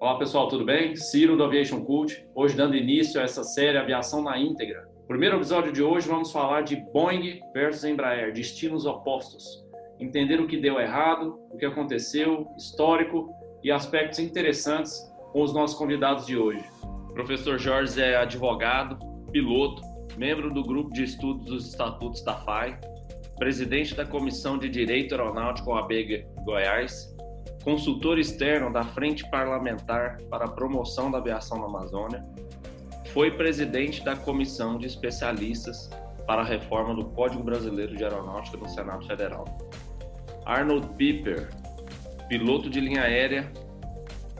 Olá 0.00 0.16
pessoal, 0.16 0.46
tudo 0.46 0.64
bem? 0.64 0.94
Ciro 0.94 1.36
do 1.36 1.42
Aviation 1.42 1.84
Cult, 1.84 2.24
hoje 2.32 2.54
dando 2.54 2.76
início 2.76 3.20
a 3.20 3.24
essa 3.24 3.42
série 3.42 3.76
Aviação 3.76 4.22
na 4.22 4.38
Íntegra. 4.38 4.88
Primeiro 5.08 5.34
episódio 5.34 5.72
de 5.72 5.82
hoje 5.82 6.06
vamos 6.06 6.30
falar 6.30 6.60
de 6.60 6.76
Boeing 6.76 7.40
versus 7.52 7.82
Embraer, 7.82 8.32
destinos 8.32 8.86
opostos. 8.86 9.66
Entender 9.98 10.40
o 10.40 10.46
que 10.46 10.56
deu 10.56 10.78
errado, 10.78 11.40
o 11.50 11.56
que 11.56 11.66
aconteceu, 11.66 12.46
histórico 12.56 13.28
e 13.64 13.72
aspectos 13.72 14.20
interessantes 14.20 14.96
com 15.32 15.42
os 15.42 15.52
nossos 15.52 15.76
convidados 15.76 16.26
de 16.26 16.36
hoje. 16.36 16.64
O 17.10 17.12
professor 17.14 17.58
Jorge 17.58 18.00
é 18.00 18.14
advogado, 18.14 18.96
piloto, 19.32 19.82
membro 20.16 20.54
do 20.54 20.62
grupo 20.62 20.92
de 20.92 21.02
estudos 21.02 21.44
dos 21.44 21.68
estatutos 21.68 22.22
da 22.22 22.36
FAI, 22.36 22.78
presidente 23.36 23.96
da 23.96 24.06
Comissão 24.06 24.58
de 24.58 24.68
Direito 24.68 25.16
Aeronáutico 25.16 25.72
OAB 25.72 26.24
Goiás, 26.44 27.17
consultor 27.68 28.18
externo 28.18 28.72
da 28.72 28.82
Frente 28.82 29.28
Parlamentar 29.28 30.22
para 30.30 30.46
a 30.46 30.48
Promoção 30.48 31.10
da 31.10 31.18
Aviação 31.18 31.58
na 31.58 31.66
Amazônia, 31.66 32.24
foi 33.12 33.30
presidente 33.30 34.02
da 34.02 34.16
Comissão 34.16 34.78
de 34.78 34.86
Especialistas 34.86 35.90
para 36.26 36.40
a 36.40 36.44
Reforma 36.46 36.94
do 36.94 37.04
Código 37.10 37.42
Brasileiro 37.42 37.94
de 37.94 38.02
Aeronáutica 38.02 38.56
no 38.56 38.66
Senado 38.70 39.06
Federal. 39.06 39.44
Arnold 40.46 40.88
Piper, 40.96 41.50
piloto 42.26 42.70
de 42.70 42.80
linha 42.80 43.02
aérea, 43.02 43.52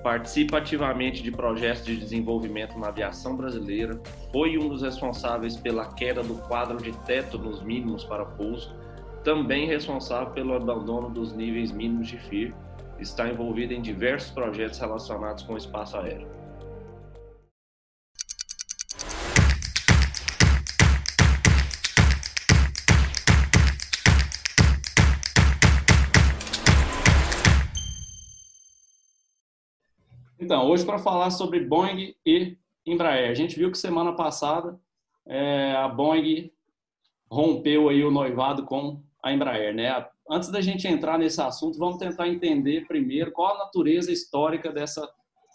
participa 0.03 0.57
ativamente 0.57 1.23
de 1.23 1.31
projetos 1.31 1.85
de 1.85 1.99
desenvolvimento 1.99 2.79
na 2.79 2.89
aviação 2.89 3.37
brasileira, 3.37 4.01
foi 4.33 4.57
um 4.57 4.71
dos 4.71 4.81
responsáveis 4.81 5.55
pela 5.55 5.85
queda 5.93 6.23
do 6.23 6.37
quadro 6.49 6.79
de 6.79 6.93
teto 7.05 7.37
nos 7.37 7.63
mínimos 7.63 8.05
para 8.05 8.25
pouso 8.25 8.75
também 9.23 9.67
responsável 9.67 10.33
pelo 10.33 10.55
abandono 10.55 11.11
dos 11.11 11.35
níveis 11.35 11.71
mínimos 11.71 12.09
de 12.09 12.17
FIR, 12.17 12.55
está 12.99 13.29
envolvido 13.29 13.73
em 13.73 13.81
diversos 13.81 14.31
projetos 14.31 14.79
relacionados 14.79 15.43
com 15.43 15.55
o 15.55 15.57
espaço 15.57 15.97
aéreo. 15.97 16.29
Então, 30.41 30.67
hoje 30.67 30.85
para 30.85 30.99
falar 30.99 31.31
sobre 31.31 31.61
Boeing 31.61 32.15
e 32.25 32.57
Embraer. 32.87 33.31
A 33.31 33.35
gente 33.35 33.57
viu 33.57 33.71
que 33.71 33.77
semana 33.77 34.15
passada 34.15 34.81
é, 35.27 35.73
a 35.73 35.87
Boeing 35.89 36.51
rompeu 37.31 37.89
aí 37.89 38.03
o 38.03 38.11
noivado 38.11 38.65
com 38.65 39.03
a 39.23 39.31
Embraer, 39.31 39.75
né? 39.75 40.07
Antes 40.31 40.51
da 40.51 40.61
gente 40.61 40.87
entrar 40.87 41.19
nesse 41.19 41.41
assunto, 41.41 41.79
vamos 41.79 41.99
tentar 41.99 42.29
entender 42.29 42.87
primeiro 42.87 43.33
qual 43.33 43.55
a 43.55 43.59
natureza 43.59 44.13
histórica 44.13 44.71
dessa 44.71 45.09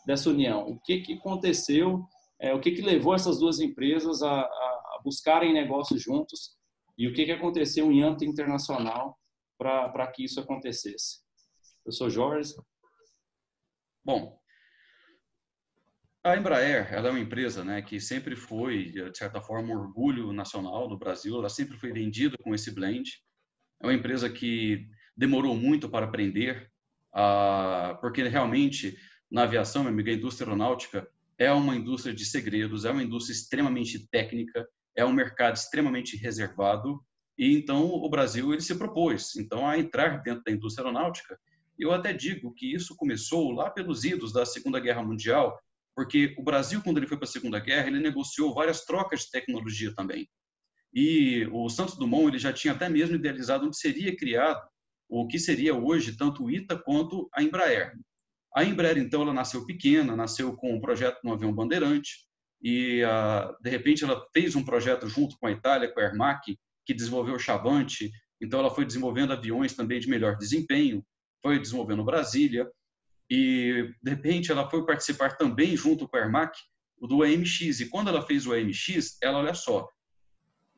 dessa 0.06 0.30
união. 0.30 0.68
O 0.68 0.80
que 0.80 1.02
que 1.02 1.14
aconteceu? 1.14 2.06
É, 2.40 2.54
o 2.54 2.60
que 2.60 2.72
que 2.72 2.82
levou 2.82 3.16
essas 3.16 3.40
duas 3.40 3.60
empresas 3.60 4.22
a, 4.22 4.42
a, 4.42 5.02
buscarem 5.04 5.54
negócios 5.54 6.02
juntos? 6.02 6.58
E 6.98 7.08
o 7.08 7.14
que 7.14 7.26
que 7.26 7.32
aconteceu 7.32 7.92
em 7.92 8.04
âmbito 8.04 8.26
internacional 8.26 9.18
para 9.58 10.08
que 10.08 10.26
isso 10.26 10.40
acontecesse? 10.40 11.20
Eu 11.86 11.92
sou 11.92 12.10
Jorge. 12.10 12.54
Bom, 14.04 14.38
a 16.26 16.36
Embraer, 16.36 16.94
ela 16.94 17.08
é 17.08 17.12
uma 17.12 17.20
empresa, 17.20 17.64
né, 17.64 17.82
que 17.82 18.00
sempre 18.00 18.36
foi, 18.36 18.92
de 18.92 19.18
certa 19.18 19.42
forma, 19.42 19.74
um 19.74 19.78
orgulho 19.78 20.32
nacional 20.32 20.88
do 20.88 20.98
Brasil. 20.98 21.38
Ela 21.38 21.50
sempre 21.50 21.78
foi 21.78 21.92
vendida 21.92 22.38
com 22.42 22.54
esse 22.54 22.74
blend. 22.74 23.10
É 23.84 23.88
uma 23.88 23.94
empresa 23.94 24.30
que 24.30 24.88
demorou 25.16 25.54
muito 25.56 25.90
para 25.90 26.06
aprender, 26.06 26.72
uh, 27.14 28.00
porque 28.00 28.24
realmente 28.24 28.98
na 29.30 29.44
aviação, 29.44 29.82
minha 29.82 29.92
amiga, 29.92 30.12
a 30.12 30.14
indústria 30.14 30.48
aeronáutica 30.48 31.08
é 31.38 31.52
uma 31.52 31.76
indústria 31.76 32.16
de 32.16 32.24
segredos, 32.24 32.86
é 32.86 32.92
uma 32.92 33.04
indústria 33.04 33.34
extremamente 33.34 34.08
técnica, 34.08 34.66
é 34.96 35.04
um 35.04 35.12
mercado 35.12 35.56
extremamente 35.56 36.16
reservado. 36.16 37.04
E 37.38 37.58
então 37.58 37.88
o 37.88 38.10
Brasil 38.10 38.54
ele 38.54 38.62
se 38.62 38.76
propôs 38.76 39.36
então 39.36 39.68
a 39.68 39.78
entrar 39.78 40.22
dentro 40.22 40.44
da 40.46 40.52
indústria 40.52 40.86
aeronáutica. 40.86 41.38
Eu 41.78 41.92
até 41.92 42.14
digo 42.14 42.54
que 42.54 42.72
isso 42.74 42.96
começou 42.96 43.52
lá 43.52 43.70
pelos 43.70 44.06
idos 44.06 44.32
da 44.32 44.46
Segunda 44.46 44.80
Guerra 44.80 45.04
Mundial, 45.04 45.60
porque 45.96 46.36
o 46.38 46.44
Brasil 46.44 46.82
quando 46.82 46.98
ele 46.98 47.08
foi 47.08 47.18
para 47.18 47.28
a 47.28 47.32
Segunda 47.32 47.60
Guerra 47.60 47.88
ele 47.88 48.00
negociou 48.00 48.54
várias 48.54 48.86
trocas 48.86 49.22
de 49.22 49.32
tecnologia 49.32 49.94
também. 49.94 50.30
E 50.94 51.48
o 51.52 51.70
Santos 51.70 51.98
Dumont 51.98 52.28
ele 52.28 52.40
já 52.40 52.54
tinha 52.54 52.74
até 52.74 52.88
mesmo 52.88 53.16
idealizado 53.16 53.66
onde 53.66 53.78
seria 53.78 54.16
criado 54.16 54.62
o 55.10 55.28
que 55.28 55.40
seria 55.40 55.76
hoje 55.76 56.18
tanto 56.18 56.44
o 56.44 56.52
ITA 56.52 56.78
quanto 56.78 57.30
a 57.34 57.42
Embraer. 57.44 57.94
A 58.56 58.64
Embraer, 58.64 58.98
então, 58.98 59.22
ela 59.24 59.34
nasceu 59.34 59.66
pequena, 59.66 60.16
nasceu 60.16 60.56
com 60.56 60.76
um 60.76 60.80
projeto 60.80 61.20
no 61.24 61.34
avião 61.34 61.54
Bandeirante, 61.54 62.28
e 62.62 63.04
uh, 63.04 63.56
de 63.62 63.70
repente 63.70 64.04
ela 64.04 64.26
fez 64.32 64.56
um 64.56 64.64
projeto 64.64 65.08
junto 65.08 65.38
com 65.38 65.48
a 65.48 65.52
Itália, 65.52 65.92
com 65.92 66.00
a 66.00 66.04
Ermac, 66.04 66.58
que 66.86 66.94
desenvolveu 66.94 67.36
o 67.36 67.40
Chavante, 67.40 68.12
então 68.42 68.60
ela 68.60 68.74
foi 68.74 68.86
desenvolvendo 68.86 69.34
aviões 69.34 69.74
também 69.74 70.00
de 70.00 70.10
melhor 70.10 70.38
desempenho, 70.38 71.04
foi 71.42 71.60
desenvolvendo 71.60 72.04
Brasília, 72.04 72.70
e 73.30 73.92
de 74.02 74.10
repente 74.10 74.52
ela 74.52 74.70
foi 74.70 74.86
participar 74.86 75.36
também 75.38 75.76
junto 75.76 76.08
com 76.08 76.18
a 76.18 76.20
Ermac 76.20 76.58
do 77.02 77.24
AMX, 77.24 77.80
e 77.80 77.90
quando 77.90 78.10
ela 78.10 78.22
fez 78.22 78.46
o 78.46 78.54
AMX, 78.54 79.18
ela, 79.22 79.40
olha 79.40 79.54
só, 79.54 79.88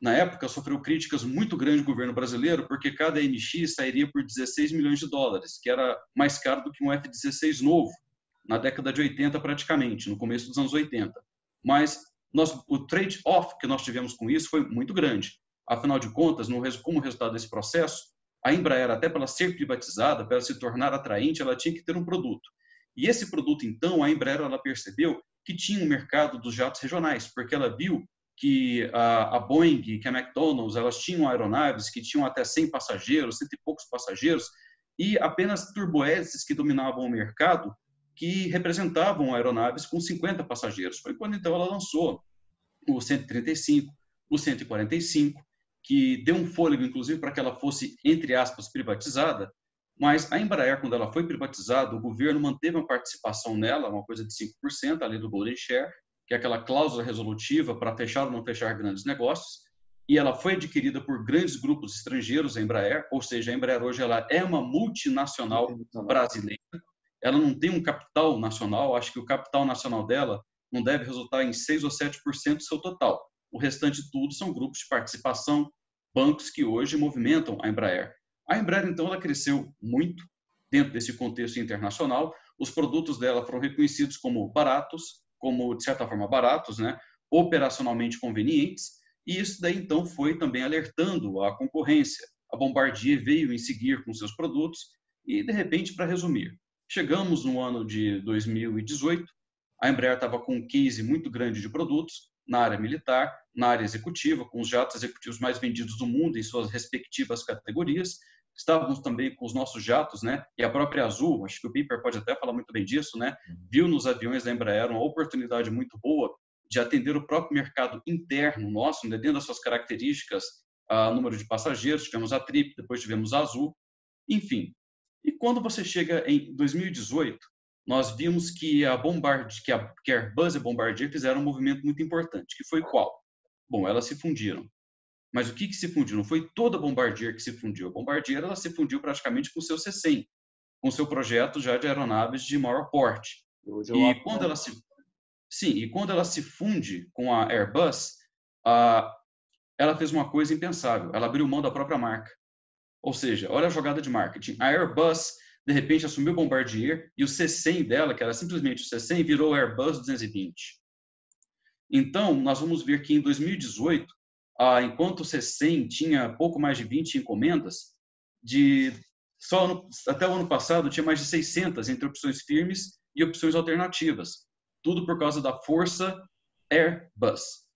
na 0.00 0.12
época, 0.12 0.46
sofreu 0.48 0.80
críticas 0.80 1.24
muito 1.24 1.56
grandes 1.56 1.80
do 1.80 1.86
governo 1.86 2.12
brasileiro, 2.12 2.68
porque 2.68 2.90
cada 2.90 3.20
MX 3.20 3.74
sairia 3.74 4.10
por 4.10 4.24
16 4.24 4.72
milhões 4.72 4.98
de 4.98 5.08
dólares, 5.08 5.58
que 5.60 5.70
era 5.70 5.98
mais 6.14 6.38
caro 6.38 6.62
do 6.62 6.70
que 6.70 6.84
um 6.84 6.92
F-16 6.92 7.62
novo, 7.62 7.90
na 8.46 8.58
década 8.58 8.92
de 8.92 9.00
80 9.00 9.40
praticamente, 9.40 10.10
no 10.10 10.18
começo 10.18 10.48
dos 10.48 10.58
anos 10.58 10.74
80. 10.74 11.12
Mas 11.64 12.00
nós, 12.32 12.62
o 12.68 12.86
trade-off 12.86 13.56
que 13.58 13.66
nós 13.66 13.82
tivemos 13.82 14.12
com 14.12 14.30
isso 14.30 14.50
foi 14.50 14.68
muito 14.68 14.92
grande. 14.92 15.32
Afinal 15.66 15.98
de 15.98 16.10
contas, 16.10 16.46
no, 16.46 16.62
como 16.82 17.00
resultado 17.00 17.32
desse 17.32 17.48
processo, 17.48 18.02
a 18.44 18.52
Embraer, 18.52 18.90
até 18.90 19.08
para 19.08 19.26
ser 19.26 19.56
privatizada, 19.56 20.26
para 20.26 20.40
se 20.40 20.58
tornar 20.58 20.92
atraente, 20.92 21.40
ela 21.40 21.56
tinha 21.56 21.74
que 21.74 21.82
ter 21.82 21.96
um 21.96 22.04
produto. 22.04 22.48
E 22.96 23.08
esse 23.08 23.30
produto, 23.30 23.66
então, 23.66 24.04
a 24.04 24.10
Embraer 24.10 24.40
ela 24.40 24.62
percebeu 24.62 25.20
que 25.44 25.56
tinha 25.56 25.82
um 25.82 25.88
mercado 25.88 26.38
dos 26.38 26.54
jatos 26.54 26.80
regionais, 26.80 27.26
porque 27.34 27.54
ela 27.54 27.74
viu 27.74 28.06
que 28.36 28.90
a, 28.92 29.36
a, 29.36 29.40
Boeing, 29.40 29.80
que 29.80 30.06
a 30.06 30.10
McDonald's, 30.10 30.76
elas 30.76 30.98
tinham 30.98 31.28
aeronaves 31.28 31.90
que 31.90 32.02
tinham 32.02 32.26
até 32.26 32.44
100 32.44 32.70
passageiros, 32.70 33.38
cento 33.38 33.54
e 33.54 33.60
poucos 33.64 33.84
passageiros, 33.86 34.50
e 34.98 35.18
apenas 35.18 35.72
turbohélices 35.72 36.44
que 36.44 36.54
dominavam 36.54 37.04
o 37.04 37.10
mercado, 37.10 37.74
que 38.14 38.48
representavam 38.48 39.34
aeronaves 39.34 39.86
com 39.86 40.00
50 40.00 40.44
passageiros. 40.44 40.98
Foi 40.98 41.14
quando 41.14 41.36
então 41.36 41.54
ela 41.54 41.70
lançou 41.70 42.22
o 42.88 43.00
135, 43.00 43.92
o 44.30 44.38
145, 44.38 45.40
que 45.82 46.22
deu 46.24 46.34
um 46.34 46.46
fôlego, 46.46 46.82
inclusive, 46.82 47.20
para 47.20 47.32
que 47.32 47.40
ela 47.40 47.54
fosse, 47.54 47.96
entre 48.04 48.34
aspas, 48.34 48.70
privatizada, 48.70 49.50
mas 49.98 50.30
a 50.30 50.38
Embraer, 50.38 50.80
quando 50.80 50.94
ela 50.94 51.10
foi 51.10 51.26
privatizada, 51.26 51.96
o 51.96 52.00
governo 52.00 52.38
manteve 52.38 52.76
uma 52.76 52.86
participação 52.86 53.56
nela, 53.56 53.88
uma 53.88 54.04
coisa 54.04 54.26
de 54.26 54.32
5%, 54.32 55.00
além 55.00 55.18
do 55.18 55.30
Golden 55.30 55.56
Share, 55.56 55.90
que 56.26 56.34
é 56.34 56.36
aquela 56.36 56.62
cláusula 56.62 57.02
resolutiva 57.02 57.78
para 57.78 57.96
fechar 57.96 58.26
ou 58.26 58.32
não 58.32 58.44
fechar 58.44 58.72
grandes 58.74 59.04
negócios, 59.04 59.64
e 60.08 60.18
ela 60.18 60.34
foi 60.34 60.54
adquirida 60.54 61.00
por 61.00 61.24
grandes 61.24 61.56
grupos 61.56 61.96
estrangeiros, 61.96 62.56
a 62.56 62.60
Embraer, 62.60 63.06
ou 63.10 63.20
seja, 63.20 63.50
a 63.50 63.54
Embraer 63.54 63.82
hoje 63.82 64.02
ela 64.02 64.26
é 64.30 64.42
uma 64.42 64.62
multinacional 64.62 65.66
brasileira, 66.06 66.60
ela 67.22 67.38
não 67.38 67.58
tem 67.58 67.70
um 67.70 67.82
capital 67.82 68.38
nacional, 68.38 68.94
acho 68.94 69.12
que 69.12 69.18
o 69.18 69.24
capital 69.24 69.64
nacional 69.64 70.06
dela 70.06 70.40
não 70.72 70.82
deve 70.82 71.04
resultar 71.04 71.42
em 71.42 71.52
6 71.52 71.84
ou 71.84 71.90
7% 71.90 72.56
do 72.56 72.62
seu 72.62 72.80
total. 72.80 73.20
O 73.50 73.58
restante 73.58 74.02
tudo 74.10 74.32
são 74.32 74.52
grupos 74.52 74.80
de 74.80 74.88
participação, 74.88 75.70
bancos 76.14 76.50
que 76.50 76.64
hoje 76.64 76.96
movimentam 76.96 77.58
a 77.62 77.68
Embraer. 77.68 78.14
A 78.48 78.58
Embraer, 78.58 78.86
então, 78.86 79.06
ela 79.06 79.20
cresceu 79.20 79.72
muito 79.80 80.24
dentro 80.70 80.92
desse 80.92 81.16
contexto 81.16 81.58
internacional. 81.58 82.34
Os 82.58 82.70
produtos 82.70 83.18
dela 83.18 83.44
foram 83.44 83.60
reconhecidos 83.60 84.16
como 84.16 84.48
baratos, 84.52 85.22
como, 85.38 85.74
de 85.74 85.84
certa 85.84 86.06
forma, 86.06 86.28
baratos, 86.28 86.78
né? 86.78 86.98
operacionalmente 87.30 88.18
convenientes, 88.20 88.92
e 89.26 89.38
isso 89.40 89.60
daí, 89.60 89.76
então, 89.76 90.06
foi 90.06 90.38
também 90.38 90.62
alertando 90.62 91.42
a 91.42 91.56
concorrência. 91.56 92.24
A 92.52 92.56
Bombardier 92.56 93.22
veio 93.22 93.52
em 93.52 93.58
seguir 93.58 94.04
com 94.04 94.14
seus 94.14 94.34
produtos 94.36 94.78
e, 95.26 95.42
de 95.42 95.52
repente, 95.52 95.94
para 95.94 96.06
resumir, 96.06 96.56
chegamos 96.88 97.44
no 97.44 97.60
ano 97.60 97.84
de 97.84 98.20
2018, 98.20 99.24
a 99.82 99.90
Embraer 99.90 100.14
estava 100.14 100.38
com 100.38 100.56
um 100.56 100.66
case 100.66 101.02
muito 101.02 101.28
grande 101.28 101.60
de 101.60 101.68
produtos 101.68 102.30
na 102.46 102.60
área 102.60 102.78
militar, 102.78 103.36
na 103.54 103.68
área 103.68 103.84
executiva, 103.84 104.44
com 104.44 104.60
os 104.60 104.68
jatos 104.68 104.96
executivos 104.96 105.40
mais 105.40 105.58
vendidos 105.58 105.98
do 105.98 106.06
mundo 106.06 106.38
em 106.38 106.42
suas 106.42 106.70
respectivas 106.70 107.42
categorias, 107.42 108.18
Estávamos 108.56 109.00
também 109.00 109.34
com 109.34 109.44
os 109.44 109.52
nossos 109.52 109.84
jatos, 109.84 110.22
né? 110.22 110.44
E 110.56 110.64
a 110.64 110.70
própria 110.70 111.04
Azul, 111.04 111.44
acho 111.44 111.60
que 111.60 111.66
o 111.66 111.72
Piper 111.72 112.00
pode 112.00 112.18
até 112.18 112.34
falar 112.34 112.52
muito 112.52 112.72
bem 112.72 112.84
disso, 112.84 113.18
né? 113.18 113.36
Uhum. 113.48 113.56
Viu 113.70 113.88
nos 113.88 114.06
aviões 114.06 114.44
da 114.44 114.50
Embraer 114.50 114.90
uma 114.90 115.02
oportunidade 115.02 115.70
muito 115.70 115.98
boa 116.02 116.34
de 116.70 116.80
atender 116.80 117.16
o 117.16 117.26
próprio 117.26 117.54
mercado 117.54 118.02
interno 118.06 118.70
nosso, 118.70 119.08
né? 119.08 119.16
dentro 119.16 119.34
das 119.34 119.44
suas 119.44 119.60
características, 119.60 120.44
uh, 120.90 121.14
número 121.14 121.36
de 121.36 121.46
passageiros, 121.46 122.04
tivemos 122.04 122.32
a 122.32 122.40
Trip, 122.40 122.74
depois 122.76 123.00
tivemos 123.00 123.32
a 123.32 123.40
Azul, 123.40 123.76
enfim. 124.28 124.74
E 125.24 125.32
quando 125.32 125.60
você 125.60 125.84
chega 125.84 126.24
em 126.26 126.54
2018, 126.54 127.38
nós 127.86 128.16
vimos 128.16 128.50
que 128.50 128.84
a 128.84 128.96
Bombardier, 128.96 129.62
que 129.64 129.72
a, 129.72 129.94
que 130.04 130.12
a 130.12 130.16
Airbus 130.16 130.54
e 130.54 130.58
a 130.58 130.60
Bombardier 130.60 131.10
fizeram 131.10 131.40
um 131.40 131.44
movimento 131.44 131.84
muito 131.84 132.02
importante, 132.02 132.56
que 132.56 132.64
foi 132.68 132.82
qual? 132.82 133.12
Bom, 133.68 133.88
elas 133.88 134.06
se 134.06 134.16
fundiram. 134.16 134.68
Mas 135.36 135.50
o 135.50 135.54
que, 135.54 135.68
que 135.68 135.74
se 135.74 135.88
fundiu? 135.88 136.16
Não 136.16 136.24
foi 136.24 136.48
toda 136.54 136.78
a 136.78 136.80
Bombardier 136.80 137.34
que 137.34 137.42
se 137.42 137.52
fundiu. 137.52 137.88
A 137.88 137.90
Bombardier 137.90 138.42
ela 138.42 138.56
se 138.56 138.70
fundiu 138.70 139.02
praticamente 139.02 139.52
com 139.52 139.60
o 139.60 139.62
seu 139.62 139.76
C-100, 139.76 140.26
com 140.80 140.88
o 140.88 140.90
seu 140.90 141.06
projeto 141.06 141.60
já 141.60 141.76
de 141.76 141.86
aeronaves 141.86 142.42
de 142.42 142.56
maior 142.56 142.86
porte. 142.86 143.44
E 143.94 144.20
quando 144.22 144.44
ela 144.44 144.56
se 144.56 144.72
sim, 145.50 145.72
e 145.72 145.90
quando 145.90 146.10
ela 146.10 146.24
se 146.24 146.40
funde 146.40 147.10
com 147.12 147.34
a 147.34 147.52
Airbus, 147.52 148.12
a, 148.64 149.14
ela 149.78 149.94
fez 149.94 150.10
uma 150.10 150.30
coisa 150.30 150.54
impensável. 150.54 151.10
Ela 151.12 151.26
abriu 151.26 151.46
mão 151.46 151.60
da 151.60 151.70
própria 151.70 151.98
marca. 151.98 152.32
Ou 153.02 153.12
seja, 153.12 153.52
olha 153.52 153.66
a 153.66 153.70
jogada 153.70 154.00
de 154.00 154.08
marketing. 154.08 154.56
A 154.58 154.68
Airbus 154.68 155.32
de 155.66 155.74
repente 155.74 156.06
assumiu 156.06 156.32
o 156.32 156.36
Bombardier 156.36 157.12
e 157.14 157.22
o 157.22 157.26
C100 157.26 157.86
dela, 157.86 158.14
que 158.14 158.22
era 158.22 158.32
simplesmente 158.32 158.82
o 158.84 158.86
C100, 158.86 159.22
virou 159.22 159.50
o 159.50 159.54
Airbus 159.54 159.98
220. 159.98 160.80
Então, 161.90 162.34
nós 162.40 162.58
vamos 162.58 162.82
ver 162.82 163.02
que 163.02 163.12
em 163.12 163.20
2018, 163.20 164.16
ah, 164.58 164.82
enquanto 164.82 165.20
o 165.20 165.24
C100 165.24 165.88
tinha 165.88 166.34
pouco 166.36 166.58
mais 166.58 166.78
de 166.78 166.84
20 166.84 167.18
encomendas, 167.18 167.94
de 168.42 168.92
só 169.38 169.68
no, 169.68 169.88
até 170.08 170.26
o 170.26 170.32
ano 170.32 170.48
passado 170.48 170.88
tinha 170.88 171.04
mais 171.04 171.18
de 171.18 171.26
600 171.26 171.88
entre 171.88 172.06
opções 172.06 172.42
firmes 172.42 172.98
e 173.14 173.22
opções 173.22 173.54
alternativas. 173.54 174.46
Tudo 174.82 175.04
por 175.04 175.18
causa 175.18 175.42
da 175.42 175.52
força 175.62 176.16
Airbus. 176.70 177.66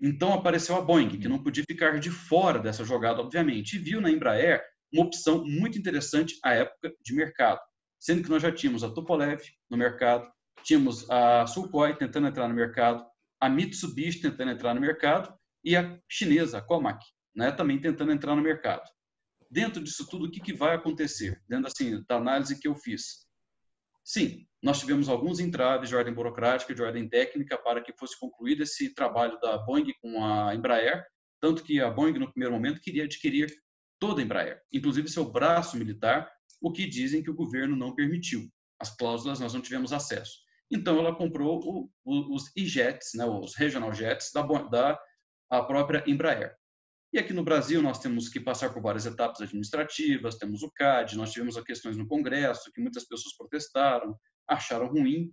Então 0.00 0.34
apareceu 0.34 0.76
a 0.76 0.82
Boeing, 0.82 1.18
que 1.18 1.28
não 1.28 1.42
podia 1.42 1.64
ficar 1.66 1.98
de 1.98 2.10
fora 2.10 2.58
dessa 2.58 2.84
jogada, 2.84 3.20
obviamente, 3.20 3.76
e 3.76 3.78
viu 3.78 4.00
na 4.00 4.10
Embraer 4.10 4.62
uma 4.92 5.04
opção 5.04 5.44
muito 5.44 5.78
interessante 5.78 6.38
à 6.44 6.52
época 6.52 6.92
de 7.02 7.14
mercado, 7.14 7.60
sendo 7.98 8.22
que 8.22 8.28
nós 8.28 8.42
já 8.42 8.52
tínhamos 8.52 8.84
a 8.84 8.90
Tupolev 8.90 9.42
no 9.70 9.76
mercado, 9.76 10.30
tínhamos 10.62 11.08
a 11.10 11.46
Sukhoi 11.46 11.96
tentando 11.96 12.28
entrar 12.28 12.48
no 12.48 12.54
mercado, 12.54 13.04
a 13.40 13.48
Mitsubishi 13.48 14.20
tentando 14.20 14.50
entrar 14.50 14.74
no 14.74 14.80
mercado 14.80 15.34
e 15.64 15.76
a 15.76 15.98
chinesa, 16.08 16.58
a 16.58 16.62
Comac, 16.62 17.04
né, 17.34 17.50
também 17.52 17.80
tentando 17.80 18.12
entrar 18.12 18.34
no 18.34 18.42
mercado. 18.42 18.88
Dentro 19.50 19.82
disso 19.82 20.06
tudo, 20.08 20.26
o 20.26 20.30
que, 20.30 20.40
que 20.40 20.52
vai 20.52 20.74
acontecer? 20.74 21.42
Dentro 21.48 21.66
assim, 21.68 22.02
da 22.08 22.16
análise 22.16 22.58
que 22.58 22.66
eu 22.66 22.74
fiz. 22.74 23.26
Sim, 24.04 24.46
nós 24.62 24.80
tivemos 24.80 25.08
alguns 25.08 25.40
entraves 25.40 25.88
de 25.88 25.96
ordem 25.96 26.14
burocrática, 26.14 26.74
de 26.74 26.82
ordem 26.82 27.08
técnica, 27.08 27.58
para 27.58 27.82
que 27.82 27.92
fosse 27.92 28.18
concluído 28.18 28.62
esse 28.62 28.94
trabalho 28.94 29.38
da 29.40 29.58
Boeing 29.58 29.92
com 30.00 30.24
a 30.24 30.54
Embraer, 30.54 31.04
tanto 31.40 31.62
que 31.62 31.80
a 31.80 31.90
Boeing, 31.90 32.18
no 32.18 32.30
primeiro 32.30 32.54
momento, 32.54 32.80
queria 32.80 33.04
adquirir 33.04 33.52
toda 33.98 34.20
a 34.20 34.24
Embraer, 34.24 34.62
inclusive 34.72 35.08
seu 35.08 35.24
braço 35.30 35.76
militar, 35.76 36.30
o 36.60 36.72
que 36.72 36.86
dizem 36.86 37.22
que 37.22 37.30
o 37.30 37.34
governo 37.34 37.76
não 37.76 37.94
permitiu. 37.94 38.48
As 38.80 38.94
cláusulas 38.94 39.40
nós 39.40 39.54
não 39.54 39.60
tivemos 39.60 39.92
acesso. 39.92 40.38
Então 40.70 40.98
ela 40.98 41.14
comprou 41.14 41.60
o, 41.60 41.90
o, 42.04 42.34
os 42.34 42.50
e-jets, 42.56 43.10
né, 43.14 43.24
os 43.24 43.54
regional 43.54 43.92
jets 43.92 44.30
da, 44.32 44.42
da 44.42 44.98
a 45.50 45.62
própria 45.62 46.02
Embraer. 46.06 46.56
E 47.12 47.18
aqui 47.18 47.32
no 47.32 47.44
Brasil 47.44 47.80
nós 47.80 47.98
temos 47.98 48.28
que 48.28 48.40
passar 48.40 48.72
por 48.72 48.82
várias 48.82 49.06
etapas 49.06 49.40
administrativas, 49.40 50.36
temos 50.36 50.62
o 50.62 50.70
CAD, 50.70 51.16
nós 51.16 51.32
tivemos 51.32 51.58
questões 51.62 51.96
no 51.96 52.06
Congresso 52.06 52.72
que 52.72 52.80
muitas 52.80 53.04
pessoas 53.04 53.36
protestaram, 53.36 54.18
acharam 54.48 54.88
ruim, 54.88 55.32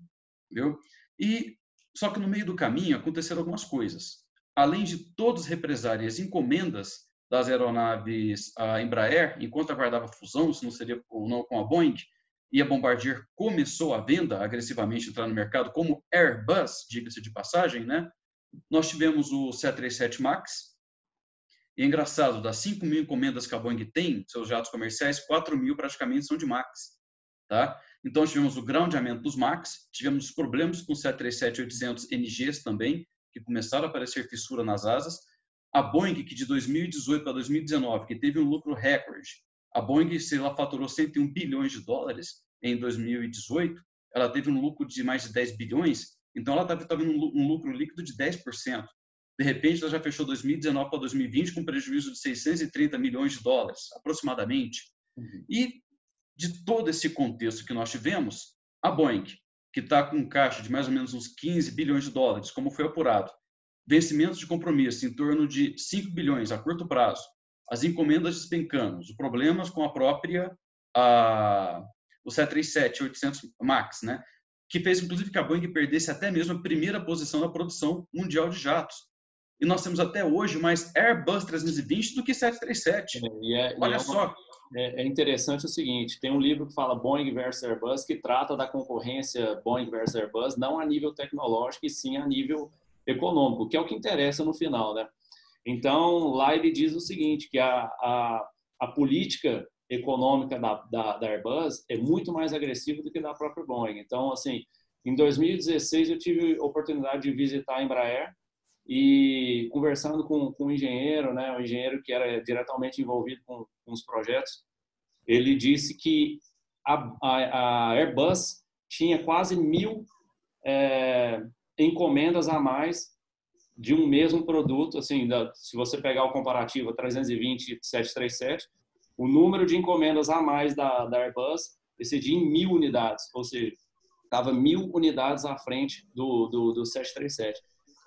viu? 0.51 0.79
E 1.19 1.57
só 1.95 2.09
que 2.09 2.19
no 2.19 2.27
meio 2.27 2.45
do 2.45 2.55
caminho 2.55 2.97
aconteceram 2.97 3.41
algumas 3.41 3.63
coisas. 3.63 4.23
Além 4.55 4.83
de 4.83 5.13
todos 5.15 5.45
represarem 5.45 6.07
as 6.07 6.19
encomendas 6.19 7.07
das 7.29 7.49
aeronaves 7.49 8.51
a 8.57 8.81
Embraer, 8.81 9.37
enquanto 9.39 9.71
aguardava 9.71 10.07
fusão, 10.07 10.53
se 10.53 10.63
não 10.63 10.71
seria 10.71 11.01
ou 11.09 11.27
não 11.27 11.43
com 11.43 11.59
a 11.59 11.63
Boeing, 11.63 11.95
e 12.51 12.61
a 12.61 12.65
Bombardier 12.65 13.25
começou 13.35 13.95
a 13.95 14.01
venda 14.01 14.39
agressivamente 14.43 15.09
entrar 15.09 15.27
no 15.27 15.33
mercado 15.33 15.71
como 15.71 16.03
Airbus, 16.13 16.85
diga-se 16.87 17.19
de 17.19 17.31
passagem, 17.31 17.83
né? 17.83 18.07
Nós 18.69 18.89
tivemos 18.89 19.31
o 19.31 19.51
737 19.51 20.21
MAX. 20.21 20.73
E 21.77 21.83
é 21.83 21.85
engraçado, 21.85 22.41
das 22.41 22.57
5 22.57 22.85
mil 22.85 23.01
encomendas 23.01 23.47
que 23.47 23.55
a 23.55 23.59
Boeing 23.59 23.89
tem, 23.91 24.23
seus 24.27 24.47
jatos 24.47 24.69
comerciais, 24.69 25.19
4 25.25 25.57
mil 25.57 25.75
praticamente 25.75 26.25
são 26.25 26.37
de 26.37 26.45
MAX. 26.45 26.97
Tá? 27.49 27.79
Então, 28.05 28.25
tivemos 28.25 28.57
o 28.57 28.63
groundamento 28.63 29.21
dos 29.21 29.35
MAX, 29.35 29.89
tivemos 29.91 30.31
problemas 30.31 30.81
com 30.81 30.93
o 30.93 30.95
737-800 30.95 32.11
NGs 32.11 32.63
também, 32.63 33.07
que 33.31 33.41
começaram 33.41 33.85
a 33.85 33.89
aparecer 33.89 34.29
fissura 34.29 34.63
nas 34.63 34.85
asas, 34.85 35.19
a 35.73 35.81
Boeing, 35.81 36.23
que 36.23 36.35
de 36.35 36.45
2018 36.45 37.23
para 37.23 37.33
2019, 37.33 38.05
que 38.05 38.19
teve 38.19 38.39
um 38.39 38.47
lucro 38.47 38.75
recorde, 38.75 39.43
a 39.73 39.81
Boeing, 39.81 40.19
se 40.19 40.37
ela 40.37 40.55
faturou 40.55 40.87
101 40.87 41.33
bilhões 41.33 41.71
de 41.71 41.83
dólares 41.83 42.43
em 42.61 42.77
2018, 42.77 43.81
ela 44.15 44.29
teve 44.29 44.51
um 44.51 44.61
lucro 44.61 44.85
de 44.85 45.03
mais 45.03 45.23
de 45.23 45.33
10 45.33 45.57
bilhões, 45.57 46.11
então 46.35 46.53
ela 46.53 46.63
estava 46.63 46.85
tendo 46.85 47.03
um 47.03 47.47
lucro 47.47 47.71
líquido 47.71 48.03
de 48.03 48.15
10%. 48.15 48.85
De 49.39 49.43
repente, 49.43 49.81
ela 49.81 49.91
já 49.91 49.99
fechou 49.99 50.25
2019 50.25 50.89
para 50.89 50.99
2020 50.99 51.53
com 51.53 51.65
prejuízo 51.65 52.11
de 52.11 52.19
630 52.19 52.97
milhões 52.97 53.33
de 53.33 53.43
dólares, 53.43 53.91
aproximadamente. 53.95 54.91
Uhum. 55.17 55.45
E 55.49 55.81
de 56.35 56.63
todo 56.63 56.89
esse 56.89 57.09
contexto 57.09 57.65
que 57.65 57.73
nós 57.73 57.91
tivemos, 57.91 58.55
a 58.81 58.91
Boeing, 58.91 59.25
que 59.73 59.79
está 59.79 60.03
com 60.03 60.17
um 60.17 60.29
caixa 60.29 60.61
de 60.61 60.71
mais 60.71 60.87
ou 60.87 60.93
menos 60.93 61.13
uns 61.13 61.27
15 61.27 61.71
bilhões 61.71 62.03
de 62.03 62.11
dólares, 62.11 62.51
como 62.51 62.71
foi 62.71 62.85
apurado, 62.85 63.31
vencimentos 63.87 64.39
de 64.39 64.47
compromisso 64.47 65.05
em 65.05 65.15
torno 65.15 65.47
de 65.47 65.75
5 65.77 66.11
bilhões 66.11 66.51
a 66.51 66.57
curto 66.57 66.87
prazo, 66.87 67.23
as 67.69 67.83
encomendas 67.83 68.35
despencando, 68.35 68.99
os 68.99 69.11
problemas 69.15 69.69
com 69.69 69.83
a 69.83 69.91
própria 69.91 70.55
a, 70.95 71.83
o 72.23 72.29
737-800 72.29 73.49
MAX, 73.61 74.01
né? 74.03 74.23
Que 74.69 74.79
fez 74.79 75.01
inclusive 75.01 75.31
que 75.31 75.37
a 75.37 75.43
Boeing 75.43 75.71
perdesse 75.71 76.09
até 76.09 76.31
mesmo 76.31 76.53
a 76.53 76.61
primeira 76.61 77.03
posição 77.03 77.39
na 77.39 77.49
produção 77.49 78.07
mundial 78.13 78.49
de 78.49 78.59
jatos. 78.59 78.95
E 79.61 79.65
nós 79.65 79.83
temos 79.83 79.99
até 79.99 80.25
hoje 80.25 80.59
mais 80.59 80.93
Airbus 80.95 81.45
320 81.45 82.15
do 82.15 82.23
que 82.23 82.33
737. 82.33 83.21
É, 83.55 83.73
é, 83.73 83.77
Olha 83.79 83.95
é 83.95 83.99
só. 83.99 84.33
É, 84.75 85.01
é, 85.01 85.05
interessante 85.05 85.65
o 85.65 85.69
seguinte, 85.69 86.19
tem 86.19 86.31
um 86.31 86.39
livro 86.39 86.67
que 86.67 86.73
fala 86.73 86.95
Boeing 86.95 87.31
versus 87.33 87.63
Airbus, 87.63 88.03
que 88.03 88.15
trata 88.15 88.57
da 88.57 88.67
concorrência 88.67 89.61
Boeing 89.63 89.89
versus 89.89 90.15
Airbus, 90.15 90.57
não 90.57 90.79
a 90.79 90.85
nível 90.85 91.13
tecnológico, 91.13 91.85
e 91.85 91.89
sim 91.89 92.17
a 92.17 92.25
nível 92.25 92.71
econômico, 93.05 93.69
que 93.69 93.77
é 93.77 93.79
o 93.79 93.85
que 93.85 93.93
interessa 93.93 94.43
no 94.43 94.53
final, 94.53 94.95
né? 94.95 95.07
Então, 95.65 96.29
lá 96.31 96.55
ele 96.55 96.71
diz 96.71 96.93
o 96.95 96.99
seguinte, 96.99 97.49
que 97.49 97.59
a, 97.59 97.83
a, 97.83 98.49
a 98.81 98.87
política 98.87 99.67
econômica 99.93 100.59
da, 100.59 100.75
da, 100.91 101.17
da, 101.17 101.27
Airbus 101.27 101.85
é 101.89 101.97
muito 101.97 102.31
mais 102.31 102.53
agressiva 102.53 103.01
do 103.01 103.11
que 103.11 103.19
da 103.19 103.33
própria 103.33 103.65
Boeing. 103.65 103.99
Então, 103.99 104.31
assim, 104.31 104.63
em 105.05 105.15
2016 105.15 106.09
eu 106.09 106.17
tive 106.17 106.57
a 106.59 106.63
oportunidade 106.63 107.23
de 107.23 107.31
visitar 107.31 107.77
a 107.77 107.83
Embraer 107.83 108.33
e 108.87 109.69
conversando 109.71 110.25
com, 110.25 110.51
com 110.51 110.65
um 110.65 110.71
engenheiro, 110.71 111.33
né, 111.33 111.51
um 111.51 111.61
engenheiro 111.61 112.01
que 112.03 112.11
era 112.11 112.41
diretamente 112.41 113.01
envolvido 113.01 113.41
com, 113.45 113.65
com 113.85 113.91
os 113.91 114.03
projetos, 114.03 114.63
ele 115.25 115.55
disse 115.55 115.97
que 115.97 116.39
a, 116.85 117.15
a, 117.21 117.91
a 117.91 117.93
Airbus 117.93 118.61
tinha 118.89 119.23
quase 119.23 119.55
mil 119.55 120.05
é, 120.65 121.41
encomendas 121.77 122.47
a 122.47 122.59
mais 122.59 123.13
de 123.75 123.93
um 123.93 124.05
mesmo 124.05 124.45
produto, 124.45 124.97
assim, 124.97 125.27
da, 125.27 125.51
se 125.55 125.75
você 125.75 125.99
pegar 125.99 126.25
o 126.25 126.31
comparativo 126.31 126.93
320 126.93 127.79
737, 127.81 128.67
o 129.17 129.27
número 129.27 129.65
de 129.65 129.77
encomendas 129.77 130.29
a 130.29 130.41
mais 130.41 130.75
da, 130.75 131.05
da 131.05 131.19
Airbus 131.19 131.77
excedia 131.99 132.35
em 132.35 132.49
mil 132.49 132.71
unidades, 132.71 133.25
ou 133.33 133.43
seja, 133.43 133.71
estava 134.23 134.51
mil 134.51 134.89
unidades 134.93 135.45
à 135.45 135.57
frente 135.57 136.07
do, 136.13 136.47
do, 136.47 136.73
do 136.73 136.85
737. 136.85 137.59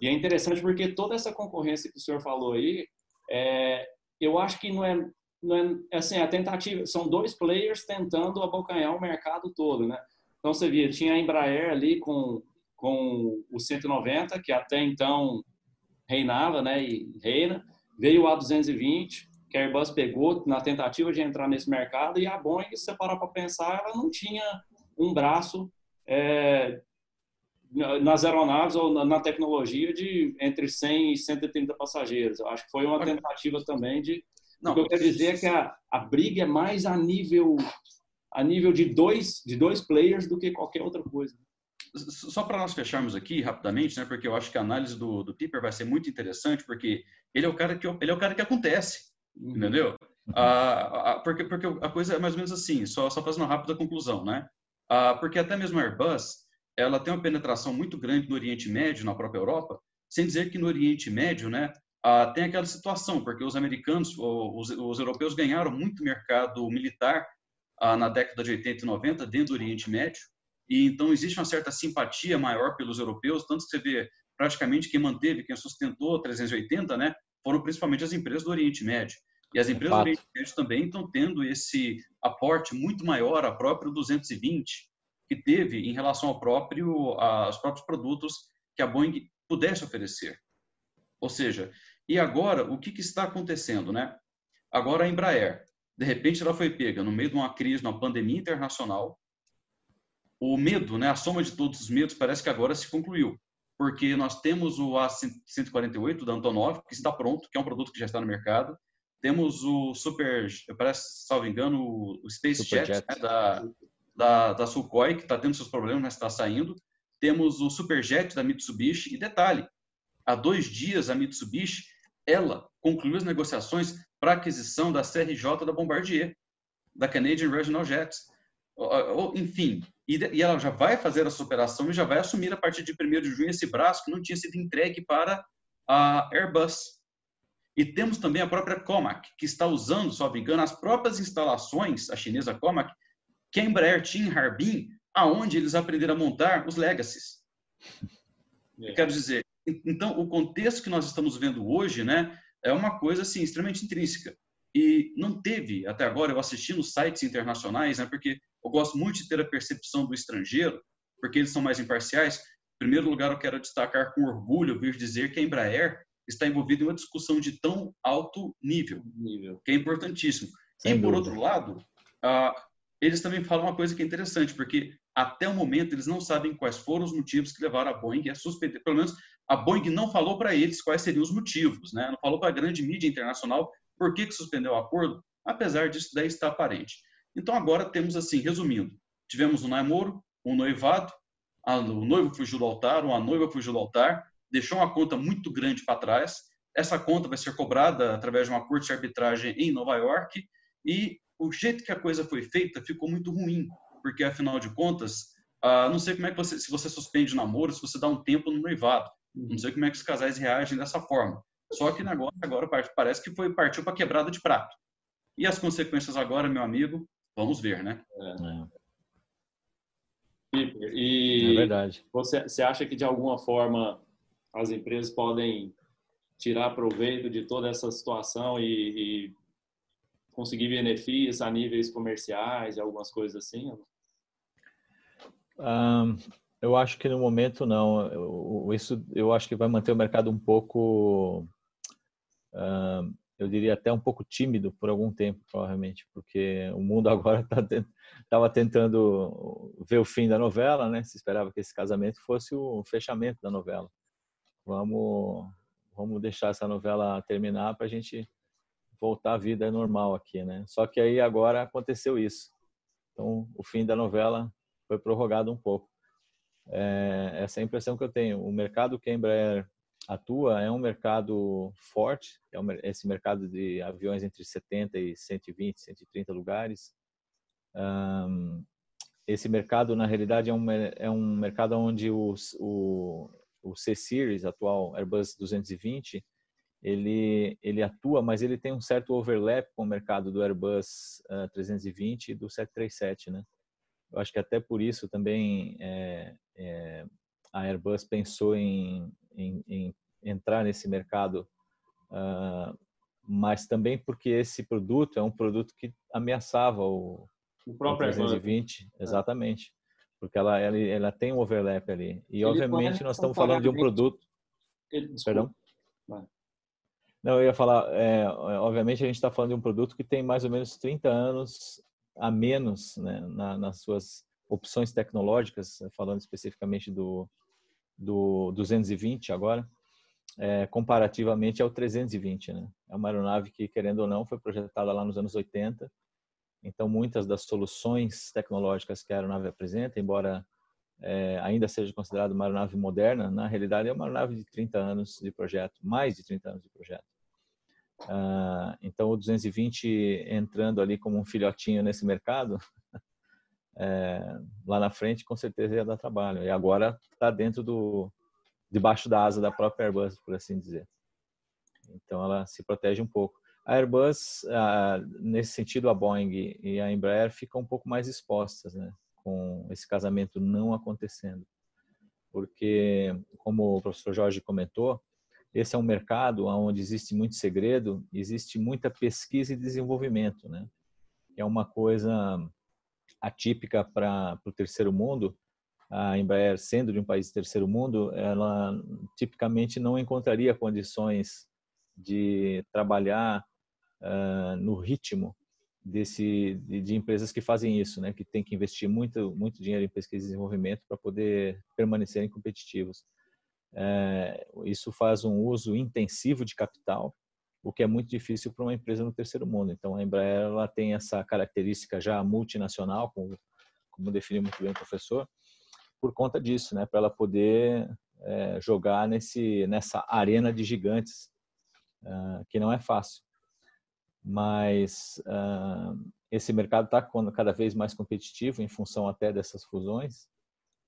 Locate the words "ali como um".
350.83-351.25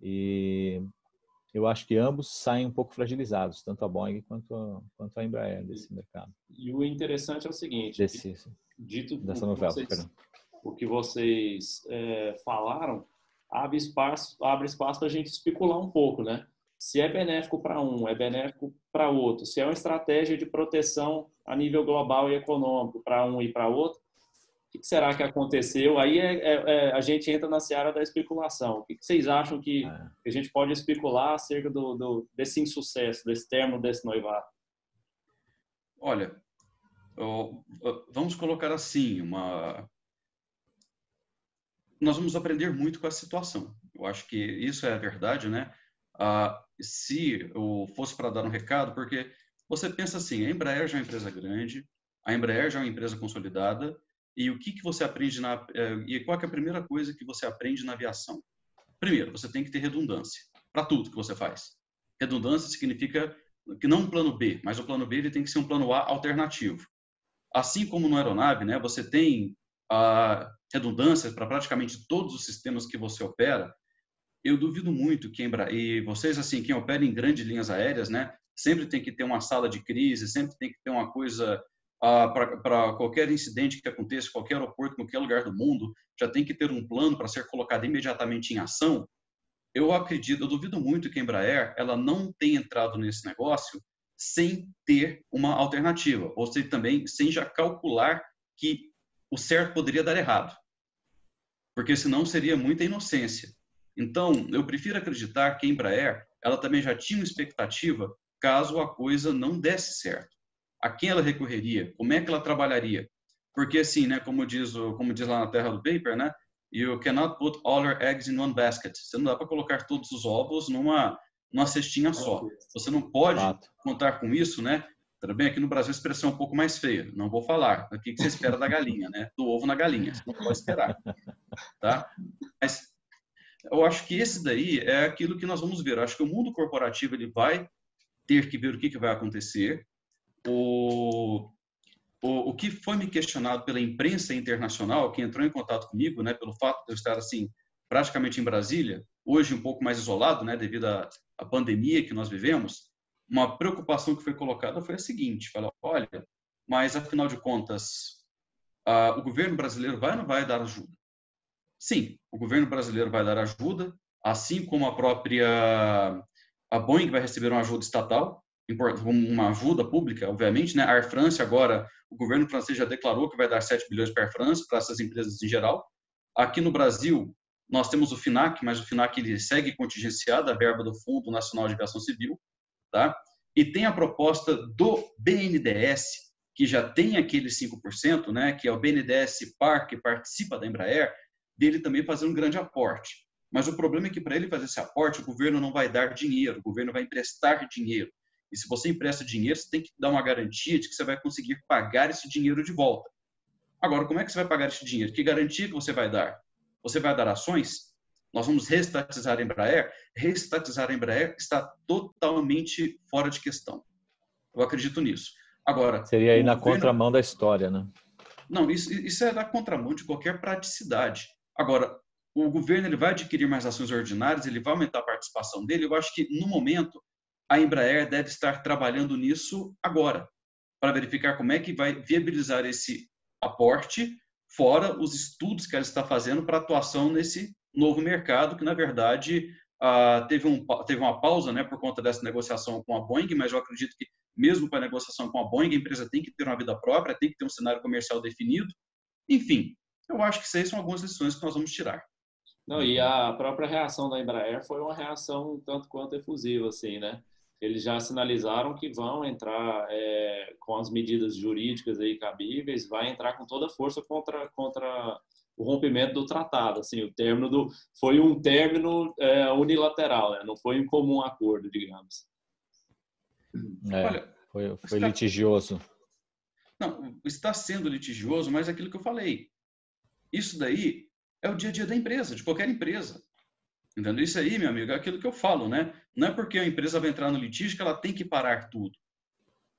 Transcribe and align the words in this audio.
e 0.00 0.80
eu 1.52 1.66
acho 1.66 1.86
que 1.86 1.96
ambos 1.96 2.28
saem 2.28 2.66
um 2.66 2.70
pouco 2.70 2.94
fragilizados, 2.94 3.62
tanto 3.62 3.84
a 3.84 3.88
Boeing 3.88 4.20
quanto 4.22 4.54
a, 4.54 4.80
quanto 4.96 5.18
a 5.18 5.24
Embraer 5.24 5.64
desse 5.64 5.92
mercado. 5.92 6.32
E 6.56 6.72
o 6.72 6.84
interessante 6.84 7.46
é 7.46 7.50
o 7.50 7.52
seguinte, 7.52 7.98
desse, 7.98 8.34
dito 8.78 9.16
dessa 9.16 9.46
novela, 9.46 9.72
vocês, 9.72 10.08
o 10.62 10.72
que 10.72 10.86
vocês 10.86 11.86
é, 11.88 12.36
falaram 12.44 13.06
abre 13.50 13.78
espaço 13.78 14.36
abre 14.44 14.66
espaço 14.66 15.00
para 15.00 15.08
a 15.08 15.10
gente 15.10 15.26
especular 15.26 15.78
um 15.78 15.90
pouco, 15.90 16.22
né? 16.22 16.46
Se 16.78 17.00
é 17.00 17.08
benéfico 17.08 17.60
para 17.60 17.80
um, 17.80 18.06
é 18.06 18.14
benéfico 18.14 18.72
para 18.92 19.10
outro. 19.10 19.44
Se 19.44 19.60
é 19.60 19.64
uma 19.64 19.72
estratégia 19.72 20.36
de 20.36 20.46
proteção 20.46 21.28
a 21.44 21.56
nível 21.56 21.84
global 21.84 22.30
e 22.30 22.36
econômico 22.36 23.02
para 23.02 23.24
um 23.24 23.42
e 23.42 23.52
para 23.52 23.68
outro, 23.68 24.00
o 24.68 24.78
que 24.78 24.86
será 24.86 25.16
que 25.16 25.22
aconteceu? 25.22 25.98
Aí 25.98 26.18
é, 26.18 26.34
é, 26.34 26.54
é, 26.66 26.92
a 26.92 27.00
gente 27.00 27.30
entra 27.30 27.48
na 27.48 27.58
seara 27.58 27.90
da 27.90 28.02
especulação. 28.02 28.80
O 28.80 28.84
que 28.84 28.98
vocês 29.00 29.26
acham 29.26 29.60
que, 29.60 29.86
é. 29.86 30.10
que 30.22 30.28
a 30.28 30.32
gente 30.32 30.50
pode 30.50 30.72
especular 30.72 31.34
acerca 31.34 31.70
do, 31.70 31.94
do, 31.94 32.28
desse 32.34 32.60
insucesso, 32.60 33.24
desse 33.24 33.48
termo, 33.48 33.80
desse 33.80 34.04
noivado? 34.04 34.44
Olha, 36.00 36.36
vamos 38.10 38.34
colocar 38.34 38.70
assim, 38.70 39.20
uma... 39.20 39.88
nós 42.00 42.16
vamos 42.16 42.36
aprender 42.36 42.70
muito 42.70 43.00
com 43.00 43.06
a 43.06 43.10
situação. 43.10 43.74
Eu 43.94 44.04
acho 44.06 44.28
que 44.28 44.36
isso 44.36 44.86
é 44.86 44.92
a 44.92 44.98
verdade, 44.98 45.48
né? 45.48 45.72
Ah, 46.14 46.62
se 46.80 47.50
eu 47.54 47.86
fosse 47.96 48.14
para 48.14 48.30
dar 48.30 48.44
um 48.44 48.50
recado, 48.50 48.94
porque 48.94 49.30
você 49.68 49.88
pensa 49.88 50.18
assim, 50.18 50.46
a 50.46 50.50
Embraer 50.50 50.86
já 50.86 50.98
é 50.98 51.00
uma 51.00 51.06
empresa 51.06 51.30
grande, 51.30 51.88
a 52.24 52.34
Embraer 52.34 52.70
já 52.70 52.78
é 52.78 52.82
uma 52.82 52.88
empresa 52.88 53.16
consolidada, 53.16 53.98
e 54.38 54.50
o 54.50 54.58
que, 54.58 54.70
que 54.70 54.84
você 54.84 55.02
aprende 55.02 55.40
na 55.40 55.66
é, 55.74 55.94
e 56.06 56.20
qual 56.20 56.40
é 56.40 56.46
a 56.46 56.48
primeira 56.48 56.80
coisa 56.80 57.12
que 57.12 57.24
você 57.24 57.44
aprende 57.44 57.84
na 57.84 57.94
aviação? 57.94 58.40
Primeiro, 59.00 59.32
você 59.32 59.50
tem 59.50 59.64
que 59.64 59.70
ter 59.70 59.80
redundância 59.80 60.40
para 60.72 60.84
tudo 60.84 61.10
que 61.10 61.16
você 61.16 61.34
faz. 61.34 61.72
Redundância 62.20 62.70
significa 62.70 63.36
que 63.80 63.88
não 63.88 64.02
um 64.02 64.10
plano 64.10 64.38
B, 64.38 64.60
mas 64.62 64.78
o 64.78 64.84
plano 64.84 65.04
B 65.04 65.16
ele 65.16 65.30
tem 65.32 65.42
que 65.42 65.50
ser 65.50 65.58
um 65.58 65.66
plano 65.66 65.92
A 65.92 66.08
alternativo. 66.08 66.86
Assim 67.52 67.84
como 67.84 68.08
no 68.08 68.16
aeronave, 68.16 68.64
né, 68.64 68.78
você 68.78 69.02
tem 69.02 69.56
a 69.90 70.48
redundância 70.72 71.32
para 71.32 71.46
praticamente 71.46 72.06
todos 72.06 72.32
os 72.32 72.44
sistemas 72.44 72.86
que 72.86 72.96
você 72.96 73.24
opera. 73.24 73.74
Eu 74.44 74.56
duvido 74.56 74.92
muito 74.92 75.32
que 75.32 75.42
e 75.72 76.00
vocês 76.02 76.38
assim, 76.38 76.62
quem 76.62 76.76
opera 76.76 77.04
em 77.04 77.12
grandes 77.12 77.44
linhas 77.44 77.70
aéreas, 77.70 78.08
né, 78.08 78.32
sempre 78.56 78.86
tem 78.86 79.02
que 79.02 79.10
ter 79.10 79.24
uma 79.24 79.40
sala 79.40 79.68
de 79.68 79.82
crise, 79.82 80.28
sempre 80.28 80.56
tem 80.58 80.70
que 80.70 80.78
ter 80.84 80.90
uma 80.90 81.10
coisa 81.10 81.60
ah, 82.00 82.28
para 82.28 82.94
qualquer 82.94 83.30
incidente 83.30 83.80
que 83.82 83.88
aconteça, 83.88 84.30
qualquer 84.32 84.54
aeroporto, 84.54 84.96
qualquer 84.96 85.18
lugar 85.18 85.44
do 85.44 85.54
mundo, 85.54 85.92
já 86.18 86.28
tem 86.28 86.44
que 86.44 86.54
ter 86.54 86.70
um 86.70 86.86
plano 86.86 87.16
para 87.16 87.28
ser 87.28 87.46
colocado 87.48 87.84
imediatamente 87.84 88.54
em 88.54 88.58
ação. 88.58 89.08
Eu 89.74 89.92
acredito, 89.92 90.44
eu 90.44 90.48
duvido 90.48 90.80
muito 90.80 91.10
que 91.10 91.18
a 91.18 91.22
Embraer 91.22 91.74
ela 91.76 91.96
não 91.96 92.32
tenha 92.38 92.60
entrado 92.60 92.98
nesse 92.98 93.26
negócio 93.26 93.82
sem 94.16 94.68
ter 94.84 95.24
uma 95.30 95.54
alternativa, 95.54 96.32
ou 96.36 96.46
seja, 96.46 96.68
também 96.68 97.06
sem 97.06 97.30
já 97.30 97.44
calcular 97.44 98.22
que 98.56 98.90
o 99.30 99.36
certo 99.36 99.74
poderia 99.74 100.02
dar 100.02 100.16
errado, 100.16 100.56
porque 101.76 101.94
senão 101.94 102.24
seria 102.24 102.56
muita 102.56 102.82
inocência. 102.82 103.52
Então, 103.96 104.48
eu 104.52 104.66
prefiro 104.66 104.98
acreditar 104.98 105.56
que 105.56 105.66
a 105.66 105.68
Embraer 105.68 106.26
ela 106.42 106.56
também 106.56 106.80
já 106.80 106.96
tinha 106.96 107.18
uma 107.18 107.24
expectativa 107.24 108.12
caso 108.40 108.80
a 108.80 108.92
coisa 108.94 109.32
não 109.32 109.60
desse 109.60 110.00
certo 110.00 110.37
a 110.82 110.90
quem 110.90 111.10
ela 111.10 111.22
recorreria, 111.22 111.92
como 111.96 112.12
é 112.12 112.20
que 112.20 112.28
ela 112.28 112.40
trabalharia. 112.40 113.08
Porque 113.54 113.78
assim, 113.78 114.06
né, 114.06 114.20
como 114.20 114.46
diz, 114.46 114.74
o, 114.76 114.94
como 114.94 115.12
diz 115.12 115.26
lá 115.26 115.40
na 115.40 115.50
terra 115.50 115.70
do 115.70 115.82
paper, 115.82 116.16
né, 116.16 116.32
you 116.72 116.98
cannot 117.00 117.38
put 117.38 117.58
all 117.64 117.84
your 117.84 118.00
eggs 118.00 118.30
in 118.30 118.38
one 118.38 118.54
basket. 118.54 118.96
Você 118.96 119.16
não 119.16 119.24
dá 119.24 119.36
para 119.36 119.46
colocar 119.46 119.86
todos 119.86 120.12
os 120.12 120.24
ovos 120.24 120.68
numa 120.68 121.18
numa 121.52 121.66
cestinha 121.66 122.12
só. 122.12 122.46
Você 122.74 122.90
não 122.90 123.10
pode 123.10 123.40
contar 123.78 124.20
com 124.20 124.34
isso, 124.34 124.62
né? 124.62 124.84
Também 125.20 125.48
aqui 125.48 125.58
no 125.58 125.66
Brasil 125.66 125.90
a 125.90 125.96
expressão 125.96 126.30
é 126.30 126.32
um 126.32 126.36
pouco 126.36 126.54
mais 126.54 126.78
feia. 126.78 127.10
Não 127.14 127.28
vou 127.28 127.42
falar. 127.42 127.88
O 127.92 128.00
que 128.00 128.14
você 128.16 128.28
espera 128.28 128.56
da 128.56 128.68
galinha, 128.68 129.08
né? 129.10 129.30
Do 129.36 129.46
ovo 129.46 129.66
na 129.66 129.74
galinha. 129.74 130.14
Você 130.14 130.22
não 130.26 130.34
pode 130.34 130.52
esperar, 130.52 130.96
tá? 131.80 132.08
Mas 132.62 132.88
eu 133.72 133.84
acho 133.84 134.06
que 134.06 134.18
esse 134.18 134.44
daí 134.44 134.78
é 134.78 135.04
aquilo 135.04 135.36
que 135.36 135.46
nós 135.46 135.60
vamos 135.60 135.82
ver. 135.82 135.98
Eu 135.98 136.04
acho 136.04 136.16
que 136.16 136.22
o 136.22 136.26
mundo 136.26 136.52
corporativo 136.52 137.14
ele 137.14 137.26
vai 137.26 137.68
ter 138.26 138.48
que 138.48 138.58
ver 138.58 138.74
o 138.74 138.78
que, 138.78 138.90
que 138.90 138.98
vai 138.98 139.10
acontecer 139.10 139.86
o, 140.46 141.50
o, 142.22 142.50
o 142.50 142.54
que 142.54 142.70
foi 142.70 142.96
me 142.96 143.08
questionado 143.08 143.64
pela 143.64 143.80
imprensa 143.80 144.34
internacional, 144.34 145.12
que 145.12 145.22
entrou 145.22 145.46
em 145.46 145.50
contato 145.50 145.88
comigo, 145.88 146.22
né, 146.22 146.34
pelo 146.34 146.54
fato 146.54 146.84
de 146.86 146.92
eu 146.92 146.94
estar 146.94 147.16
assim 147.16 147.50
praticamente 147.88 148.40
em 148.40 148.44
Brasília, 148.44 149.04
hoje 149.24 149.54
um 149.54 149.62
pouco 149.62 149.82
mais 149.82 149.98
isolado, 149.98 150.44
né, 150.44 150.56
devido 150.56 150.86
à, 150.86 151.08
à 151.38 151.44
pandemia 151.44 152.04
que 152.04 152.12
nós 152.12 152.28
vivemos, 152.28 152.88
uma 153.28 153.56
preocupação 153.58 154.16
que 154.16 154.24
foi 154.24 154.34
colocada 154.34 154.80
foi 154.80 154.94
a 154.94 154.98
seguinte: 154.98 155.50
fala, 155.50 155.72
olha, 155.82 156.26
mas 156.66 156.96
afinal 156.96 157.28
de 157.28 157.40
contas, 157.40 158.24
o 159.16 159.22
governo 159.22 159.56
brasileiro 159.56 159.98
vai 159.98 160.12
ou 160.12 160.16
não 160.18 160.26
vai 160.26 160.46
dar 160.46 160.62
ajuda? 160.62 160.92
Sim, 161.78 162.18
o 162.32 162.38
governo 162.38 162.66
brasileiro 162.66 163.10
vai 163.10 163.24
dar 163.24 163.38
ajuda, 163.38 163.94
assim 164.24 164.64
como 164.64 164.86
a 164.86 164.96
própria 164.96 166.22
a 166.70 166.78
Boeing 166.78 167.10
vai 167.10 167.20
receber 167.20 167.50
uma 167.52 167.60
ajuda 167.60 167.84
estatal, 167.84 168.44
uma 168.70 169.48
ajuda 169.48 169.88
pública, 169.88 170.28
obviamente, 170.28 170.76
né? 170.76 170.82
A 170.82 170.92
Air 170.92 171.08
France 171.08 171.40
agora, 171.40 171.88
o 172.10 172.16
governo 172.16 172.48
francês 172.48 172.76
já 172.76 172.84
declarou 172.84 173.28
que 173.28 173.36
vai 173.36 173.48
dar 173.48 173.60
7 173.60 173.86
bilhões 173.88 174.10
para 174.10 174.24
a 174.24 174.26
Air 174.26 174.32
France, 174.32 174.66
para 174.68 174.78
essas 174.78 175.00
empresas 175.00 175.42
em 175.42 175.48
geral. 175.48 175.86
Aqui 176.36 176.60
no 176.60 176.70
Brasil, 176.70 177.34
nós 177.68 177.88
temos 177.88 178.12
o 178.12 178.16
FINAC, 178.16 178.64
mas 178.64 178.80
o 178.80 178.86
FINAC 178.86 179.18
ele 179.18 179.38
segue 179.38 179.76
contingenciado 179.76 180.50
a 180.50 180.54
verba 180.54 180.82
do 180.82 180.94
Fundo 181.02 181.30
Nacional 181.30 181.68
de 181.68 181.74
Aviação 181.74 182.00
Civil, 182.00 182.38
tá? 182.92 183.16
E 183.56 183.64
tem 183.64 183.86
a 183.86 183.92
proposta 183.92 184.56
do 184.56 185.04
BNDES, 185.18 186.28
que 186.54 186.66
já 186.66 186.88
tem 186.88 187.16
aquele 187.16 187.48
5%, 187.48 188.32
né, 188.32 188.52
que 188.52 188.68
é 188.68 188.72
o 188.72 188.80
BNDES 188.80 189.56
Par, 189.58 189.86
que 189.86 189.96
participa 189.96 190.58
da 190.58 190.66
Embraer, 190.66 191.12
dele 191.56 191.80
também 191.80 192.04
fazer 192.04 192.26
um 192.26 192.34
grande 192.34 192.58
aporte. 192.58 193.26
Mas 193.50 193.66
o 193.66 193.76
problema 193.76 194.06
é 194.06 194.10
que 194.10 194.20
para 194.20 194.36
ele 194.36 194.48
fazer 194.48 194.66
esse 194.66 194.78
aporte, 194.78 195.20
o 195.20 195.24
governo 195.24 195.60
não 195.60 195.72
vai 195.72 195.88
dar 195.88 196.14
dinheiro, 196.14 196.58
o 196.58 196.62
governo 196.62 196.92
vai 196.92 197.02
emprestar 197.02 197.66
dinheiro. 197.68 198.10
E 198.50 198.56
se 198.56 198.66
você 198.68 198.88
empresta 198.88 199.24
dinheiro, 199.24 199.58
você 199.58 199.68
tem 199.70 199.82
que 199.82 199.92
dar 199.98 200.10
uma 200.10 200.22
garantia 200.22 200.78
de 200.78 200.88
que 200.88 200.94
você 200.94 201.04
vai 201.04 201.20
conseguir 201.20 201.62
pagar 201.68 202.10
esse 202.10 202.28
dinheiro 202.28 202.62
de 202.64 202.72
volta. 202.72 203.10
Agora, 203.80 204.06
como 204.06 204.18
é 204.18 204.24
que 204.24 204.32
você 204.32 204.38
vai 204.38 204.48
pagar 204.48 204.68
esse 204.68 204.84
dinheiro? 204.84 205.12
Que 205.12 205.22
garantia 205.22 205.66
que 205.66 205.74
você 205.74 205.92
vai 205.92 206.10
dar? 206.10 206.40
Você 206.82 206.98
vai 206.98 207.14
dar 207.14 207.28
ações? 207.28 207.88
Nós 208.32 208.46
vamos 208.46 208.68
restatizar 208.68 209.38
a 209.38 209.42
Embraer? 209.42 209.92
Restatizar 210.16 210.90
a 210.90 210.94
Embraer 210.94 211.34
está 211.38 211.62
totalmente 211.86 213.00
fora 213.10 213.30
de 213.30 213.40
questão. 213.40 213.82
Eu 214.54 214.62
acredito 214.62 215.00
nisso. 215.00 215.32
Agora, 215.64 216.04
seria 216.04 216.32
aí 216.32 216.42
na 216.42 216.54
governo... 216.54 216.76
contramão 216.76 217.12
da 217.12 217.20
história, 217.20 217.70
né? 217.70 217.86
Não, 218.48 218.70
isso, 218.70 218.92
isso 218.92 219.24
é 219.24 219.32
na 219.32 219.44
contramão 219.44 219.94
de 219.94 220.04
qualquer 220.04 220.40
praticidade. 220.40 221.28
Agora, 221.56 221.98
o 222.34 222.50
governo 222.50 222.88
ele 222.88 222.96
vai 222.96 223.10
adquirir 223.10 223.46
mais 223.46 223.66
ações 223.66 223.90
ordinárias, 223.90 224.46
ele 224.46 224.60
vai 224.60 224.72
aumentar 224.72 225.00
a 225.00 225.04
participação 225.04 225.64
dele. 225.64 225.84
Eu 225.84 225.94
acho 225.94 226.14
que, 226.14 226.26
no 226.40 226.46
momento, 226.46 227.02
a 227.50 227.58
Embraer 227.58 228.08
deve 228.08 228.28
estar 228.28 228.62
trabalhando 228.62 229.16
nisso 229.16 229.74
agora, 229.82 230.28
para 230.80 230.92
verificar 230.92 231.36
como 231.36 231.52
é 231.52 231.58
que 231.58 231.72
vai 231.72 231.94
viabilizar 231.94 232.64
esse 232.66 233.08
aporte, 233.42 234.16
fora 234.54 234.98
os 235.00 235.14
estudos 235.14 235.66
que 235.66 235.74
ela 235.74 235.82
está 235.82 236.04
fazendo 236.04 236.44
para 236.44 236.58
atuação 236.58 237.10
nesse 237.12 237.54
novo 237.74 238.00
mercado, 238.00 238.56
que, 238.56 238.64
na 238.64 238.74
verdade, 238.74 239.54
ah, 239.80 240.26
teve, 240.28 240.46
um, 240.46 240.64
teve 240.84 241.00
uma 241.00 241.20
pausa 241.20 241.52
né, 241.52 241.64
por 241.64 241.80
conta 241.80 242.02
dessa 242.02 242.22
negociação 242.22 242.82
com 242.84 242.96
a 242.96 243.00
Boeing, 243.00 243.34
mas 243.34 243.52
eu 243.52 243.58
acredito 243.58 243.94
que, 243.96 244.06
mesmo 244.36 244.68
para 244.68 244.78
a 244.78 244.82
negociação 244.82 245.30
com 245.30 245.38
a 245.38 245.48
Boeing, 245.48 245.72
a 245.72 245.76
empresa 245.76 246.08
tem 246.10 246.22
que 246.22 246.32
ter 246.32 246.44
uma 246.44 246.56
vida 246.56 246.78
própria, 246.80 247.16
tem 247.18 247.30
que 247.30 247.36
ter 247.36 247.44
um 247.44 247.50
cenário 247.50 247.80
comercial 247.80 248.20
definido. 248.20 248.68
Enfim, 249.28 249.74
eu 250.08 250.20
acho 250.22 250.40
que 250.40 250.46
essas 250.46 250.70
são 250.70 250.78
algumas 250.78 251.02
lições 251.02 251.34
que 251.34 251.42
nós 251.42 251.54
vamos 251.54 251.72
tirar. 251.72 252.02
Não, 252.66 252.82
e 252.82 253.00
a 253.00 253.32
própria 253.32 253.68
reação 253.68 254.10
da 254.10 254.20
Embraer 254.20 254.66
foi 254.66 254.80
uma 254.80 254.94
reação 254.94 255.60
tanto 255.64 255.88
quanto 255.88 256.16
efusiva, 256.16 256.68
assim, 256.68 256.98
né? 256.98 257.22
Eles 257.60 257.82
já 257.82 257.98
sinalizaram 257.98 258.74
que 258.74 258.92
vão 258.92 259.24
entrar 259.24 259.86
é, 259.90 260.54
com 260.60 260.76
as 260.76 260.90
medidas 260.90 261.34
jurídicas 261.34 261.98
aí 261.98 262.16
cabíveis, 262.16 262.88
vai 262.88 263.10
entrar 263.10 263.36
com 263.36 263.44
toda 263.46 263.66
a 263.66 263.70
força 263.70 264.00
contra, 264.00 264.48
contra 264.50 265.20
o 265.56 265.64
rompimento 265.64 266.14
do 266.14 266.24
tratado. 266.26 266.80
Assim, 266.80 267.02
o 267.02 267.12
término 267.12 267.50
do 267.50 267.68
foi 267.98 268.20
um 268.20 268.40
término 268.40 269.12
é, 269.18 269.50
unilateral, 269.50 270.32
né? 270.32 270.42
não 270.44 270.56
foi 270.56 270.80
um 270.80 270.86
comum 270.86 271.20
acordo, 271.20 271.68
digamos. 271.68 272.26
É, 273.90 274.04
Olha, 274.06 274.34
foi, 274.52 274.76
foi 274.88 274.98
litigioso. 275.00 275.80
Não, 276.78 277.18
está 277.24 277.52
sendo 277.52 277.88
litigioso, 277.88 278.50
mas 278.52 278.68
é 278.68 278.70
aquilo 278.70 278.90
que 278.90 278.96
eu 278.96 279.02
falei. 279.02 279.50
Isso 280.32 280.58
daí 280.58 281.08
é 281.42 281.50
o 281.50 281.56
dia 281.56 281.70
a 281.70 281.72
dia 281.72 281.86
da 281.86 281.96
empresa, 281.96 282.36
de 282.36 282.44
qualquer 282.44 282.68
empresa. 282.68 283.22
Entendeu? 283.96 284.22
Isso 284.22 284.38
aí, 284.38 284.58
meu 284.58 284.68
amigo, 284.68 284.92
é 284.92 284.94
aquilo 284.94 285.18
que 285.18 285.26
eu 285.26 285.32
falo, 285.32 285.68
né? 285.68 285.92
Não 286.18 286.26
é 286.26 286.32
porque 286.32 286.58
a 286.58 286.66
empresa 286.66 286.98
vai 286.98 287.10
entrar 287.10 287.30
no 287.30 287.38
litígio 287.38 287.76
que 287.76 287.82
ela 287.82 287.94
tem 287.94 288.12
que 288.12 288.24
parar 288.24 288.68
tudo. 288.68 288.90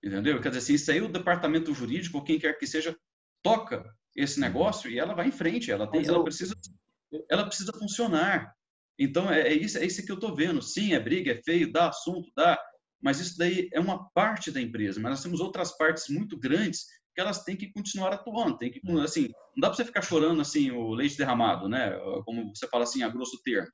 Entendeu? 0.01 0.39
Quer 0.39 0.47
dizer 0.47 0.59
assim, 0.59 0.73
isso 0.75 0.89
aí 0.89 1.01
o 1.01 1.11
departamento 1.11 1.73
jurídico, 1.73 2.17
ou 2.17 2.23
quem 2.23 2.39
quer 2.39 2.57
que 2.57 2.65
seja, 2.65 2.97
toca 3.43 3.83
esse 4.15 4.39
uhum. 4.39 4.47
negócio 4.47 4.89
e 4.89 4.97
ela 4.97 5.13
vai 5.13 5.27
em 5.27 5.33
frente, 5.33 5.69
ela, 5.69 5.85
tem, 5.85 6.07
ela, 6.07 6.23
precisa, 6.23 6.55
ela 7.29 7.45
precisa 7.45 7.73
funcionar. 7.73 8.53
Então, 8.97 9.29
é, 9.29 9.49
é, 9.49 9.53
isso, 9.53 9.77
é 9.77 9.85
isso 9.85 10.05
que 10.05 10.09
eu 10.09 10.15
estou 10.15 10.33
vendo. 10.33 10.61
Sim, 10.61 10.93
é 10.93 10.99
briga, 10.99 11.33
é 11.33 11.43
feio, 11.43 11.73
dá 11.73 11.89
assunto, 11.89 12.31
dá, 12.33 12.57
mas 13.01 13.19
isso 13.19 13.37
daí 13.37 13.67
é 13.73 13.79
uma 13.81 14.09
parte 14.11 14.49
da 14.49 14.61
empresa, 14.61 14.97
mas 15.01 15.11
nós 15.11 15.23
temos 15.23 15.41
outras 15.41 15.75
partes 15.77 16.07
muito 16.07 16.39
grandes 16.39 16.85
que 17.13 17.19
elas 17.19 17.43
têm 17.43 17.57
que 17.57 17.69
continuar 17.73 18.13
atuando, 18.13 18.57
tem 18.57 18.71
que, 18.71 18.79
uhum. 18.85 19.01
assim, 19.01 19.23
não 19.23 19.59
dá 19.59 19.67
para 19.67 19.75
você 19.75 19.83
ficar 19.83 20.01
chorando 20.01 20.39
assim 20.39 20.71
o 20.71 20.93
leite 20.93 21.17
derramado, 21.17 21.67
né? 21.67 21.91
Como 22.23 22.55
você 22.55 22.65
fala 22.69 22.85
assim, 22.85 23.03
a 23.03 23.09
grosso 23.09 23.41
termo. 23.43 23.67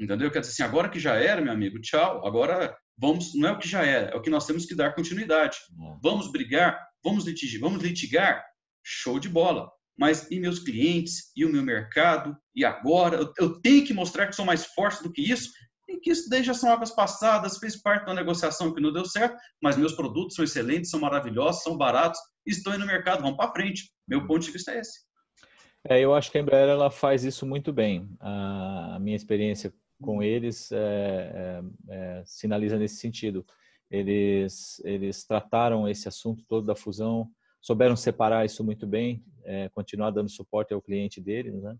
Entendeu? 0.00 0.30
Quer 0.30 0.40
dizer 0.40 0.52
assim, 0.52 0.62
agora 0.62 0.88
que 0.88 0.98
já 0.98 1.14
era, 1.14 1.42
meu 1.42 1.52
amigo, 1.52 1.78
tchau. 1.78 2.26
Agora 2.26 2.74
vamos, 2.96 3.34
não 3.34 3.50
é 3.50 3.52
o 3.52 3.58
que 3.58 3.68
já 3.68 3.84
era, 3.84 4.10
é 4.10 4.16
o 4.16 4.22
que 4.22 4.30
nós 4.30 4.46
temos 4.46 4.64
que 4.64 4.74
dar 4.74 4.94
continuidade. 4.94 5.58
Uhum. 5.76 5.98
Vamos 6.02 6.32
brigar, 6.32 6.80
vamos 7.04 7.26
litigar, 7.26 7.60
vamos 7.60 7.82
litigar, 7.82 8.44
show 8.82 9.20
de 9.20 9.28
bola. 9.28 9.70
Mas 9.98 10.30
e 10.30 10.40
meus 10.40 10.60
clientes, 10.60 11.30
e 11.36 11.44
o 11.44 11.52
meu 11.52 11.62
mercado, 11.62 12.34
e 12.54 12.64
agora? 12.64 13.18
Eu, 13.18 13.32
eu 13.38 13.60
tenho 13.60 13.84
que 13.84 13.92
mostrar 13.92 14.26
que 14.26 14.34
sou 14.34 14.46
mais 14.46 14.64
forte 14.66 15.02
do 15.02 15.12
que 15.12 15.20
isso? 15.20 15.50
E 15.86 15.98
que 15.98 16.10
isso 16.10 16.30
daí 16.30 16.42
já 16.42 16.54
são 16.54 16.72
águas 16.72 16.92
passadas, 16.92 17.58
fez 17.58 17.76
parte 17.76 18.06
da 18.06 18.14
negociação 18.14 18.72
que 18.72 18.80
não 18.80 18.92
deu 18.92 19.04
certo, 19.04 19.36
mas 19.60 19.76
meus 19.76 19.92
produtos 19.92 20.36
são 20.36 20.44
excelentes, 20.44 20.88
são 20.88 21.00
maravilhosos, 21.00 21.62
são 21.62 21.76
baratos, 21.76 22.18
estão 22.46 22.72
aí 22.72 22.78
no 22.78 22.86
mercado, 22.86 23.22
vão 23.22 23.36
para 23.36 23.52
frente. 23.52 23.90
Meu 24.08 24.26
ponto 24.26 24.40
de 24.40 24.52
vista 24.52 24.72
é 24.72 24.80
esse. 24.80 25.10
É, 25.84 26.00
eu 26.00 26.14
acho 26.14 26.30
que 26.30 26.38
a 26.38 26.40
Embraer 26.40 26.68
ela 26.68 26.90
faz 26.90 27.24
isso 27.24 27.44
muito 27.44 27.72
bem. 27.72 28.08
A, 28.20 28.98
minha 29.00 29.16
experiência 29.16 29.72
com 30.00 30.22
eles 30.22 30.70
é, 30.72 31.62
é, 31.88 32.22
sinaliza 32.24 32.78
nesse 32.78 32.96
sentido. 32.96 33.44
Eles, 33.90 34.80
eles 34.84 35.24
trataram 35.24 35.88
esse 35.88 36.08
assunto 36.08 36.44
todo 36.48 36.66
da 36.66 36.76
fusão, 36.76 37.30
souberam 37.60 37.96
separar 37.96 38.44
isso 38.44 38.64
muito 38.64 38.86
bem, 38.86 39.24
continuar 39.72 40.10
dando 40.10 40.30
suporte 40.30 40.72
ao 40.72 40.80
cliente 40.80 41.20
deles, 41.20 41.60
né? 41.60 41.76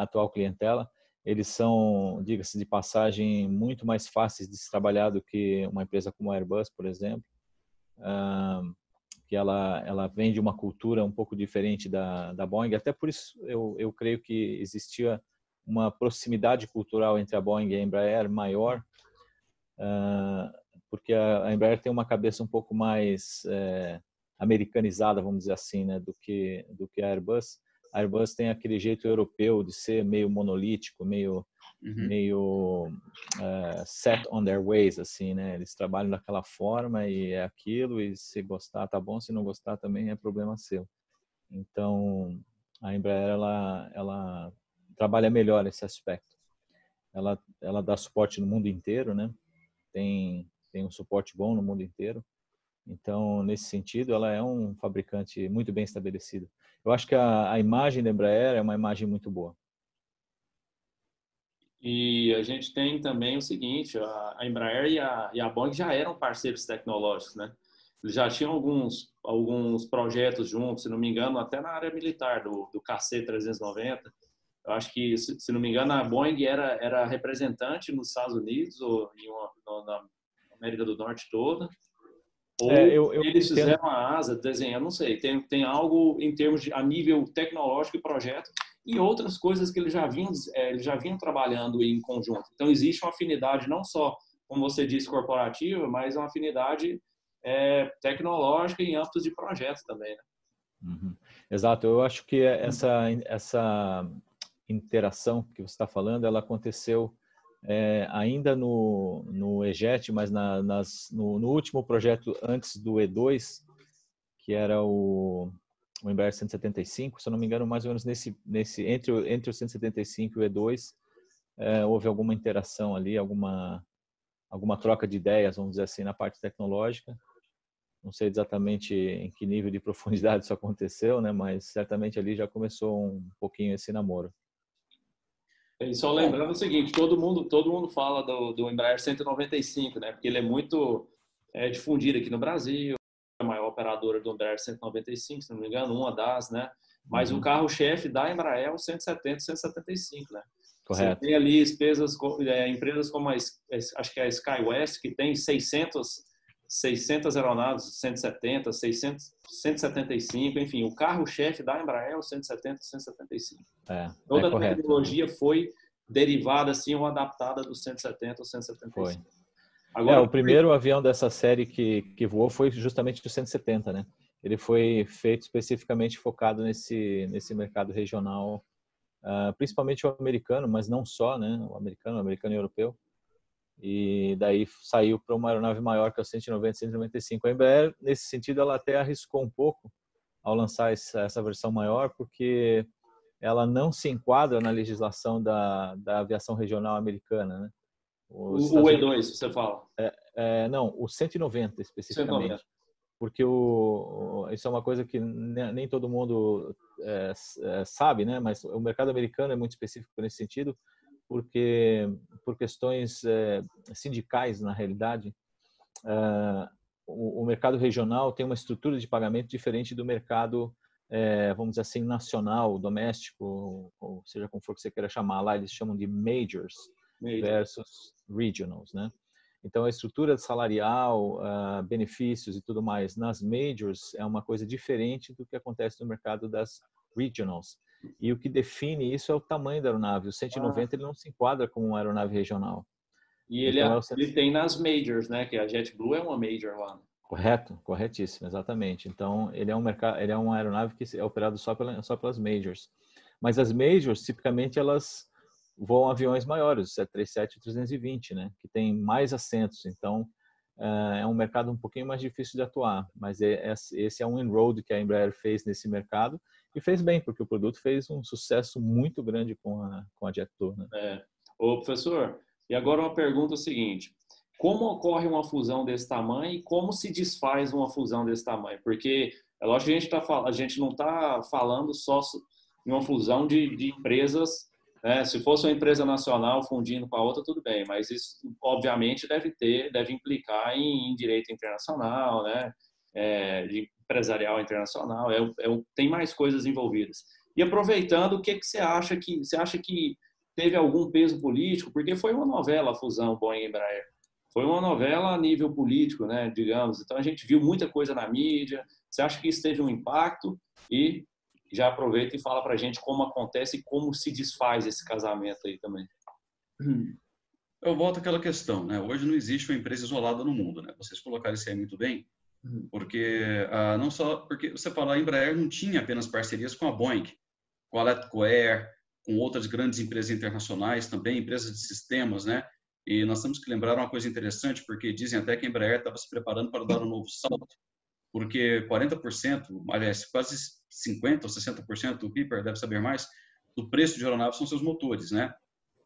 Atual 0.00 0.28
clientela. 0.30 0.90
Eles 1.24 1.46
são, 1.46 2.20
diga-se 2.24 2.58
de 2.58 2.64
passagem, 2.64 3.48
muito 3.48 3.86
mais 3.86 4.08
fáceis 4.08 4.48
de 4.48 4.56
se 4.56 4.68
trabalhar 4.70 5.10
do 5.10 5.22
que 5.22 5.66
uma 5.68 5.84
empresa 5.84 6.10
como 6.10 6.32
a 6.32 6.34
Airbus, 6.34 6.70
por 6.70 6.86
exemplo. 6.86 7.24
Que 9.28 9.36
ela, 9.36 9.82
ela 9.86 10.06
vem 10.08 10.32
de 10.32 10.40
uma 10.40 10.56
cultura 10.56 11.04
um 11.04 11.12
pouco 11.12 11.36
diferente 11.36 11.88
da, 11.88 12.32
da 12.32 12.46
Boeing. 12.46 12.74
Até 12.74 12.92
por 12.92 13.08
isso 13.08 13.38
eu, 13.42 13.76
eu 13.78 13.92
creio 13.92 14.20
que 14.20 14.58
existia 14.60 15.22
uma 15.68 15.90
proximidade 15.90 16.66
cultural 16.66 17.18
entre 17.18 17.36
a 17.36 17.40
Boeing 17.40 17.68
e 17.68 17.76
a 17.76 17.80
Embraer 17.80 18.28
maior, 18.28 18.82
uh, 19.78 20.50
porque 20.90 21.12
a, 21.12 21.52
Embraer 21.52 21.80
tem 21.80 21.92
uma 21.92 22.06
cabeça 22.06 22.42
um 22.42 22.46
pouco 22.46 22.74
mais 22.74 23.42
é, 23.46 24.00
americanizada, 24.38 25.20
vamos 25.20 25.40
dizer 25.40 25.52
assim, 25.52 25.84
né, 25.84 26.00
do 26.00 26.16
que 26.22 26.64
do 26.70 26.88
que 26.88 27.02
a 27.02 27.08
Airbus. 27.08 27.58
A 27.92 28.00
Airbus 28.00 28.34
tem 28.34 28.48
aquele 28.48 28.78
jeito 28.78 29.06
europeu 29.06 29.62
de 29.62 29.72
ser 29.72 30.02
meio 30.04 30.30
monolítico, 30.30 31.04
meio 31.04 31.46
uhum. 31.82 32.08
meio 32.08 32.88
uh, 33.36 33.82
set 33.84 34.26
on 34.30 34.44
their 34.44 34.62
ways, 34.62 34.98
assim, 34.98 35.34
né? 35.34 35.54
Eles 35.54 35.74
trabalham 35.74 36.10
daquela 36.10 36.42
forma 36.42 37.06
e 37.06 37.32
é 37.32 37.44
aquilo, 37.44 38.00
e 38.00 38.16
se 38.16 38.42
gostar 38.42 38.88
tá 38.88 38.98
bom, 39.00 39.20
se 39.20 39.32
não 39.32 39.44
gostar 39.44 39.76
também 39.76 40.10
é 40.10 40.16
problema 40.16 40.56
seu. 40.56 40.88
Então, 41.50 42.38
a 42.82 42.94
Embraer, 42.94 43.30
ela, 43.30 43.90
ela 43.94 44.52
trabalha 44.98 45.30
melhor 45.30 45.66
esse 45.66 45.84
aspecto. 45.84 46.36
Ela, 47.14 47.38
ela 47.60 47.82
dá 47.82 47.96
suporte 47.96 48.40
no 48.40 48.46
mundo 48.46 48.68
inteiro, 48.68 49.14
né? 49.14 49.32
Tem, 49.92 50.50
tem 50.72 50.84
um 50.84 50.90
suporte 50.90 51.36
bom 51.36 51.54
no 51.54 51.62
mundo 51.62 51.82
inteiro. 51.82 52.24
Então, 52.86 53.42
nesse 53.42 53.64
sentido, 53.64 54.12
ela 54.12 54.32
é 54.32 54.42
um 54.42 54.74
fabricante 54.74 55.48
muito 55.48 55.72
bem 55.72 55.84
estabelecido. 55.84 56.50
Eu 56.84 56.92
acho 56.92 57.06
que 57.06 57.14
a, 57.14 57.52
a 57.52 57.58
imagem 57.58 58.02
da 58.02 58.10
Embraer 58.10 58.56
é 58.56 58.60
uma 58.60 58.74
imagem 58.74 59.06
muito 59.06 59.30
boa. 59.30 59.54
E 61.80 62.34
a 62.34 62.42
gente 62.42 62.74
tem 62.74 63.00
também 63.00 63.36
o 63.36 63.42
seguinte, 63.42 63.98
a 63.98 64.38
Embraer 64.42 64.86
e 64.86 64.98
a, 64.98 65.30
e 65.32 65.40
a 65.40 65.48
Boeing 65.48 65.72
já 65.72 65.92
eram 65.92 66.18
parceiros 66.18 66.66
tecnológicos, 66.66 67.36
né? 67.36 67.52
Eles 68.02 68.14
já 68.14 68.28
tinham 68.28 68.52
alguns, 68.52 69.12
alguns 69.24 69.84
projetos 69.84 70.48
juntos, 70.48 70.84
se 70.84 70.88
não 70.88 70.98
me 70.98 71.08
engano, 71.08 71.38
até 71.38 71.60
na 71.60 71.70
área 71.70 71.92
militar 71.92 72.42
do, 72.42 72.70
do 72.72 72.80
KC-390. 72.80 74.00
Eu 74.66 74.72
acho 74.72 74.92
que, 74.92 75.16
se, 75.16 75.52
não 75.52 75.60
me 75.60 75.70
engano, 75.70 75.92
a 75.92 76.04
Boeing 76.04 76.44
era, 76.44 76.78
era 76.80 77.06
representante 77.06 77.92
nos 77.92 78.08
Estados 78.08 78.34
Unidos 78.34 78.80
ou 78.80 79.10
em 79.16 79.28
uma, 79.28 79.84
na 79.84 80.04
América 80.56 80.84
do 80.84 80.96
Norte 80.96 81.28
toda. 81.30 81.68
Ou 82.60 82.72
é, 82.72 82.88
eu, 82.88 83.14
eu 83.14 83.22
eles 83.24 83.48
fizeram 83.48 83.74
entendo. 83.74 83.86
a 83.86 84.16
asa 84.16 84.36
desenhando, 84.36 84.82
não 84.82 84.90
sei, 84.90 85.16
tem, 85.16 85.40
tem 85.40 85.62
algo 85.62 86.18
em 86.20 86.34
termos 86.34 86.60
de 86.60 86.72
a 86.72 86.82
nível 86.82 87.24
tecnológico 87.32 87.96
e 87.96 88.02
projeto 88.02 88.50
e 88.84 88.98
outras 88.98 89.36
coisas 89.36 89.70
que 89.70 89.78
eles 89.78 89.92
já 89.92 90.06
vinham, 90.06 90.32
é, 90.54 90.70
eles 90.70 90.82
já 90.82 90.96
vinham 90.96 91.18
trabalhando 91.18 91.82
em 91.82 92.00
conjunto. 92.00 92.44
Então, 92.54 92.70
existe 92.70 93.04
uma 93.04 93.10
afinidade 93.10 93.68
não 93.68 93.84
só, 93.84 94.16
como 94.48 94.68
você 94.68 94.86
disse, 94.86 95.08
corporativa, 95.08 95.86
mas 95.86 96.16
uma 96.16 96.24
afinidade 96.24 96.98
é, 97.44 97.92
tecnológica 98.00 98.82
em 98.82 98.96
âmbitos 98.96 99.22
de 99.22 99.30
projetos 99.30 99.82
também. 99.82 100.16
Né? 100.16 100.22
Uhum. 100.82 101.16
Exato, 101.50 101.86
eu 101.86 102.02
acho 102.02 102.24
que 102.24 102.40
essa, 102.40 103.10
essa 103.26 104.10
interação 104.68 105.42
que 105.54 105.62
você 105.62 105.72
está 105.72 105.86
falando, 105.86 106.26
ela 106.26 106.40
aconteceu 106.40 107.14
é, 107.64 108.06
ainda 108.10 108.54
no, 108.54 109.24
no 109.30 109.64
EJET, 109.64 110.12
mas 110.12 110.30
na, 110.30 110.62
nas, 110.62 111.08
no, 111.10 111.38
no 111.38 111.48
último 111.48 111.82
projeto 111.82 112.36
antes 112.42 112.76
do 112.76 112.94
E2, 112.94 113.62
que 114.38 114.52
era 114.52 114.82
o 114.82 115.52
o 116.02 116.10
Embraer 116.10 116.32
175, 116.32 117.20
se 117.20 117.28
eu 117.28 117.30
não 117.32 117.38
me 117.38 117.46
engano, 117.46 117.66
mais 117.66 117.84
ou 117.84 117.90
menos 117.90 118.04
nesse, 118.04 118.36
nesse 118.46 118.84
entre, 118.84 119.10
o, 119.10 119.26
entre 119.26 119.50
o 119.50 119.54
175 119.54 120.40
e 120.40 120.46
o 120.46 120.50
E2, 120.50 120.94
é, 121.58 121.84
houve 121.84 122.06
alguma 122.06 122.32
interação 122.32 122.94
ali, 122.94 123.16
alguma, 123.18 123.84
alguma 124.48 124.76
troca 124.78 125.08
de 125.08 125.16
ideias, 125.16 125.56
vamos 125.56 125.72
dizer 125.72 125.82
assim, 125.82 126.04
na 126.04 126.14
parte 126.14 126.40
tecnológica. 126.40 127.18
Não 128.02 128.12
sei 128.12 128.28
exatamente 128.28 128.94
em 128.94 129.30
que 129.32 129.44
nível 129.44 129.70
de 129.70 129.80
profundidade 129.80 130.44
isso 130.44 130.54
aconteceu, 130.54 131.20
né? 131.20 131.32
mas 131.32 131.66
certamente 131.66 132.18
ali 132.18 132.36
já 132.36 132.46
começou 132.46 133.04
um 133.04 133.28
pouquinho 133.40 133.74
esse 133.74 133.92
namoro. 133.92 134.32
E 135.80 135.94
só 135.94 136.12
lembrando 136.12 136.50
o 136.50 136.54
seguinte, 136.54 136.92
todo 136.92 137.18
mundo, 137.18 137.44
todo 137.44 137.70
mundo 137.70 137.88
fala 137.88 138.22
do, 138.22 138.52
do 138.52 138.70
Embraer 138.70 139.00
195, 139.00 140.00
né? 140.00 140.12
Porque 140.12 140.26
ele 140.26 140.38
é 140.38 140.42
muito 140.42 141.08
é, 141.54 141.68
difundido 141.68 142.18
aqui 142.18 142.28
no 142.28 142.38
Brasil, 142.38 142.98
operadora 143.78 144.20
do 144.20 144.32
Embraer 144.32 144.58
195, 144.58 145.42
se 145.42 145.52
não 145.52 145.60
me 145.60 145.68
engano, 145.68 145.94
uma 145.94 146.14
das, 146.14 146.50
né? 146.50 146.68
Mas 147.06 147.30
uhum. 147.30 147.38
o 147.38 147.40
carro-chefe 147.40 148.08
da 148.08 148.30
Embraer 148.30 148.66
é 148.66 148.70
o 148.70 148.78
170, 148.78 149.40
175, 149.40 150.34
né? 150.34 150.42
Correto. 150.84 151.20
Você 151.20 151.26
tem 151.26 151.34
ali 151.34 151.62
despesas, 151.62 152.16
é, 152.40 152.68
empresas 152.68 153.10
como 153.10 153.28
a, 153.28 153.34
acho 153.34 154.12
que 154.12 154.20
é 154.20 154.24
a 154.24 154.28
SkyWest, 154.28 155.00
que 155.00 155.10
tem 155.10 155.34
600 155.34 156.24
600 156.68 157.34
aeronaves, 157.34 157.98
170, 157.98 158.70
600, 158.72 159.32
175, 159.48 160.58
enfim, 160.58 160.84
o 160.84 160.94
carro-chefe 160.94 161.62
da 161.62 161.80
Embraer 161.80 162.12
é 162.12 162.16
o 162.16 162.22
170, 162.22 162.82
175. 162.82 163.64
É, 163.88 164.10
Toda 164.28 164.46
é 164.46 164.48
a 164.48 164.50
correto. 164.50 164.76
tecnologia 164.76 165.26
foi 165.26 165.70
derivada 166.06 166.70
assim 166.70 166.94
ou 166.94 167.06
adaptada 167.06 167.62
do 167.62 167.74
170 167.74 168.42
ou 168.42 168.44
175. 168.44 168.92
Foi. 168.92 169.16
Agora, 169.94 170.18
é, 170.18 170.20
o 170.20 170.28
primeiro 170.28 170.70
avião 170.70 171.00
dessa 171.00 171.30
série 171.30 171.64
que, 171.64 172.02
que 172.16 172.26
voou 172.26 172.50
foi 172.50 172.70
justamente 172.70 173.26
o 173.26 173.30
170, 173.30 173.90
né? 173.90 174.06
Ele 174.44 174.58
foi 174.58 175.06
feito 175.08 175.42
especificamente 175.42 176.18
focado 176.18 176.62
nesse 176.62 177.26
nesse 177.30 177.54
mercado 177.54 177.92
regional, 177.92 178.64
uh, 179.24 179.52
principalmente 179.56 180.06
o 180.06 180.14
americano, 180.20 180.68
mas 180.68 180.86
não 180.86 181.04
só, 181.04 181.38
né? 181.38 181.66
O 181.68 181.76
americano, 181.76 182.18
o 182.18 182.20
americano 182.20 182.54
e 182.54 182.56
o 182.56 182.60
europeu. 182.60 182.96
E 183.80 184.36
daí 184.38 184.66
saiu 184.82 185.18
para 185.18 185.36
uma 185.36 185.50
aeronave 185.50 185.80
maior 185.80 186.12
que 186.12 186.20
é 186.20 186.22
o 186.22 186.24
190, 186.24 186.78
195. 186.78 187.46
A 187.46 187.50
Embraer, 187.50 187.94
nesse 188.00 188.26
sentido, 188.26 188.60
ela 188.60 188.74
até 188.74 188.96
arriscou 188.96 189.42
um 189.42 189.50
pouco 189.50 189.92
ao 190.42 190.54
lançar 190.54 190.92
essa, 190.92 191.42
versão 191.42 191.70
maior, 191.70 192.10
porque 192.16 192.86
ela 193.40 193.66
não 193.66 193.92
se 193.92 194.08
enquadra 194.08 194.60
na 194.60 194.70
legislação 194.70 195.40
da, 195.40 195.94
da 195.96 196.20
aviação 196.20 196.54
regional 196.54 196.96
americana, 196.96 197.58
né? 197.58 197.70
o 198.30 198.56
E2, 198.56 199.22
você 199.22 199.50
fala? 199.50 199.82
É, 199.98 200.14
é, 200.36 200.68
não, 200.68 200.94
o 200.98 201.08
190 201.08 201.80
especificamente. 201.80 202.48
190. 202.48 202.64
Porque 203.18 203.42
o, 203.42 204.48
isso 204.52 204.68
é 204.68 204.70
uma 204.70 204.82
coisa 204.82 205.04
que 205.04 205.18
nem 205.18 205.88
todo 205.88 206.08
mundo 206.08 206.76
é, 207.00 207.32
é, 207.62 207.84
sabe, 207.84 208.24
né? 208.24 208.38
Mas 208.38 208.62
o 208.62 208.78
mercado 208.78 209.10
americano 209.10 209.52
é 209.52 209.56
muito 209.56 209.72
específico 209.72 210.22
nesse 210.22 210.36
sentido, 210.36 210.76
porque 211.28 212.08
por 212.44 212.56
questões 212.56 213.22
é, 213.24 213.62
sindicais, 213.92 214.60
na 214.60 214.72
realidade, 214.72 215.34
é, 216.04 216.68
o, 217.06 217.42
o, 217.42 217.46
mercado 217.46 217.76
regional 217.76 218.32
tem 218.32 218.46
uma 218.46 218.54
estrutura 218.54 218.98
de 218.98 219.06
pagamento 219.06 219.48
diferente 219.48 219.94
do 219.94 220.04
mercado, 220.04 220.74
vamos 221.56 221.72
dizer 221.72 221.80
assim, 221.80 222.04
nacional, 222.04 222.78
doméstico, 222.78 223.90
ou 223.98 224.22
seja 224.26 224.46
como 224.46 224.62
for 224.62 224.74
que 224.74 224.80
você 224.82 224.90
queira 224.90 225.08
chamar 225.08 225.40
lá, 225.40 225.56
eles 225.56 225.72
chamam 225.72 225.96
de 225.96 226.06
majors 226.06 226.74
Major. 227.18 227.40
versus 227.40 228.12
regionals, 228.28 228.92
né? 228.92 229.10
Então, 229.64 229.84
a 229.84 229.88
estrutura 229.88 230.36
salarial, 230.38 231.40
uh, 231.40 231.82
benefícios 231.82 232.56
e 232.56 232.62
tudo 232.62 232.82
mais 232.82 233.16
nas 233.16 233.42
majors 233.42 234.14
é 234.14 234.24
uma 234.24 234.40
coisa 234.40 234.66
diferente 234.66 235.34
do 235.34 235.44
que 235.44 235.56
acontece 235.56 236.00
no 236.00 236.06
mercado 236.06 236.48
das 236.48 236.80
regionals. 237.16 237.78
E 238.20 238.32
o 238.32 238.38
que 238.38 238.48
define 238.48 239.12
isso 239.12 239.32
é 239.32 239.34
o 239.34 239.40
tamanho 239.40 239.82
da 239.82 239.88
aeronave. 239.88 240.28
O 240.28 240.32
190 240.32 240.80
ah. 240.80 240.96
ele 240.96 241.02
não 241.02 241.14
se 241.14 241.28
enquadra 241.28 241.68
como 241.68 241.88
uma 241.88 241.98
aeronave 241.98 242.34
regional. 242.34 242.86
E 243.48 243.64
ele, 243.64 243.80
então, 243.80 243.98
é, 243.98 244.00
ele 244.12 244.32
tem 244.32 244.50
nas 244.50 244.78
majors, 244.78 245.28
né? 245.28 245.46
Que 245.46 245.56
a 245.56 245.66
JetBlue 245.66 246.14
é 246.14 246.20
uma 246.20 246.36
major 246.36 246.76
lá. 246.76 247.00
Correto, 247.22 247.78
corretíssimo, 247.82 248.46
exatamente. 248.46 249.08
Então, 249.08 249.50
ele 249.54 249.70
é 249.70 249.76
um 249.76 249.80
mercado, 249.80 250.18
ele 250.20 250.32
é 250.32 250.36
uma 250.36 250.56
aeronave 250.56 250.94
que 250.94 251.16
é 251.16 251.24
operado 251.24 251.58
só, 251.58 251.74
pela, 251.74 252.02
só 252.02 252.16
pelas 252.16 252.38
majors. 252.38 252.88
Mas 253.40 253.58
as 253.58 253.72
majors, 253.72 254.22
tipicamente, 254.22 254.78
elas 254.78 255.26
voam 255.76 256.10
aviões 256.10 256.44
maiores, 256.44 256.90
o 256.90 256.94
737 256.94 257.56
e 257.56 257.60
320, 257.60 258.34
né? 258.34 258.50
Que 258.60 258.68
tem 258.68 258.94
mais 258.94 259.32
assentos. 259.32 259.84
Então, 259.86 260.26
é 261.20 261.26
um 261.26 261.34
mercado 261.34 261.70
um 261.70 261.76
pouquinho 261.76 262.06
mais 262.06 262.20
difícil 262.20 262.56
de 262.56 262.62
atuar. 262.62 263.06
Mas 263.14 263.40
é, 263.40 263.54
é, 263.54 263.72
esse 263.72 264.22
é 264.22 264.26
um 264.26 264.38
enroad 264.38 264.82
que 264.82 264.92
a 264.92 265.00
Embraer 265.00 265.32
fez 265.32 265.64
nesse 265.64 265.88
mercado 265.88 266.40
e 266.74 266.80
fez 266.80 267.02
bem, 267.02 267.20
porque 267.20 267.42
o 267.42 267.46
produto 267.46 267.80
fez 267.80 268.08
um 268.10 268.22
sucesso 268.22 268.80
muito 268.80 269.22
grande 269.22 269.56
com 269.56 269.82
a, 269.82 270.04
com 270.16 270.26
a 270.26 270.32
JetBlue, 270.32 270.76
né? 270.76 270.86
É. 270.94 271.22
Ô, 271.58 271.76
professor, 271.76 272.38
e 272.68 272.74
agora 272.74 273.00
uma 273.00 273.14
pergunta 273.14 273.56
seguinte. 273.56 274.12
Como 274.58 274.86
ocorre 274.86 275.26
uma 275.26 275.44
fusão 275.44 275.84
desse 275.84 276.08
tamanho 276.08 276.52
e 276.52 276.62
como 276.62 276.92
se 276.92 277.12
desfaz 277.12 277.72
uma 277.72 277.88
fusão 277.88 278.24
desse 278.24 278.44
tamanho? 278.44 278.80
Porque 278.82 279.32
é 279.60 279.66
lógico 279.66 279.90
que 279.90 279.96
a 279.96 280.00
gente, 280.00 280.10
tá, 280.10 280.42
a 280.44 280.52
gente 280.52 280.78
não 280.78 280.90
está 280.90 281.42
falando 281.44 281.94
só 281.94 282.20
em 282.86 282.90
uma 282.90 283.02
fusão 283.02 283.46
de, 283.46 283.74
de 283.76 283.90
empresas 283.90 284.68
né? 285.02 285.24
Se 285.24 285.40
fosse 285.40 285.66
uma 285.66 285.72
empresa 285.72 286.04
nacional 286.04 286.66
fundindo 286.66 287.08
com 287.08 287.16
a 287.16 287.22
outra, 287.22 287.42
tudo 287.44 287.62
bem, 287.62 287.84
mas 287.86 288.10
isso 288.10 288.36
obviamente 288.62 289.28
deve 289.28 289.50
ter, 289.52 289.90
deve 289.92 290.12
implicar 290.12 290.76
em, 290.76 291.10
em 291.10 291.14
direito 291.14 291.52
internacional, 291.52 292.42
né? 292.42 292.72
É, 293.14 293.66
de 293.66 293.88
empresarial 294.08 294.60
internacional, 294.60 295.30
é, 295.30 295.38
é, 295.38 295.80
tem 295.94 296.08
mais 296.08 296.32
coisas 296.32 296.64
envolvidas. 296.64 297.24
E 297.54 297.62
aproveitando, 297.62 298.34
o 298.34 298.40
que, 298.40 298.54
que 298.54 298.66
você 298.66 298.78
acha 298.78 299.16
que 299.16 299.38
você 299.38 299.56
acha 299.56 299.78
que 299.78 300.16
teve 300.56 300.74
algum 300.74 301.10
peso 301.10 301.40
político? 301.40 301.92
Porque 301.92 302.16
foi 302.16 302.32
uma 302.32 302.46
novela 302.46 302.92
a 302.92 302.94
fusão 302.94 303.36
Boeing 303.36 303.66
Embraer. 303.66 304.04
Foi 304.52 304.64
uma 304.64 304.80
novela 304.80 305.34
a 305.34 305.38
nível 305.38 305.72
político, 305.72 306.26
né, 306.26 306.50
digamos. 306.50 307.00
Então 307.00 307.16
a 307.16 307.22
gente 307.22 307.46
viu 307.46 307.60
muita 307.60 307.86
coisa 307.86 308.14
na 308.14 308.26
mídia. 308.28 308.84
Você 309.10 309.20
acha 309.20 309.40
que 309.40 309.48
isso 309.48 309.62
teve 309.62 309.82
um 309.82 309.90
impacto? 309.90 310.58
E 310.90 311.26
já 311.70 311.88
aproveita 311.88 312.34
e 312.34 312.40
fala 312.40 312.62
para 312.62 312.72
a 312.72 312.76
gente 312.76 312.98
como 313.00 313.22
acontece 313.22 313.76
e 313.76 313.82
como 313.82 314.14
se 314.14 314.32
desfaz 314.32 314.86
esse 314.86 315.04
casamento 315.04 315.60
aí 315.66 315.78
também. 315.78 316.06
Eu 317.82 317.94
volto 317.94 318.18
àquela 318.18 318.40
questão, 318.40 318.84
né? 318.84 319.00
Hoje 319.00 319.26
não 319.26 319.34
existe 319.34 319.70
uma 319.70 319.78
empresa 319.78 320.04
isolada 320.04 320.42
no 320.42 320.52
mundo, 320.52 320.80
né? 320.82 320.94
Vocês 320.96 321.20
colocaram 321.20 321.54
isso 321.54 321.68
aí 321.68 321.76
muito 321.76 321.96
bem. 321.96 322.26
Porque 322.90 323.66
ah, 323.70 323.96
não 323.96 324.10
só 324.10 324.36
porque 324.36 324.70
você 324.70 324.90
falou 324.90 325.12
a 325.12 325.18
Embraer 325.18 325.56
não 325.56 325.68
tinha 325.68 326.00
apenas 326.00 326.26
parcerias 326.26 326.74
com 326.74 326.86
a 326.88 326.92
Boeing, 326.92 327.24
com 327.90 327.98
a 327.98 328.02
Letco 328.02 328.42
Air, 328.42 328.88
com 329.24 329.36
outras 329.36 329.66
grandes 329.66 329.98
empresas 329.98 330.30
internacionais 330.30 331.06
também, 331.06 331.38
empresas 331.38 331.72
de 331.72 331.86
sistemas, 331.86 332.44
né? 332.44 332.66
E 333.06 333.24
nós 333.24 333.42
temos 333.42 333.58
que 333.58 333.70
lembrar 333.70 333.94
uma 333.94 334.10
coisa 334.10 334.28
interessante, 334.28 334.84
porque 334.86 335.12
dizem 335.12 335.38
até 335.38 335.56
que 335.56 335.64
a 335.64 335.68
Embraer 335.68 335.98
estava 335.98 336.16
se 336.16 336.28
preparando 336.28 336.70
para 336.70 336.84
dar 336.84 337.00
um 337.00 337.08
novo 337.08 337.28
salto 337.28 337.74
porque 338.32 338.86
40%, 338.88 339.84
aliás, 339.90 340.24
quase 340.26 340.56
50% 340.56 341.44
ou 341.44 341.50
60%, 341.50 342.22
o 342.22 342.30
Piper 342.30 342.62
deve 342.62 342.78
saber 342.78 343.00
mais, 343.00 343.26
do 343.76 343.88
preço 343.88 344.18
de 344.18 344.24
aeronaves 344.24 344.58
são 344.58 344.66
seus 344.66 344.82
motores, 344.82 345.30
né? 345.30 345.52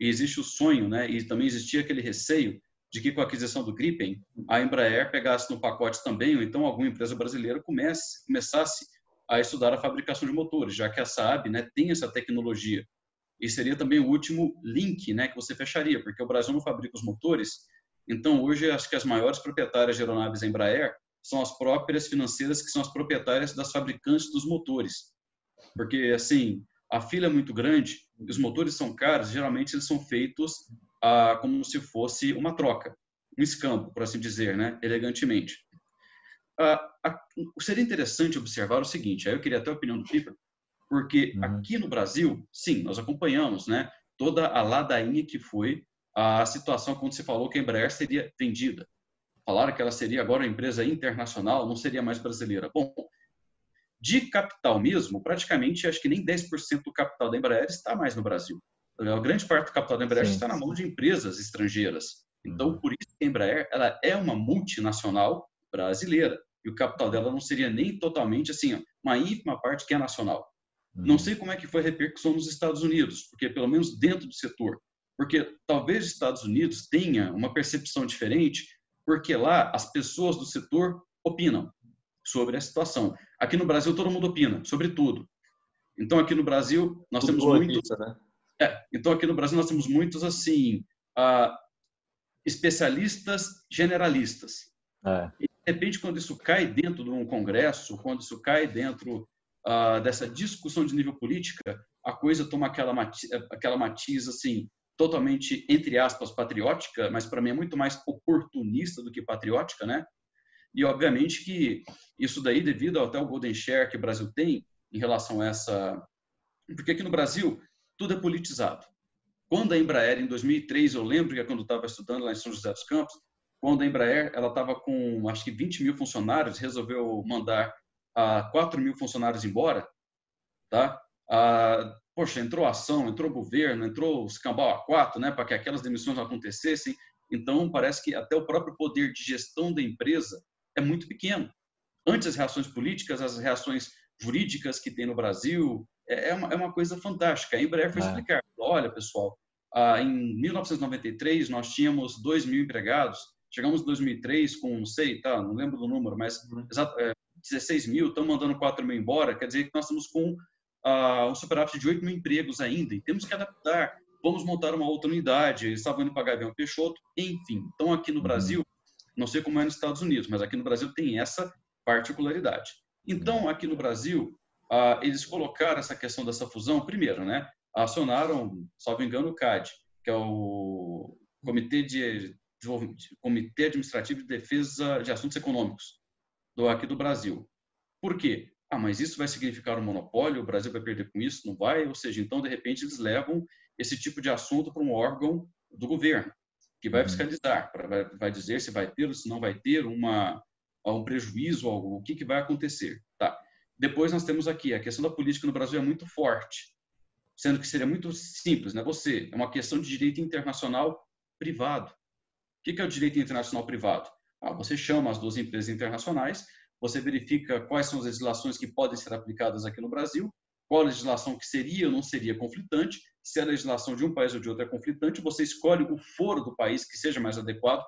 E 0.01 0.09
existe 0.09 0.41
o 0.41 0.45
sonho, 0.45 0.89
né? 0.89 1.09
E 1.11 1.27
também 1.27 1.47
existia 1.47 1.81
aquele 1.81 2.01
receio 2.01 2.61
de 2.93 3.01
que 3.01 3.11
com 3.11 3.23
a 3.23 3.25
aquisição 3.25 3.65
do 3.65 3.73
Gripen, 3.73 4.23
a 4.49 4.61
Embraer 4.61 5.11
pegasse 5.11 5.51
no 5.51 5.59
pacote 5.59 6.05
também, 6.05 6.37
ou 6.37 6.43
então 6.43 6.67
alguma 6.67 6.87
empresa 6.87 7.17
brasileira 7.17 7.63
comece, 7.63 8.25
começasse 8.27 8.87
a 9.29 9.41
estudar 9.41 9.73
a 9.73 9.79
fabricação 9.79 10.29
de 10.29 10.35
motores, 10.35 10.75
já 10.75 10.91
que 10.91 11.01
a 11.01 11.07
Saab 11.07 11.49
né, 11.49 11.67
tem 11.75 11.91
essa 11.91 12.13
tecnologia. 12.13 12.87
E 13.41 13.49
seria 13.49 13.75
também 13.75 13.99
o 13.99 14.07
último 14.07 14.61
link 14.63 15.15
né, 15.15 15.27
que 15.27 15.35
você 15.35 15.55
fecharia, 15.55 16.03
porque 16.03 16.23
o 16.23 16.27
Brasil 16.27 16.53
não 16.53 16.61
fabrica 16.61 16.97
os 16.97 17.03
motores, 17.03 17.61
então 18.07 18.43
hoje 18.43 18.71
acho 18.71 18.91
que 18.91 18.97
as 18.97 19.05
maiores 19.05 19.39
proprietárias 19.39 19.97
de 19.97 20.03
aeronaves 20.03 20.43
Embraer 20.43 20.95
são 21.23 21.41
as 21.41 21.57
próprias 21.57 22.09
financeiras 22.09 22.61
que 22.61 22.69
são 22.69 22.83
as 22.83 22.93
proprietárias 22.93 23.55
das 23.55 23.73
fabricantes 23.73 24.31
dos 24.31 24.45
motores. 24.45 25.13
Porque, 25.75 26.13
assim, 26.15 26.63
a 26.91 27.01
fila 27.01 27.27
é 27.27 27.31
muito 27.31 27.55
grande, 27.55 28.01
os 28.29 28.37
motores 28.37 28.75
são 28.75 28.95
caros, 28.95 29.31
geralmente 29.31 29.75
eles 29.75 29.87
são 29.87 29.99
feitos 29.99 30.53
ah, 31.03 31.39
como 31.41 31.65
se 31.65 31.81
fosse 31.81 32.33
uma 32.33 32.55
troca, 32.55 32.97
um 33.39 33.43
escampo, 33.43 33.93
por 33.93 34.03
assim 34.03 34.21
dizer, 34.21 34.57
né? 34.57 34.79
elegantemente. 34.83 35.59
Ah, 36.59 36.91
a, 37.05 37.21
seria 37.61 37.83
interessante 37.83 38.39
observar 38.39 38.81
o 38.81 38.85
seguinte, 38.85 39.29
aí 39.29 39.35
eu 39.35 39.41
queria 39.41 39.59
até 39.59 39.71
a 39.71 39.75
opinião 39.75 39.99
do 39.99 40.05
Piper, 40.05 40.35
porque 40.89 41.33
uhum. 41.37 41.45
aqui 41.45 41.79
no 41.79 41.89
Brasil, 41.89 42.47
sim, 42.53 42.83
nós 42.83 42.99
acompanhamos 42.99 43.67
né, 43.67 43.91
toda 44.17 44.47
a 44.47 44.63
ladainha 44.63 45.27
que 45.27 45.39
foi 45.39 45.85
a 46.15 46.45
situação 46.45 46.95
quando 46.95 47.15
se 47.15 47.23
falou 47.23 47.49
que 47.49 47.59
a 47.59 47.63
Embraer 47.63 47.91
seria 47.91 48.31
vendida 48.39 48.87
falaram 49.45 49.75
que 49.75 49.83
ela 49.83 49.91
seria 49.91 50.21
agora 50.21 50.43
uma 50.43 50.49
empresa 50.49 50.85
internacional, 50.85 51.67
não 51.67 51.77
seria 51.77 52.03
mais 52.03 52.19
brasileira. 52.19 52.71
Bom, 52.73 52.93
de 54.01 54.23
capital 54.23 54.81
mesmo, 54.81 55.23
praticamente 55.23 55.87
acho 55.87 56.01
que 56.01 56.09
nem 56.09 56.25
10% 56.25 56.83
do 56.85 56.93
capital 56.93 57.31
da 57.31 57.37
Embraer 57.37 57.67
está 57.67 57.95
mais 57.95 58.17
no 58.17 58.23
Brasil. 58.23 58.61
A 59.11 59.21
grande 59.21 59.47
parte 59.47 59.67
do 59.67 59.73
capital 59.73 59.99
da 59.99 60.05
Embraer 60.05 60.27
sim, 60.27 60.33
está 60.33 60.49
na 60.49 60.57
mão 60.57 60.73
de 60.73 60.85
empresas 60.85 61.39
estrangeiras. 61.39 62.25
Então, 62.45 62.69
uhum. 62.69 62.79
por 62.79 62.93
isso 62.93 63.17
que 63.19 63.25
a 63.25 63.29
Embraer 63.29 63.69
ela 63.73 63.99
é 64.03 64.17
uma 64.17 64.35
multinacional 64.35 65.49
brasileira. 65.71 66.39
E 66.65 66.71
o 66.71 66.75
capital 66.75 67.11
dela 67.11 67.31
não 67.31 67.41
seria 67.41 67.71
nem 67.71 67.99
totalmente 67.99 68.51
assim, 68.51 68.83
uma 69.03 69.19
ínfima 69.19 69.61
parte 69.61 69.87
que 69.87 69.95
é 69.95 69.99
nacional. 69.99 70.47
Uhum. 70.95 71.07
Não 71.07 71.19
sei 71.19 71.35
como 71.35 71.51
é 71.51 71.57
que 71.57 71.67
foi 71.67 71.81
a 71.81 71.85
repercussão 71.85 72.35
nos 72.35 72.49
Estados 72.49 72.83
Unidos, 72.83 73.29
porque 73.31 73.49
pelo 73.49 73.69
menos 73.69 73.99
dentro 73.99 74.27
do 74.27 74.35
setor, 74.35 74.81
porque 75.17 75.57
talvez 75.67 76.05
os 76.07 76.13
Estados 76.13 76.43
Unidos 76.45 76.89
tenha 76.89 77.33
uma 77.33 77.53
percepção 77.53 78.07
diferente 78.07 78.67
porque 79.05 79.37
lá 79.37 79.71
as 79.75 79.91
pessoas 79.91 80.37
do 80.37 80.45
setor 80.45 81.03
opinam 81.25 81.73
sobre 82.25 82.57
a 82.57 82.61
situação. 82.61 83.15
Aqui 83.39 83.57
no 83.57 83.67
Brasil 83.67 83.95
todo 83.95 84.11
mundo 84.11 84.29
opina 84.29 84.65
sobre 84.65 84.89
tudo. 84.91 85.29
Então 85.99 86.19
aqui 86.19 86.35
no 86.35 86.45
Brasil 86.45 87.05
nós 87.11 87.25
tudo 87.25 87.39
temos 87.39 87.57
muitos, 87.57 87.77
pizza, 87.77 87.97
né? 87.97 88.15
É, 88.61 88.85
então 88.93 89.13
aqui 89.13 89.27
no 89.27 89.35
Brasil 89.35 89.57
nós 89.57 89.69
temos 89.69 89.87
muitos 89.87 90.23
assim 90.23 90.85
uh, 91.19 91.53
especialistas 92.45 93.47
generalistas. 93.71 94.73
É. 95.05 95.31
E 95.41 95.47
de 95.47 95.73
repente 95.73 95.99
quando 95.99 96.19
isso 96.19 96.37
cai 96.37 96.67
dentro 96.67 97.05
de 97.05 97.11
um 97.11 97.27
congresso, 97.27 97.97
quando 97.99 98.21
isso 98.21 98.41
cai 98.41 98.67
dentro 98.67 99.29
uh, 99.67 100.01
dessa 100.03 100.29
discussão 100.29 100.85
de 100.85 100.95
nível 100.95 101.19
política, 101.19 101.81
a 102.05 102.13
coisa 102.13 102.49
toma 102.49 102.67
aquela 102.67 102.93
matiz, 102.93 103.31
aquela 103.51 103.77
matiz 103.77 104.29
assim 104.29 104.69
totalmente, 104.97 105.67
entre 105.69 105.99
aspas, 105.99 106.31
patriótica, 106.31 107.11
mas 107.11 107.27
para 107.27 107.41
mim 107.41 107.51
é 107.51 107.55
muito 107.55 107.77
mais 107.77 108.01
oportunista 108.07 109.03
do 109.03 109.11
que 109.11 109.23
patriótica, 109.23 109.87
né? 109.87 110.05
E, 110.75 110.85
obviamente, 110.85 111.45
que 111.45 111.83
isso 112.19 112.43
daí, 112.43 112.63
devido 112.63 113.01
até 113.01 113.19
o 113.19 113.27
Golden 113.27 113.53
Share 113.53 113.91
que 113.91 113.97
o 113.97 114.01
Brasil 114.01 114.31
tem 114.33 114.65
em 114.93 114.99
relação 114.99 115.41
a 115.41 115.47
essa... 115.47 116.03
Porque 116.77 116.93
aqui 116.93 117.03
no 117.03 117.11
Brasil, 117.11 117.61
tudo 118.03 118.15
é 118.15 118.21
politizado. 118.21 118.85
Quando 119.49 119.73
a 119.73 119.79
Embraer, 119.79 120.19
em 120.19 120.27
2003, 120.27 120.95
eu 120.95 121.05
lembro 121.05 121.37
que 121.37 121.45
quando 121.45 121.61
eu 121.61 121.63
estava 121.63 121.87
estudando 121.87 122.25
lá 122.25 122.33
em 122.33 122.35
São 122.35 122.53
José 122.53 122.73
dos 122.73 122.83
Campos, 122.83 123.15
quando 123.61 123.83
a 123.83 123.87
Embraer 123.87 124.33
ela 124.35 124.49
estava 124.49 124.75
com, 124.75 125.29
acho 125.29 125.45
que 125.45 125.53
20 125.53 125.85
mil 125.85 125.97
funcionários, 125.97 126.59
resolveu 126.59 127.23
mandar 127.25 127.73
uh, 128.19 128.51
4 128.51 128.81
mil 128.81 128.93
funcionários 128.97 129.45
embora, 129.45 129.87
tá? 130.69 131.01
Uh, 131.31 131.95
poxa, 132.13 132.41
entrou 132.41 132.67
ação, 132.67 133.09
entrou 133.09 133.31
governo, 133.31 133.87
entrou 133.87 134.25
os 134.25 134.37
cambal 134.37 134.85
A4, 134.85 135.21
né, 135.21 135.31
para 135.31 135.45
que 135.45 135.55
aquelas 135.55 135.81
demissões 135.81 136.19
acontecessem. 136.19 136.97
Então, 137.31 137.71
parece 137.71 138.03
que 138.03 138.17
até 138.17 138.35
o 138.35 138.45
próprio 138.45 138.75
poder 138.77 139.13
de 139.13 139.23
gestão 139.23 139.73
da 139.73 139.81
empresa 139.81 140.43
é 140.77 140.81
muito 140.81 141.07
pequeno. 141.07 141.49
Antes 142.05 142.27
as 142.27 142.35
reações 142.35 142.67
políticas, 142.67 143.23
as 143.23 143.39
reações 143.39 143.91
jurídicas 144.21 144.81
que 144.81 144.91
tem 144.91 145.07
no 145.07 145.15
Brasil, 145.15 145.87
é, 146.13 146.29
é 146.31 146.35
uma, 146.35 146.49
é 146.49 146.57
uma 146.57 146.73
coisa 146.73 146.97
fantástica. 146.97 147.57
A 147.57 147.63
Embraer 147.63 147.93
foi 147.93 148.03
é. 148.03 148.07
explicar, 148.07 148.43
olha, 148.59 148.91
pessoal, 148.91 149.37
ah, 149.75 150.01
em 150.01 150.35
1993 150.37 151.49
nós 151.49 151.73
tínhamos 151.73 152.21
2 152.23 152.45
mil 152.45 152.63
empregados, 152.63 153.19
chegamos 153.51 153.81
em 153.83 153.85
2003 153.85 154.57
com, 154.57 154.79
não 154.79 154.87
sei, 154.87 155.21
tá, 155.21 155.43
não 155.43 155.55
lembro 155.55 155.79
do 155.79 155.89
número, 155.89 156.17
mas 156.17 156.43
uhum. 156.51 156.67
exato, 156.71 156.99
é, 157.01 157.13
16 157.51 157.87
mil, 157.87 158.09
estão 158.09 158.27
mandando 158.27 158.59
4 158.59 158.85
mil 158.87 158.97
embora, 158.97 159.35
quer 159.35 159.47
dizer 159.47 159.65
que 159.65 159.71
nós 159.75 159.87
estamos 159.87 160.07
com 160.07 160.37
uh, 160.87 161.31
um 161.31 161.35
superávit 161.35 161.79
de 161.79 161.89
8 161.89 162.05
mil 162.05 162.15
empregos 162.15 162.61
ainda, 162.61 162.95
e 162.95 163.01
temos 163.01 163.25
que 163.25 163.35
adaptar. 163.35 163.97
Vamos 164.23 164.45
montar 164.45 164.73
uma 164.73 164.87
outra 164.87 165.11
unidade, 165.11 165.67
eles 165.67 165.81
estavam 165.81 166.03
indo 166.03 166.15
para 166.15 166.23
Gavião 166.23 166.55
Peixoto, 166.55 167.01
enfim. 167.17 167.65
Então, 167.75 167.93
aqui 167.93 168.13
no 168.13 168.19
uhum. 168.19 168.23
Brasil, 168.23 168.63
não 169.17 169.27
sei 169.27 169.43
como 169.43 169.59
é 169.59 169.65
nos 169.65 169.75
Estados 169.75 170.01
Unidos, 170.01 170.29
mas 170.29 170.41
aqui 170.41 170.57
no 170.57 170.63
Brasil 170.63 170.93
tem 170.95 171.19
essa 171.19 171.53
particularidade. 171.85 172.71
Então, 173.07 173.49
aqui 173.49 173.67
no 173.67 173.75
Brasil, 173.75 174.39
uh, 174.73 175.03
eles 175.03 175.27
colocaram 175.27 175.79
essa 175.79 175.95
questão 175.95 176.25
dessa 176.25 176.47
fusão, 176.47 176.85
primeiro, 176.85 177.25
né? 177.25 177.49
Acionaram, 177.75 178.67
salvo 178.79 179.03
engano, 179.03 179.29
o 179.29 179.35
CAD, 179.35 179.71
que 180.03 180.11
é 180.11 180.15
o 180.15 181.17
Comitê 181.45 181.83
de 181.83 182.37
Comitê 183.21 183.67
Administrativo 183.67 184.21
de 184.21 184.27
Defesa 184.27 185.03
de 185.03 185.11
Assuntos 185.11 185.37
Econômicos 185.37 186.01
do 186.57 186.69
aqui 186.69 186.87
do 186.87 186.97
Brasil. 186.97 187.49
Por 188.01 188.17
quê? 188.17 188.53
Ah, 188.71 188.79
mas 188.79 189.01
isso 189.01 189.19
vai 189.19 189.29
significar 189.29 189.79
um 189.79 189.83
monopólio? 189.83 190.43
O 190.43 190.47
Brasil 190.47 190.73
vai 190.73 190.81
perder 190.81 191.11
com 191.11 191.21
isso? 191.21 191.47
Não 191.47 191.57
vai? 191.57 191.87
Ou 191.87 191.95
seja, 191.95 192.23
então, 192.23 192.41
de 192.41 192.49
repente, 192.49 192.85
eles 192.85 192.99
levam 192.99 193.45
esse 193.79 193.99
tipo 193.99 194.21
de 194.21 194.31
assunto 194.31 194.73
para 194.73 194.83
um 194.83 194.93
órgão 194.93 195.47
do 195.71 195.87
governo, 195.87 196.33
que 196.81 196.89
vai 196.89 197.03
uhum. 197.03 197.09
fiscalizar, 197.09 197.71
vai, 197.89 198.05
vai 198.19 198.31
dizer 198.31 198.61
se 198.61 198.71
vai 198.71 198.91
ter 198.91 199.07
ou 199.07 199.15
se 199.15 199.29
não 199.29 199.41
vai 199.41 199.59
ter 199.59 199.85
uma, 199.85 200.43
um 200.87 201.05
prejuízo, 201.05 201.69
algo, 201.69 201.97
o 201.97 202.03
que, 202.03 202.15
que 202.15 202.25
vai 202.25 202.39
acontecer. 202.39 203.03
Depois 203.79 204.13
nós 204.13 204.25
temos 204.25 204.47
aqui, 204.47 204.75
a 204.75 204.81
questão 204.81 205.03
da 205.03 205.15
política 205.15 205.47
no 205.47 205.53
Brasil 205.53 205.81
é 205.81 205.83
muito 205.83 206.07
forte, 206.07 206.75
sendo 207.37 207.59
que 207.59 207.67
seria 207.67 207.87
muito 207.87 208.13
simples, 208.13 208.75
né? 208.75 208.83
Você, 208.85 209.29
é 209.33 209.37
uma 209.37 209.51
questão 209.51 209.81
de 209.81 209.89
direito 209.89 210.21
internacional 210.21 211.03
privado. 211.39 211.91
O 211.91 211.95
que, 212.63 212.81
é 212.81 212.85
o 212.85 212.89
direito 212.89 213.19
internacional 213.19 213.67
privado? 213.67 214.09
Ah, 214.41 214.53
você 214.53 214.77
chama 214.77 215.11
as 215.11 215.19
duas 215.19 215.37
empresas 215.37 215.69
internacionais, 215.69 216.47
você 216.81 217.01
verifica 217.01 217.61
quais 217.61 217.87
são 217.87 217.99
as 217.99 218.07
legislações 218.07 218.59
que 218.59 218.67
podem 218.67 218.97
ser 218.97 219.13
aplicadas 219.15 219.65
aqui 219.65 219.81
no 219.81 219.89
Brasil, 219.89 220.33
qual 220.69 220.83
legislação 220.85 221.37
que 221.37 221.45
seria 221.45 221.87
ou 221.87 221.93
não 221.93 222.03
seria 222.03 222.39
conflitante, 222.39 223.01
se 223.23 223.39
a 223.41 223.45
legislação 223.45 223.95
de 223.95 224.05
um 224.05 224.13
país 224.13 224.35
ou 224.35 224.41
de 224.41 224.49
outro 224.49 224.65
é 224.65 224.69
conflitante, 224.69 225.21
você 225.21 225.43
escolhe 225.43 225.85
o 225.85 225.97
foro 226.17 226.43
do 226.43 226.57
país 226.57 226.85
que 226.85 226.97
seja 226.97 227.21
mais 227.21 227.39
adequado 227.39 227.85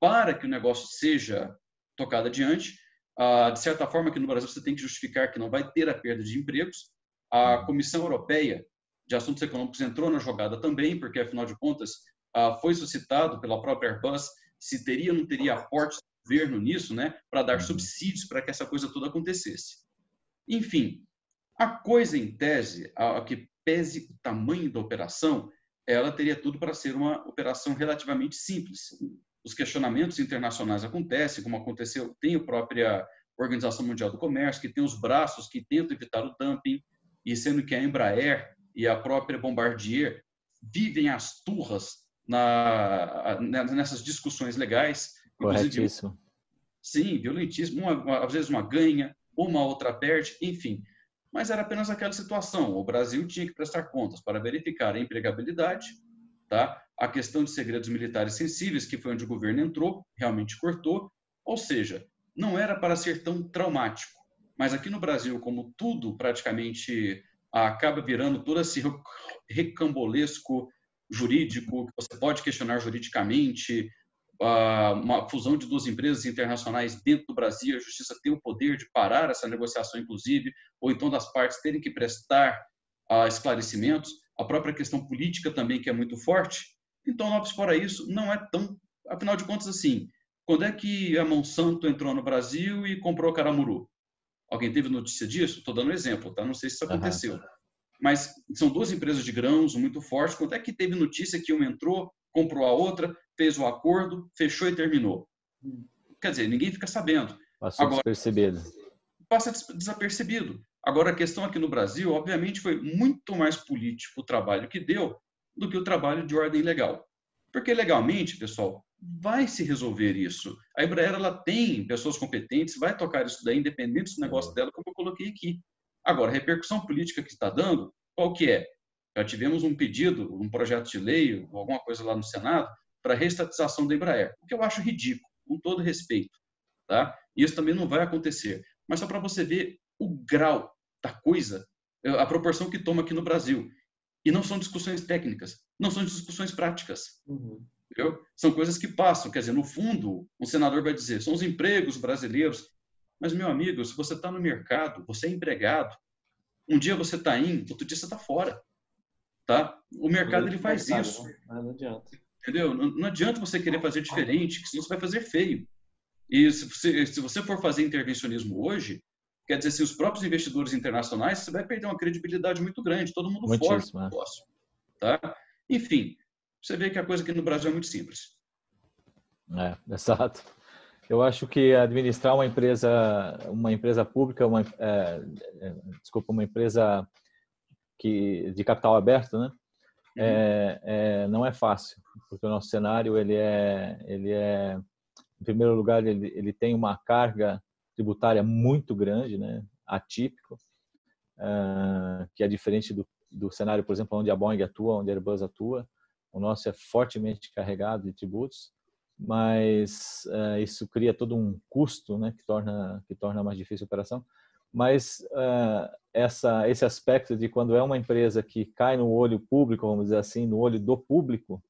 para 0.00 0.34
que 0.34 0.46
o 0.46 0.48
negócio 0.48 0.86
seja 0.86 1.56
tocado 1.96 2.28
adiante. 2.28 2.78
Ah, 3.18 3.50
de 3.50 3.60
certa 3.60 3.86
forma, 3.86 4.10
aqui 4.10 4.18
no 4.18 4.26
Brasil 4.26 4.48
você 4.48 4.62
tem 4.62 4.74
que 4.74 4.82
justificar 4.82 5.32
que 5.32 5.38
não 5.38 5.50
vai 5.50 5.70
ter 5.72 5.88
a 5.88 5.94
perda 5.94 6.22
de 6.22 6.38
empregos. 6.38 6.90
A 7.32 7.58
Comissão 7.64 8.02
Europeia 8.02 8.64
de 9.06 9.16
Assuntos 9.16 9.42
Econômicos 9.42 9.80
entrou 9.80 10.10
na 10.10 10.18
jogada 10.18 10.60
também, 10.60 10.98
porque, 10.98 11.20
afinal 11.20 11.46
de 11.46 11.56
contas, 11.58 11.92
ah, 12.34 12.58
foi 12.60 12.74
suscitado 12.74 13.40
pela 13.40 13.60
própria 13.62 13.92
Airbus 13.92 14.28
se 14.58 14.84
teria 14.84 15.12
ou 15.12 15.18
não 15.18 15.26
teria 15.26 15.54
aporte 15.54 15.96
do 15.96 16.28
governo 16.28 16.60
nisso, 16.60 16.94
né, 16.94 17.18
para 17.30 17.42
dar 17.42 17.54
uhum. 17.54 17.60
subsídios 17.60 18.24
para 18.24 18.42
que 18.42 18.50
essa 18.50 18.66
coisa 18.66 18.92
toda 18.92 19.08
acontecesse. 19.08 19.76
Enfim, 20.48 21.04
a 21.58 21.68
coisa 21.68 22.16
em 22.18 22.36
tese, 22.36 22.92
a, 22.96 23.18
a 23.18 23.24
que 23.24 23.48
pese 23.64 24.08
o 24.10 24.16
tamanho 24.22 24.72
da 24.72 24.80
operação, 24.80 25.50
ela 25.86 26.12
teria 26.12 26.40
tudo 26.40 26.58
para 26.58 26.74
ser 26.74 26.94
uma 26.94 27.26
operação 27.28 27.74
relativamente 27.74 28.36
simples. 28.36 28.88
Os 29.46 29.54
questionamentos 29.54 30.18
internacionais 30.18 30.82
acontecem, 30.82 31.44
como 31.44 31.56
aconteceu, 31.56 32.16
tem 32.20 32.34
a 32.34 32.40
própria 32.42 33.06
Organização 33.38 33.86
Mundial 33.86 34.10
do 34.10 34.18
Comércio, 34.18 34.60
que 34.60 34.68
tem 34.68 34.82
os 34.82 35.00
braços 35.00 35.46
que 35.46 35.64
tentam 35.64 35.96
evitar 35.96 36.24
o 36.24 36.34
dumping, 36.40 36.82
e 37.24 37.36
sendo 37.36 37.64
que 37.64 37.72
a 37.72 37.80
Embraer 37.80 38.56
e 38.74 38.88
a 38.88 38.96
própria 38.96 39.38
Bombardier 39.38 40.24
vivem 40.60 41.08
as 41.08 41.44
turras 41.44 41.98
na, 42.26 43.38
nessas 43.40 44.02
discussões 44.02 44.56
legais. 44.56 45.12
Corretíssimo. 45.38 46.18
Sim, 46.82 47.18
violentíssimo. 47.18 47.82
Uma, 47.82 48.24
às 48.24 48.32
vezes 48.32 48.50
uma 48.50 48.62
ganha, 48.62 49.14
uma 49.36 49.64
outra 49.64 49.92
perde, 49.92 50.36
enfim. 50.42 50.82
Mas 51.32 51.50
era 51.50 51.62
apenas 51.62 51.88
aquela 51.88 52.12
situação. 52.12 52.74
O 52.74 52.82
Brasil 52.82 53.24
tinha 53.28 53.46
que 53.46 53.54
prestar 53.54 53.84
contas 53.84 54.20
para 54.20 54.40
verificar 54.40 54.96
a 54.96 54.98
empregabilidade, 54.98 55.86
tá? 56.48 56.82
A 56.98 57.08
questão 57.08 57.44
de 57.44 57.50
segredos 57.50 57.88
militares 57.88 58.34
sensíveis, 58.34 58.86
que 58.86 58.98
foi 58.98 59.12
onde 59.12 59.24
o 59.24 59.28
governo 59.28 59.60
entrou, 59.60 60.06
realmente 60.18 60.58
cortou. 60.58 61.10
Ou 61.44 61.56
seja, 61.56 62.04
não 62.34 62.58
era 62.58 62.74
para 62.78 62.96
ser 62.96 63.22
tão 63.22 63.42
traumático. 63.48 64.12
Mas 64.58 64.72
aqui 64.72 64.88
no 64.88 64.98
Brasil, 65.00 65.38
como 65.40 65.74
tudo 65.76 66.16
praticamente 66.16 67.22
acaba 67.52 68.00
virando 68.02 68.42
todo 68.42 68.60
esse 68.60 68.82
recambolesco 69.48 70.68
jurídico, 71.10 71.86
que 71.86 71.92
você 71.96 72.18
pode 72.18 72.42
questionar 72.42 72.78
juridicamente, 72.78 73.88
uma 74.40 75.28
fusão 75.30 75.56
de 75.56 75.66
duas 75.66 75.86
empresas 75.86 76.26
internacionais 76.26 77.00
dentro 77.02 77.26
do 77.28 77.34
Brasil, 77.34 77.76
a 77.76 77.80
justiça 77.80 78.14
tem 78.22 78.32
o 78.32 78.40
poder 78.40 78.76
de 78.76 78.90
parar 78.92 79.30
essa 79.30 79.48
negociação, 79.48 80.00
inclusive, 80.00 80.52
ou 80.80 80.90
então 80.90 81.08
das 81.08 81.32
partes 81.32 81.60
terem 81.62 81.80
que 81.80 81.90
prestar 81.90 82.60
esclarecimentos, 83.28 84.10
a 84.38 84.44
própria 84.44 84.74
questão 84.74 85.06
política 85.06 85.50
também, 85.50 85.80
que 85.80 85.88
é 85.88 85.92
muito 85.92 86.16
forte. 86.18 86.75
Então, 87.06 87.28
Lopes, 87.28 87.52
fora 87.52 87.76
isso, 87.76 88.06
não 88.08 88.32
é 88.32 88.38
tão, 88.50 88.76
afinal 89.08 89.36
de 89.36 89.44
contas, 89.44 89.68
assim, 89.68 90.08
quando 90.44 90.64
é 90.64 90.72
que 90.72 91.16
a 91.18 91.24
Monsanto 91.24 91.86
entrou 91.86 92.14
no 92.14 92.22
Brasil 92.22 92.86
e 92.86 92.98
comprou 93.00 93.32
Caramuru? 93.32 93.88
Alguém 94.50 94.72
teve 94.72 94.88
notícia 94.88 95.26
disso? 95.26 95.58
Estou 95.58 95.74
dando 95.74 95.90
um 95.90 95.94
exemplo, 95.94 96.32
tá? 96.32 96.44
Não 96.44 96.54
sei 96.54 96.70
se 96.70 96.76
isso 96.76 96.84
aconteceu. 96.84 97.34
Uhum 97.34 97.40
mas 98.00 98.34
são 98.54 98.68
duas 98.68 98.92
empresas 98.92 99.24
de 99.24 99.32
grãos 99.32 99.74
muito 99.74 100.00
fortes. 100.00 100.36
Quanto 100.36 100.54
é 100.54 100.58
que 100.58 100.72
teve 100.72 100.94
notícia 100.94 101.40
que 101.40 101.52
uma 101.52 101.64
entrou, 101.64 102.12
comprou 102.32 102.66
a 102.66 102.72
outra, 102.72 103.16
fez 103.36 103.58
o 103.58 103.66
acordo, 103.66 104.30
fechou 104.36 104.68
e 104.68 104.76
terminou? 104.76 105.28
Quer 106.20 106.30
dizer, 106.30 106.48
ninguém 106.48 106.72
fica 106.72 106.86
sabendo. 106.86 107.38
Passou 107.58 107.86
Agora, 107.86 108.02
despercebido. 108.04 108.62
Passa 109.28 109.52
desapercebido. 109.74 110.60
Agora, 110.84 111.10
a 111.10 111.14
questão 111.14 111.44
aqui 111.44 111.58
no 111.58 111.68
Brasil, 111.68 112.12
obviamente, 112.12 112.60
foi 112.60 112.80
muito 112.80 113.34
mais 113.34 113.56
político 113.56 114.20
o 114.20 114.24
trabalho 114.24 114.68
que 114.68 114.78
deu 114.78 115.16
do 115.56 115.68
que 115.68 115.76
o 115.76 115.84
trabalho 115.84 116.26
de 116.26 116.36
ordem 116.36 116.62
legal. 116.62 117.06
Porque 117.52 117.72
legalmente, 117.72 118.36
pessoal, 118.36 118.84
vai 119.00 119.46
se 119.46 119.64
resolver 119.64 120.16
isso. 120.16 120.56
A 120.76 120.84
Embraer 120.84 121.14
ela 121.14 121.32
tem 121.32 121.86
pessoas 121.86 122.18
competentes, 122.18 122.78
vai 122.78 122.96
tocar 122.96 123.24
isso 123.24 123.44
daí, 123.44 123.58
independente 123.58 124.14
do 124.14 124.20
negócio 124.20 124.52
dela, 124.54 124.70
como 124.72 124.84
eu 124.88 124.94
coloquei 124.94 125.28
aqui. 125.28 125.60
Agora, 126.04 126.30
a 126.30 126.34
repercussão 126.34 126.84
política 126.84 127.22
que 127.22 127.30
está 127.30 127.50
dando, 127.50 127.92
qual 128.14 128.32
que 128.32 128.50
é? 128.50 128.66
Já 129.16 129.24
tivemos 129.24 129.62
um 129.62 129.74
pedido, 129.74 130.34
um 130.34 130.48
projeto 130.48 130.90
de 130.90 130.98
lei, 130.98 131.48
alguma 131.52 131.80
coisa 131.80 132.04
lá 132.04 132.14
no 132.14 132.22
Senado, 132.22 132.68
para 133.02 133.14
a 133.14 133.16
reestatização 133.16 133.86
da 133.86 133.94
Embraer, 133.94 134.34
o 134.42 134.46
que 134.46 134.54
eu 134.54 134.62
acho 134.62 134.82
ridículo, 134.82 135.28
com 135.46 135.58
todo 135.58 135.82
respeito. 135.82 136.38
Tá? 136.86 137.16
Isso 137.34 137.54
também 137.54 137.74
não 137.74 137.88
vai 137.88 138.02
acontecer. 138.02 138.62
Mas 138.88 139.00
só 139.00 139.06
para 139.06 139.18
você 139.18 139.44
ver 139.44 139.78
o 139.98 140.16
grau 140.24 140.70
da 141.02 141.12
coisa, 141.12 141.66
a 142.04 142.26
proporção 142.26 142.70
que 142.70 142.78
toma 142.78 143.02
aqui 143.02 143.14
no 143.14 143.22
Brasil. 143.22 143.68
E 144.26 144.30
não 144.32 144.42
são 144.42 144.58
discussões 144.58 145.00
técnicas, 145.02 145.60
não 145.78 145.90
são 145.90 146.04
discussões 146.04 146.50
práticas. 146.50 147.22
Uhum. 147.26 147.64
São 148.36 148.52
coisas 148.52 148.76
que 148.76 148.88
passam. 148.88 149.30
Quer 149.30 149.38
dizer, 149.38 149.52
no 149.52 149.64
fundo, 149.64 150.28
um 150.38 150.44
senador 150.44 150.82
vai 150.82 150.92
dizer: 150.92 151.22
são 151.22 151.32
os 151.32 151.40
empregos 151.40 151.96
brasileiros 151.96 152.76
mas, 153.20 153.32
meu 153.32 153.48
amigo, 153.48 153.84
se 153.84 153.96
você 153.96 154.14
está 154.14 154.30
no 154.30 154.40
mercado, 154.40 155.04
você 155.06 155.26
é 155.26 155.30
empregado, 155.30 155.96
um 156.68 156.78
dia 156.78 156.94
você 156.94 157.16
está 157.16 157.38
em, 157.38 157.64
outro 157.70 157.86
dia 157.86 157.96
você 157.96 158.04
está 158.04 158.18
fora. 158.18 158.60
Tá? 159.46 159.78
O 159.98 160.08
mercado 160.08 160.48
ele 160.48 160.58
faz 160.58 160.88
isso. 160.88 161.24
Né? 161.24 161.36
Não 161.46 161.70
adianta. 161.70 162.10
Entendeu? 162.42 162.74
Não, 162.74 162.90
não, 162.90 163.08
adianta 163.08 163.40
você 163.40 163.60
querer 163.60 163.80
fazer 163.80 164.02
diferente, 164.02 164.66
senão 164.68 164.82
você 164.82 164.88
vai 164.88 165.00
fazer 165.00 165.20
feio. 165.20 165.66
E 166.28 166.50
se 166.50 166.64
você, 166.64 167.06
se 167.06 167.20
você 167.20 167.42
for 167.42 167.60
fazer 167.62 167.84
intervencionismo 167.84 168.64
hoje, 168.64 169.02
quer 169.46 169.58
dizer, 169.58 169.70
se 169.70 169.82
os 169.82 169.92
próprios 169.92 170.24
investidores 170.24 170.72
internacionais, 170.72 171.38
você 171.38 171.50
vai 171.50 171.64
perder 171.64 171.86
uma 171.86 171.96
credibilidade 171.96 172.60
muito 172.60 172.82
grande, 172.82 173.12
todo 173.12 173.30
mundo 173.30 173.46
fora 173.58 173.80
do 173.80 173.98
é. 173.98 174.02
negócio. 174.04 174.44
Tá? 174.98 175.36
Enfim, 175.68 176.16
você 176.62 176.76
vê 176.76 176.90
que 176.90 176.98
a 176.98 177.06
coisa 177.06 177.22
aqui 177.22 177.32
no 177.32 177.42
Brasil 177.42 177.70
é 177.70 177.72
muito 177.72 177.86
simples. 177.86 178.36
É, 179.56 179.76
exato. 179.94 180.42
Eu 181.08 181.22
acho 181.22 181.46
que 181.46 181.72
administrar 181.74 182.34
uma 182.34 182.44
empresa, 182.44 182.90
uma 183.48 183.72
empresa 183.72 184.04
pública, 184.04 184.46
uma, 184.46 184.62
é, 184.62 185.22
é, 185.60 185.74
desculpa, 186.00 186.32
uma 186.32 186.42
empresa 186.42 187.06
que 187.98 188.52
de 188.52 188.64
capital 188.64 188.96
aberto, 188.96 189.38
né? 189.38 189.46
Uhum. 190.16 190.24
É, 190.24 190.80
é, 190.82 191.28
não 191.28 191.46
é 191.46 191.52
fácil, 191.52 191.96
porque 192.28 192.44
o 192.44 192.48
nosso 192.48 192.68
cenário 192.68 193.16
ele 193.18 193.34
é, 193.34 193.98
ele 194.06 194.32
é, 194.32 194.78
em 195.40 195.44
primeiro 195.44 195.74
lugar, 195.74 196.04
ele, 196.04 196.32
ele 196.34 196.52
tem 196.52 196.74
uma 196.74 196.96
carga 196.96 197.62
tributária 197.96 198.42
muito 198.42 198.94
grande, 198.94 199.36
né? 199.36 199.64
Atípico, 199.84 200.54
uh, 201.38 202.28
que 202.36 202.44
é 202.44 202.48
diferente 202.48 202.94
do, 202.94 203.04
do 203.30 203.50
cenário, 203.50 203.82
por 203.82 203.92
exemplo, 203.92 204.18
onde 204.18 204.30
a 204.30 204.36
Boeing 204.36 204.62
atua, 204.62 204.98
onde 204.98 205.10
a 205.10 205.14
Airbus 205.14 205.42
atua. 205.42 205.88
O 206.32 206.38
nosso 206.38 206.68
é 206.68 206.72
fortemente 206.72 207.52
carregado 207.52 208.04
de 208.04 208.12
tributos 208.12 208.76
mas 209.18 210.26
uh, 210.26 210.58
isso 210.58 210.86
cria 210.88 211.14
todo 211.14 211.34
um 211.34 211.58
custo, 211.70 212.18
né, 212.18 212.34
que 212.36 212.44
torna 212.44 213.02
que 213.08 213.14
torna 213.14 213.42
mais 213.42 213.56
difícil 213.56 213.84
a 213.84 213.86
operação. 213.86 214.24
Mas 214.72 215.20
uh, 215.32 215.88
essa 216.12 216.68
esse 216.68 216.84
aspecto 216.84 217.36
de 217.36 217.48
quando 217.48 217.74
é 217.74 217.82
uma 217.82 217.96
empresa 217.96 218.42
que 218.42 218.66
cai 218.66 218.96
no 218.96 219.10
olho 219.10 219.40
público, 219.40 219.86
vamos 219.86 220.06
dizer 220.06 220.18
assim, 220.18 220.46
no 220.46 220.58
olho 220.58 220.78
do 220.78 220.98
público, 220.98 221.62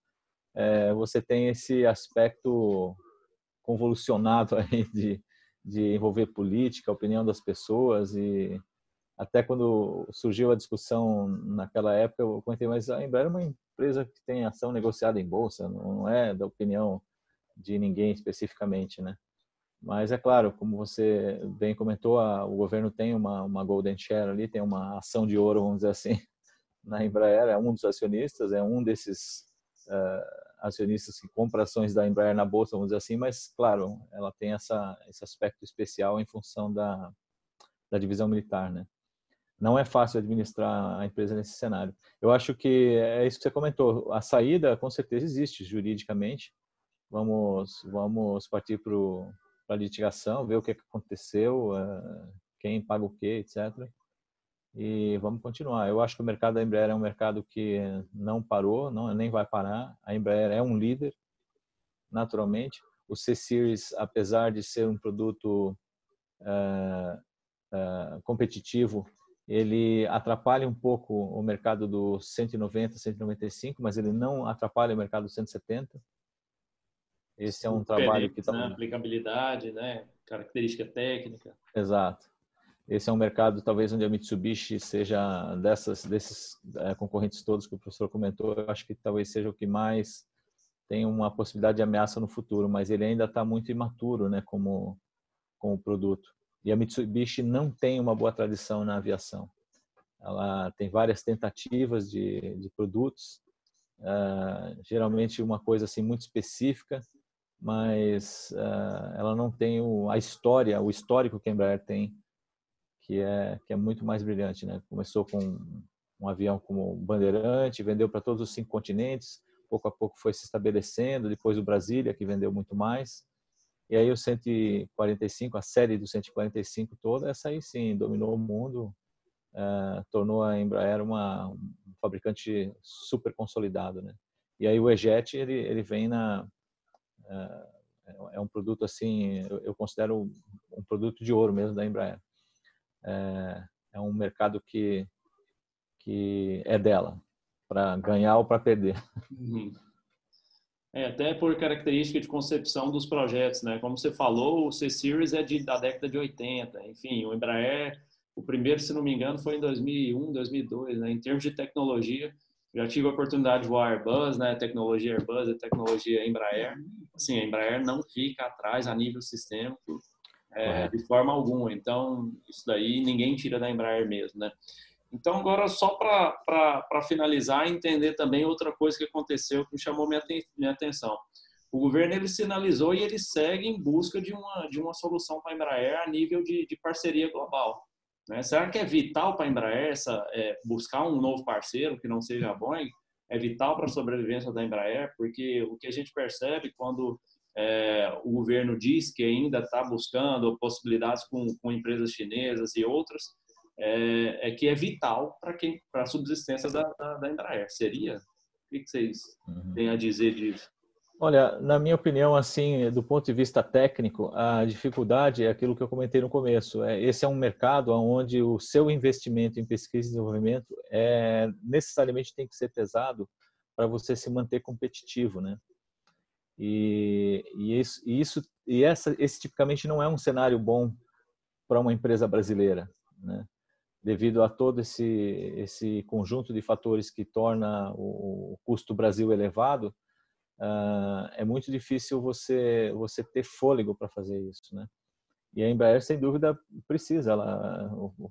uh, 0.57 0.95
você 0.97 1.22
tem 1.22 1.49
esse 1.49 1.87
aspecto 1.87 2.97
convolucionado 3.62 4.57
aí 4.59 4.85
de 4.93 5.22
de 5.66 5.94
envolver 5.94 6.26
política, 6.26 6.90
a 6.90 6.94
opinião 6.94 7.24
das 7.24 7.40
pessoas 7.40 8.14
e 8.14 8.60
até 9.18 9.42
quando 9.42 10.06
surgiu 10.12 10.52
a 10.52 10.54
discussão 10.54 11.26
naquela 11.26 11.94
época, 11.94 12.22
eu 12.22 12.40
comentei, 12.42 12.68
mas 12.68 12.88
a 12.88 13.02
Embraer 13.02 13.26
é 13.26 13.28
uma 13.28 13.42
empresa 13.42 14.04
que 14.04 14.20
tem 14.24 14.44
ação 14.44 14.70
negociada 14.70 15.20
em 15.20 15.26
bolsa, 15.26 15.68
não 15.68 16.08
é 16.08 16.32
da 16.34 16.46
opinião 16.46 17.02
de 17.56 17.78
ninguém 17.78 18.12
especificamente, 18.12 19.02
né? 19.02 19.16
Mas 19.82 20.12
é 20.12 20.18
claro, 20.18 20.52
como 20.52 20.76
você 20.76 21.40
bem 21.58 21.74
comentou, 21.74 22.18
a, 22.20 22.44
o 22.44 22.56
governo 22.56 22.90
tem 22.90 23.14
uma, 23.14 23.42
uma 23.42 23.64
golden 23.64 23.96
share 23.96 24.30
ali, 24.30 24.46
tem 24.46 24.60
uma 24.60 24.98
ação 24.98 25.26
de 25.26 25.36
ouro, 25.36 25.62
vamos 25.62 25.78
dizer 25.78 25.88
assim, 25.88 26.20
na 26.84 27.04
Embraer, 27.04 27.48
é 27.48 27.56
um 27.56 27.72
dos 27.72 27.84
acionistas, 27.84 28.52
é 28.52 28.62
um 28.62 28.82
desses 28.82 29.44
uh, 29.88 30.45
acionistas 30.59 31.18
que 31.18 31.28
compra 31.28 31.62
ações 31.62 31.94
da 31.94 32.07
Embraer 32.07 32.34
na 32.34 32.44
bolsa, 32.44 32.76
vamos 32.76 32.88
dizer 32.88 32.96
assim, 32.96 33.16
mas 33.16 33.52
claro, 33.57 34.00
ela 34.12 34.32
tem 34.32 34.52
essa, 34.52 34.96
esse 35.09 35.22
aspecto 35.22 35.64
especial 35.64 36.20
em 36.20 36.26
função 36.26 36.72
da, 36.72 37.12
da 37.90 37.98
divisão 37.98 38.28
militar, 38.28 38.70
né? 38.70 38.86
Não 39.59 39.78
é 39.78 39.84
fácil 39.84 40.18
administrar 40.18 41.00
a 41.00 41.07
empresa 41.07 41.34
nesse 41.34 41.52
cenário. 41.52 41.94
Eu 42.20 42.30
acho 42.30 42.54
que 42.54 42.96
é 42.98 43.26
isso 43.26 43.38
que 43.38 43.44
você 43.44 43.50
comentou. 43.50 44.12
A 44.12 44.20
saída, 44.20 44.76
com 44.76 44.90
certeza, 44.90 45.24
existe 45.24 45.64
juridicamente 45.64 46.52
vamos 47.11 47.82
vamos 47.84 48.46
partir 48.48 48.78
para 48.78 48.94
a 49.68 49.76
litigação, 49.76 50.46
ver 50.46 50.57
o 50.57 50.62
que 50.62 50.72
aconteceu, 50.72 51.70
uh, 51.70 52.32
quem 52.61 52.82
paga 52.82 53.04
o 53.04 53.11
que, 53.11 53.26
etc. 53.26 53.57
E 54.77 55.16
vamos 55.18 55.41
continuar. 55.41 55.89
Eu 55.89 56.03
acho 56.03 56.14
que 56.14 56.22
o 56.22 56.24
mercado 56.24 56.55
da 56.55 56.62
Embraer 56.62 56.91
é 56.91 56.95
um 56.95 56.99
mercado 56.99 57.43
que 57.43 57.81
não 58.12 58.43
parou, 58.43 58.91
não 58.91 59.12
nem 59.14 59.31
vai 59.31 59.47
parar. 59.47 59.97
A 60.03 60.14
Embraer 60.14 60.51
é 60.53 60.61
um 60.61 60.77
líder, 60.77 61.14
naturalmente. 62.12 62.83
O 63.09 63.16
C-Series, 63.16 63.95
apesar 63.95 64.53
de 64.53 64.62
ser 64.62 64.87
um 64.87 64.99
produto 64.99 65.74
uh, 66.43 67.16
uh, 67.72 68.22
competitivo, 68.22 69.07
ele 69.49 70.07
atrapalha 70.09 70.68
um 70.68 70.74
pouco 70.74 71.14
o 71.14 71.43
mercado 71.43 71.89
do 71.89 72.20
190, 72.20 72.99
195, 72.99 73.83
mas 73.83 73.97
ele 73.97 74.12
não 74.12 74.45
atrapalha 74.45 74.95
o 74.95 74.99
mercado 74.99 75.22
do 75.22 75.31
170. 75.31 75.99
Esse 77.39 77.66
é 77.66 77.70
um 77.70 77.83
trabalho 77.83 78.31
que 78.31 78.41
está. 78.41 78.53
Né? 78.53 78.66
Aplicabilidade, 78.66 79.72
né? 79.72 80.07
característica 80.27 80.85
técnica. 80.85 81.57
Exato. 81.74 82.29
Esse 82.89 83.11
é 83.11 83.12
um 83.12 83.16
mercado, 83.16 83.61
talvez, 83.62 83.93
onde 83.93 84.05
a 84.05 84.09
Mitsubishi 84.09 84.78
seja 84.78 85.57
dessas, 85.57 86.05
desses 86.05 86.57
é, 86.76 86.95
concorrentes 86.95 87.43
todos 87.43 87.66
que 87.66 87.74
o 87.74 87.78
professor 87.78 88.09
comentou, 88.09 88.55
eu 88.55 88.70
acho 88.70 88.87
que 88.87 88.95
talvez 88.95 89.30
seja 89.30 89.51
o 89.51 89.55
que 89.55 89.66
mais 89.66 90.24
tem 90.89 91.05
uma 91.05 91.28
possibilidade 91.28 91.76
de 91.76 91.82
ameaça 91.82 92.20
no 92.20 92.28
futuro, 92.28 92.68
mas 92.68 92.89
ele 92.89 93.05
ainda 93.05 93.24
está 93.24 93.45
muito 93.45 93.72
imaturo, 93.72 94.28
né, 94.28 94.41
como, 94.47 94.97
como 95.59 95.76
produto. 95.76 96.28
E 96.64 96.70
a 96.70 96.76
Mitsubishi 96.76 97.43
não 97.43 97.72
tem 97.72 97.99
uma 97.99 98.14
boa 98.14 98.32
tradição 98.32 98.84
na 98.84 98.97
aviação. 98.97 99.51
Ela 100.20 100.70
tem 100.72 100.89
várias 100.89 101.22
tentativas 101.22 102.09
de, 102.09 102.55
de 102.57 102.70
produtos, 102.70 103.41
uh, 103.99 104.80
geralmente 104.82 105.43
uma 105.43 105.59
coisa 105.59 105.87
assim 105.87 106.03
muito 106.03 106.20
específica, 106.20 107.01
mas 107.61 108.53
uh, 108.53 109.16
ela 109.16 109.34
não 109.34 109.51
tem 109.51 109.80
o, 109.80 110.09
a 110.09 110.16
história, 110.16 110.80
o 110.80 110.89
histórico 110.89 111.41
que 111.41 111.49
a 111.49 111.53
Embraer 111.53 111.84
tem, 111.84 112.14
que 113.07 113.20
é 113.20 113.59
que 113.64 113.72
é 113.72 113.76
muito 113.76 114.04
mais 114.04 114.22
brilhante, 114.22 114.66
né? 114.66 114.82
Começou 114.88 115.24
com 115.24 115.38
um 116.20 116.28
avião 116.28 116.59
como 116.59 116.96
Bandeirante, 116.96 117.82
vendeu 117.82 118.09
para 118.09 118.20
todos 118.20 118.42
os 118.42 118.52
cinco 118.52 118.70
continentes, 118.70 119.40
pouco 119.70 119.86
a 119.86 119.90
pouco 119.90 120.18
foi 120.18 120.32
se 120.32 120.44
estabelecendo, 120.44 121.28
depois 121.28 121.57
o 121.57 121.62
Brasília 121.62 122.12
que 122.12 122.26
vendeu 122.26 122.52
muito 122.52 122.74
mais. 122.74 123.24
E 123.88 123.96
aí 123.96 124.11
o 124.11 124.16
145, 124.16 125.57
a 125.57 125.62
série 125.62 125.96
do 125.96 126.09
145 126.09 126.96
toda, 127.00 127.30
essa 127.30 127.50
aí 127.50 127.62
sim 127.62 127.96
dominou 127.96 128.34
o 128.34 128.38
mundo, 128.38 128.92
uh, 129.54 130.04
tornou 130.11 130.42
a 130.42 130.59
Embraer 130.59 131.00
uma 131.00 131.48
um 131.48 131.94
fabricante 132.00 132.74
super 132.82 133.32
consolidado, 133.34 134.02
né? 134.02 134.14
E 134.59 134.66
aí 134.66 134.80
o 134.80 134.90
E-Jet 134.90 135.36
ele 135.36 135.54
ele 135.54 135.82
vem 135.82 136.09
na 136.09 136.46
é, 137.28 137.76
é 138.32 138.40
um 138.40 138.48
produto 138.48 138.84
assim, 138.84 139.42
eu 139.62 139.74
considero 139.74 140.32
um 140.72 140.82
produto 140.82 141.24
de 141.24 141.32
ouro 141.32 141.52
mesmo 141.52 141.74
da 141.74 141.84
Embraer. 141.84 142.20
É, 143.07 143.64
é 143.94 144.00
um 144.00 144.12
mercado 144.12 144.61
que 144.61 145.07
que 146.00 146.62
é 146.64 146.78
dela 146.78 147.20
para 147.68 147.96
ganhar 147.96 148.38
ou 148.38 148.44
para 148.44 148.61
perder. 148.61 148.96
Uhum. 149.30 149.72
É, 150.94 151.07
até 151.07 151.34
por 151.34 151.54
característica 151.57 152.20
de 152.20 152.28
concepção 152.28 152.90
dos 152.90 153.04
projetos, 153.04 153.62
né? 153.62 153.78
Como 153.80 153.98
você 153.98 154.12
falou, 154.12 154.66
o 154.66 154.72
C-Series 154.72 155.34
é 155.34 155.42
de, 155.42 155.62
da 155.62 155.78
década 155.78 156.09
de 156.09 156.16
80. 156.16 156.80
Enfim, 156.86 157.24
o 157.26 157.34
Embraer, 157.34 158.00
o 158.34 158.42
primeiro, 158.42 158.80
se 158.80 158.94
não 158.94 159.02
me 159.02 159.12
engano, 159.12 159.38
foi 159.38 159.57
em 159.57 159.61
2001, 159.61 160.32
2002, 160.32 160.98
né? 160.98 161.11
Em 161.11 161.20
termos 161.20 161.42
de 161.42 161.50
tecnologia, 161.50 162.32
já 162.74 162.86
tive 162.86 163.09
a 163.09 163.11
oportunidade 163.11 163.64
de 163.64 163.68
voar 163.68 163.92
Airbus, 163.92 164.38
né? 164.38 164.54
Tecnologia 164.54 165.12
Airbus 165.12 165.48
e 165.48 165.59
tecnologia 165.59 166.26
Embraer. 166.26 166.74
Assim, 167.14 167.40
a 167.40 167.44
Embraer 167.44 167.84
não 167.84 168.02
fica 168.02 168.46
atrás 168.46 168.86
a 168.86 168.94
nível 168.94 169.20
sistêmico 169.20 169.98
é, 170.57 170.88
de 170.88 170.98
forma 171.07 171.32
alguma. 171.32 171.72
Então, 171.72 172.32
isso 172.48 172.64
daí 172.66 173.00
ninguém 173.04 173.36
tira 173.36 173.59
da 173.59 173.70
Embraer 173.70 174.09
mesmo, 174.09 174.40
né? 174.40 174.50
Então, 175.12 175.38
agora, 175.38 175.68
só 175.68 175.90
para 175.94 177.02
finalizar, 177.02 177.68
entender 177.68 178.14
também 178.14 178.44
outra 178.44 178.72
coisa 178.72 178.98
que 178.98 179.04
aconteceu 179.04 179.64
que 179.64 179.74
me 179.74 179.80
chamou 179.80 180.09
minha, 180.09 180.22
minha 180.59 180.72
atenção. 180.72 181.16
O 181.70 181.78
governo 181.78 182.14
ele 182.14 182.28
sinalizou 182.28 182.94
e 182.94 183.02
ele 183.02 183.18
segue 183.18 183.68
em 183.68 183.80
busca 183.80 184.20
de 184.20 184.32
uma, 184.32 184.68
de 184.68 184.80
uma 184.80 184.94
solução 184.94 185.40
para 185.40 185.52
a 185.52 185.54
Embraer 185.54 186.00
a 186.00 186.11
nível 186.11 186.42
de, 186.42 186.66
de 186.66 186.76
parceria 186.76 187.30
global. 187.30 187.86
Né? 188.28 188.42
Será 188.42 188.68
que 188.68 188.78
é 188.78 188.84
vital 188.84 189.36
para 189.36 189.46
a 189.46 189.48
Embraer 189.48 189.92
essa, 189.92 190.26
é, 190.32 190.59
buscar 190.64 191.07
um 191.07 191.20
novo 191.20 191.44
parceiro 191.44 191.98
que 191.98 192.09
não 192.09 192.20
seja 192.20 192.50
a 192.50 192.54
Boeing? 192.54 192.90
É 193.28 193.38
vital 193.38 193.76
para 193.76 193.86
a 193.86 193.88
sobrevivência 193.88 194.52
da 194.52 194.64
Embraer? 194.64 195.12
Porque 195.16 195.62
o 195.62 195.76
que 195.76 195.86
a 195.86 195.90
gente 195.90 196.12
percebe 196.12 196.72
quando 196.76 197.20
é, 197.57 198.12
o 198.22 198.30
governo 198.32 198.78
diz 198.78 199.12
que 199.12 199.24
ainda 199.24 199.61
está 199.61 199.82
buscando 199.82 200.59
possibilidades 200.59 201.24
com, 201.28 201.46
com, 201.62 201.72
empresas 201.72 202.11
chinesas 202.11 202.76
e 202.76 202.84
outras, 202.84 203.22
é, 203.78 204.48
é 204.48 204.54
que 204.54 204.68
é 204.68 204.74
vital 204.74 205.36
para 205.40 205.54
quem 205.54 205.80
para 205.90 206.02
a 206.02 206.07
subsistência 206.07 206.70
da, 206.70 206.82
da, 206.98 207.14
da, 207.14 207.30
Embraer. 207.30 207.66
Seria? 207.70 208.16
O 208.16 208.20
que 208.70 208.86
vocês 208.86 209.20
uhum. 209.48 209.74
têm 209.74 209.88
a 209.88 209.96
dizer 209.96 210.34
disso? 210.34 210.68
Olha, 211.18 211.59
na 211.61 211.78
minha 211.78 211.94
opinião, 211.94 212.36
assim, 212.36 212.90
do 212.90 213.02
ponto 213.02 213.24
de 213.24 213.32
vista 213.32 213.62
técnico, 213.62 214.30
a 214.34 214.66
dificuldade 214.66 215.44
é 215.44 215.48
aquilo 215.48 215.74
que 215.74 215.82
eu 215.82 215.88
comentei 215.88 216.20
no 216.20 216.28
começo. 216.28 216.82
É, 216.84 217.00
esse 217.00 217.24
é 217.24 217.28
um 217.28 217.34
mercado 217.34 217.90
onde 217.90 218.42
o 218.42 218.59
seu 218.59 218.90
investimento 218.90 219.59
em 219.59 219.64
pesquisa 219.64 220.09
e 220.09 220.11
desenvolvimento 220.11 220.74
é 220.90 221.48
necessariamente 221.62 222.34
tem 222.34 222.46
que 222.46 222.54
ser 222.54 222.68
pesado 222.68 223.26
para 223.74 223.86
você 223.86 224.14
se 224.14 224.28
manter 224.28 224.61
competitivo, 224.61 225.40
né? 225.40 225.57
E, 226.59 227.44
e 227.57 227.78
isso, 227.78 228.02
e 228.07 228.20
isso 228.20 228.42
e 228.66 228.82
essa, 228.82 229.14
esse 229.18 229.40
tipicamente 229.40 229.86
não 229.86 230.02
é 230.02 230.09
um 230.09 230.18
cenário 230.18 230.59
bom 230.59 230.92
para 231.68 231.80
uma 231.80 231.92
empresa 231.92 232.26
brasileira, 232.26 232.90
né? 233.18 233.46
Devido 234.02 234.42
a 234.42 234.48
todo 234.48 234.80
esse 234.80 235.04
esse 235.57 236.02
conjunto 236.04 236.52
de 236.52 236.62
fatores 236.62 237.11
que 237.11 237.24
torna 237.24 237.92
o 237.94 238.57
custo 238.64 238.94
Brasil 238.94 239.32
elevado 239.32 239.94
uh, 240.61 241.28
é 241.34 241.44
muito 241.44 241.70
difícil 241.70 242.20
você 242.20 242.92
você 242.94 243.22
ter 243.24 243.42
fôlego 243.44 243.94
para 243.94 244.09
fazer 244.09 244.40
isso, 244.48 244.74
né? 244.74 244.86
E 245.54 245.62
a 245.62 245.70
Embraer, 245.70 246.02
sem 246.02 246.18
dúvida, 246.18 246.59
precisa. 246.86 247.32
Ela, 247.32 247.90
o, 247.94 248.30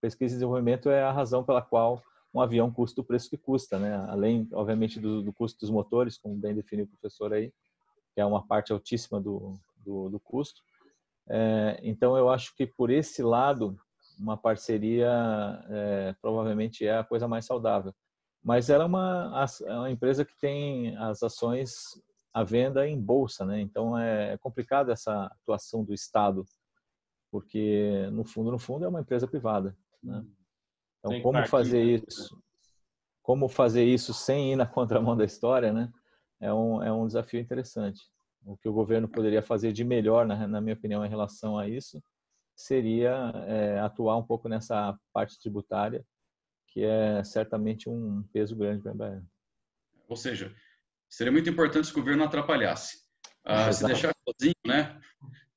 pesquisa 0.00 0.34
e 0.34 0.36
desenvolvimento 0.36 0.88
é 0.90 1.02
a 1.02 1.12
razão 1.12 1.44
pela 1.44 1.62
qual 1.62 2.02
um 2.34 2.40
avião 2.40 2.72
custa 2.72 3.00
o 3.00 3.04
preço 3.04 3.28
que 3.28 3.36
custa, 3.36 3.78
né? 3.78 3.94
Além, 4.08 4.48
obviamente, 4.52 4.98
do, 4.98 5.22
do 5.22 5.32
custo 5.32 5.60
dos 5.60 5.70
motores, 5.70 6.16
como 6.16 6.34
bem 6.34 6.54
definiu 6.54 6.86
o 6.86 6.88
professor 6.88 7.32
aí, 7.32 7.52
que 8.14 8.20
é 8.20 8.24
uma 8.24 8.46
parte 8.46 8.72
altíssima 8.72 9.20
do, 9.20 9.54
do, 9.76 10.08
do 10.08 10.20
custo. 10.20 10.62
É, 11.28 11.78
então, 11.82 12.16
eu 12.16 12.30
acho 12.30 12.54
que 12.56 12.66
por 12.66 12.90
esse 12.90 13.22
lado, 13.22 13.76
uma 14.18 14.36
parceria 14.36 15.10
é, 15.68 16.14
provavelmente 16.20 16.86
é 16.86 16.98
a 16.98 17.04
coisa 17.04 17.28
mais 17.28 17.44
saudável. 17.44 17.94
Mas 18.42 18.70
ela 18.70 18.84
é 18.84 18.86
uma, 18.86 19.46
é 19.66 19.74
uma 19.74 19.90
empresa 19.90 20.24
que 20.24 20.36
tem 20.38 20.96
as 20.96 21.22
ações 21.22 22.00
à 22.34 22.42
venda 22.42 22.88
em 22.88 23.00
bolsa, 23.00 23.44
né? 23.44 23.60
Então 23.60 23.96
é, 23.96 24.32
é 24.32 24.38
complicado 24.38 24.90
essa 24.90 25.26
atuação 25.26 25.84
do 25.84 25.92
Estado, 25.92 26.44
porque 27.30 28.08
no 28.10 28.24
fundo, 28.24 28.50
no 28.50 28.58
fundo, 28.58 28.84
é 28.84 28.88
uma 28.88 29.00
empresa 29.00 29.28
privada. 29.28 29.76
Né? 30.02 30.24
Então, 31.04 31.20
como 31.20 31.46
fazer 31.46 31.84
né? 31.84 32.02
isso? 32.06 32.42
Como 33.22 33.48
fazer 33.48 33.84
isso 33.84 34.14
sem 34.14 34.52
ir 34.52 34.56
na 34.56 34.66
contramão 34.66 35.16
da 35.16 35.24
história, 35.24 35.72
né? 35.72 35.92
É 36.40 36.52
um, 36.52 36.82
é 36.82 36.92
um 36.92 37.06
desafio 37.06 37.40
interessante. 37.40 38.00
O 38.44 38.56
que 38.56 38.68
o 38.68 38.72
governo 38.72 39.08
poderia 39.08 39.42
fazer 39.42 39.72
de 39.72 39.84
melhor, 39.84 40.26
na, 40.26 40.46
na 40.48 40.60
minha 40.60 40.74
opinião, 40.74 41.04
em 41.04 41.08
relação 41.08 41.58
a 41.58 41.68
isso, 41.68 42.02
seria 42.56 43.32
é, 43.46 43.78
atuar 43.80 44.16
um 44.16 44.22
pouco 44.22 44.48
nessa 44.48 44.98
parte 45.12 45.38
tributária, 45.40 46.04
que 46.68 46.84
é 46.84 47.22
certamente 47.22 47.88
um 47.88 48.22
peso 48.32 48.56
grande 48.56 48.82
para 48.82 48.90
a 48.90 48.94
Embraer. 48.94 49.22
Ou 50.08 50.16
seja, 50.16 50.54
seria 51.08 51.32
muito 51.32 51.48
importante 51.48 51.86
se 51.86 51.92
o 51.92 51.96
governo 51.96 52.24
atrapalhasse. 52.24 53.02
Ah, 53.44 53.72
se 53.72 53.84
deixar 53.86 54.14
sozinho, 54.28 54.54
né? 54.66 55.00